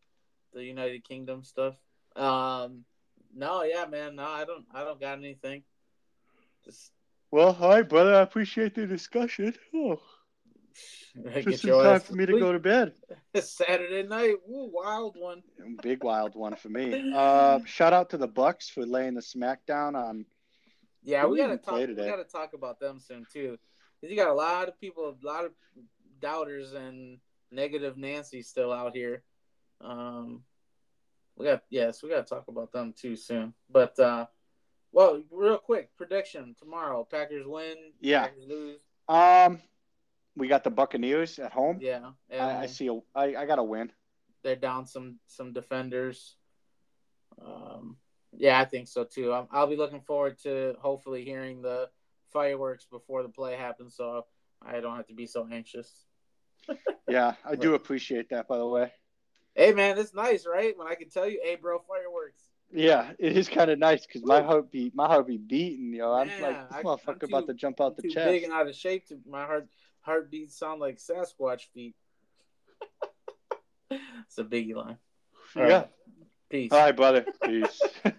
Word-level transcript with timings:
the 0.52 0.64
United 0.64 1.04
Kingdom 1.04 1.42
stuff. 1.42 1.74
Um, 2.16 2.84
no, 3.34 3.64
yeah, 3.64 3.86
man. 3.86 4.16
No, 4.16 4.24
I 4.24 4.44
don't. 4.44 4.64
I 4.72 4.84
don't 4.84 5.00
got 5.00 5.18
anything. 5.18 5.62
Just 6.64 6.92
well, 7.30 7.52
hi, 7.52 7.82
brother. 7.82 8.14
I 8.14 8.20
appreciate 8.20 8.74
the 8.74 8.86
discussion. 8.86 9.54
Oh. 9.74 10.00
Just 11.42 11.64
time 11.64 12.00
for 12.00 12.14
me 12.14 12.26
to 12.26 12.38
go 12.38 12.52
to 12.52 12.58
bed. 12.58 12.92
Saturday 13.40 14.04
night, 14.04 14.34
Ooh, 14.48 14.70
wild 14.72 15.16
one. 15.16 15.42
Big 15.82 16.04
wild 16.04 16.36
one 16.36 16.54
for 16.56 16.68
me. 16.68 17.12
Uh, 17.14 17.58
shout 17.64 17.92
out 17.92 18.10
to 18.10 18.18
the 18.18 18.28
Bucks 18.28 18.68
for 18.68 18.86
laying 18.86 19.14
the 19.14 19.20
smackdown 19.20 19.96
on. 19.96 20.26
Yeah, 21.02 21.26
we 21.26 21.38
gotta 21.38 21.56
talk. 21.56 21.74
We 21.74 21.94
gotta 21.94 22.24
talk 22.24 22.54
about 22.54 22.80
them 22.80 22.98
soon 22.98 23.26
too, 23.32 23.58
because 24.00 24.12
you 24.12 24.16
got 24.16 24.30
a 24.30 24.34
lot 24.34 24.68
of 24.68 24.80
people, 24.80 25.16
a 25.20 25.26
lot 25.26 25.44
of 25.44 25.52
doubters 26.20 26.72
and 26.72 27.18
negative 27.54 27.96
Nancy 27.96 28.42
still 28.42 28.72
out 28.72 28.94
here. 28.94 29.22
Um, 29.80 30.42
we 31.36 31.46
got 31.46 31.62
yes, 31.70 32.02
we 32.02 32.10
gotta 32.10 32.22
talk 32.22 32.48
about 32.48 32.72
them 32.72 32.94
too 32.96 33.16
soon. 33.16 33.54
But 33.70 33.98
uh, 33.98 34.26
well, 34.92 35.22
real 35.30 35.58
quick 35.58 35.90
prediction 35.96 36.54
tomorrow: 36.58 37.06
Packers 37.08 37.46
win. 37.46 37.74
Yeah. 38.00 38.22
Packers 38.22 38.44
lose. 38.46 38.80
Um, 39.08 39.60
we 40.36 40.48
got 40.48 40.64
the 40.64 40.70
Buccaneers 40.70 41.38
at 41.38 41.52
home. 41.52 41.78
Yeah, 41.80 42.10
I, 42.32 42.62
I, 42.62 42.66
see. 42.66 42.88
A, 42.88 42.98
I, 43.14 43.36
I 43.36 43.46
got 43.46 43.58
a 43.58 43.62
win. 43.62 43.92
They're 44.42 44.56
down 44.56 44.86
some 44.86 45.18
some 45.26 45.52
defenders. 45.52 46.36
Um, 47.44 47.96
yeah, 48.36 48.58
I 48.58 48.64
think 48.64 48.88
so 48.88 49.04
too. 49.04 49.32
I'll, 49.32 49.48
I'll 49.50 49.66
be 49.66 49.76
looking 49.76 50.00
forward 50.00 50.38
to 50.42 50.74
hopefully 50.80 51.24
hearing 51.24 51.62
the 51.62 51.88
fireworks 52.32 52.86
before 52.90 53.22
the 53.22 53.28
play 53.28 53.56
happens, 53.56 53.96
so 53.96 54.26
I 54.62 54.80
don't 54.80 54.96
have 54.96 55.06
to 55.06 55.14
be 55.14 55.26
so 55.26 55.46
anxious. 55.50 56.04
Yeah, 57.08 57.34
I 57.44 57.56
do 57.56 57.74
appreciate 57.74 58.30
that. 58.30 58.48
By 58.48 58.58
the 58.58 58.66
way. 58.66 58.92
Hey 59.54 59.72
man, 59.72 59.98
it's 59.98 60.14
nice, 60.14 60.46
right? 60.46 60.76
When 60.76 60.88
I 60.88 60.94
can 60.94 61.10
tell 61.10 61.28
you, 61.28 61.40
"Hey, 61.42 61.56
bro, 61.56 61.78
fireworks." 61.78 62.42
Yeah, 62.72 63.12
it 63.18 63.36
is 63.36 63.48
kind 63.48 63.70
of 63.70 63.78
nice 63.78 64.04
because 64.04 64.24
my 64.24 64.42
heart 64.42 64.72
beat 64.72 64.94
my 64.94 65.06
heart 65.06 65.28
be 65.28 65.36
beating, 65.36 65.94
yo. 65.94 66.12
I'm 66.12 66.28
like, 66.40 66.68
this 66.68 66.78
I, 66.78 66.82
motherfucker 66.82 67.20
too, 67.20 67.26
about 67.26 67.46
to 67.46 67.54
jump 67.54 67.80
out 67.80 67.94
I'm 67.96 68.02
the 68.02 68.08
chest. 68.08 68.30
Big 68.30 68.42
and 68.42 68.52
out 68.52 68.66
of 68.66 68.74
shape. 68.74 69.06
To, 69.08 69.18
my 69.28 69.44
heart 69.44 69.68
heartbeats 70.00 70.58
sound 70.58 70.80
like 70.80 70.98
Sasquatch 70.98 71.62
feet. 71.72 71.94
it's 73.90 74.38
a 74.38 74.44
biggie 74.44 74.74
line. 74.74 74.98
All 75.56 75.68
yeah. 75.68 75.76
Right. 75.76 75.88
Peace. 76.50 76.72
All 76.72 76.78
right, 76.78 76.96
brother. 76.96 77.26
Peace. 77.44 77.80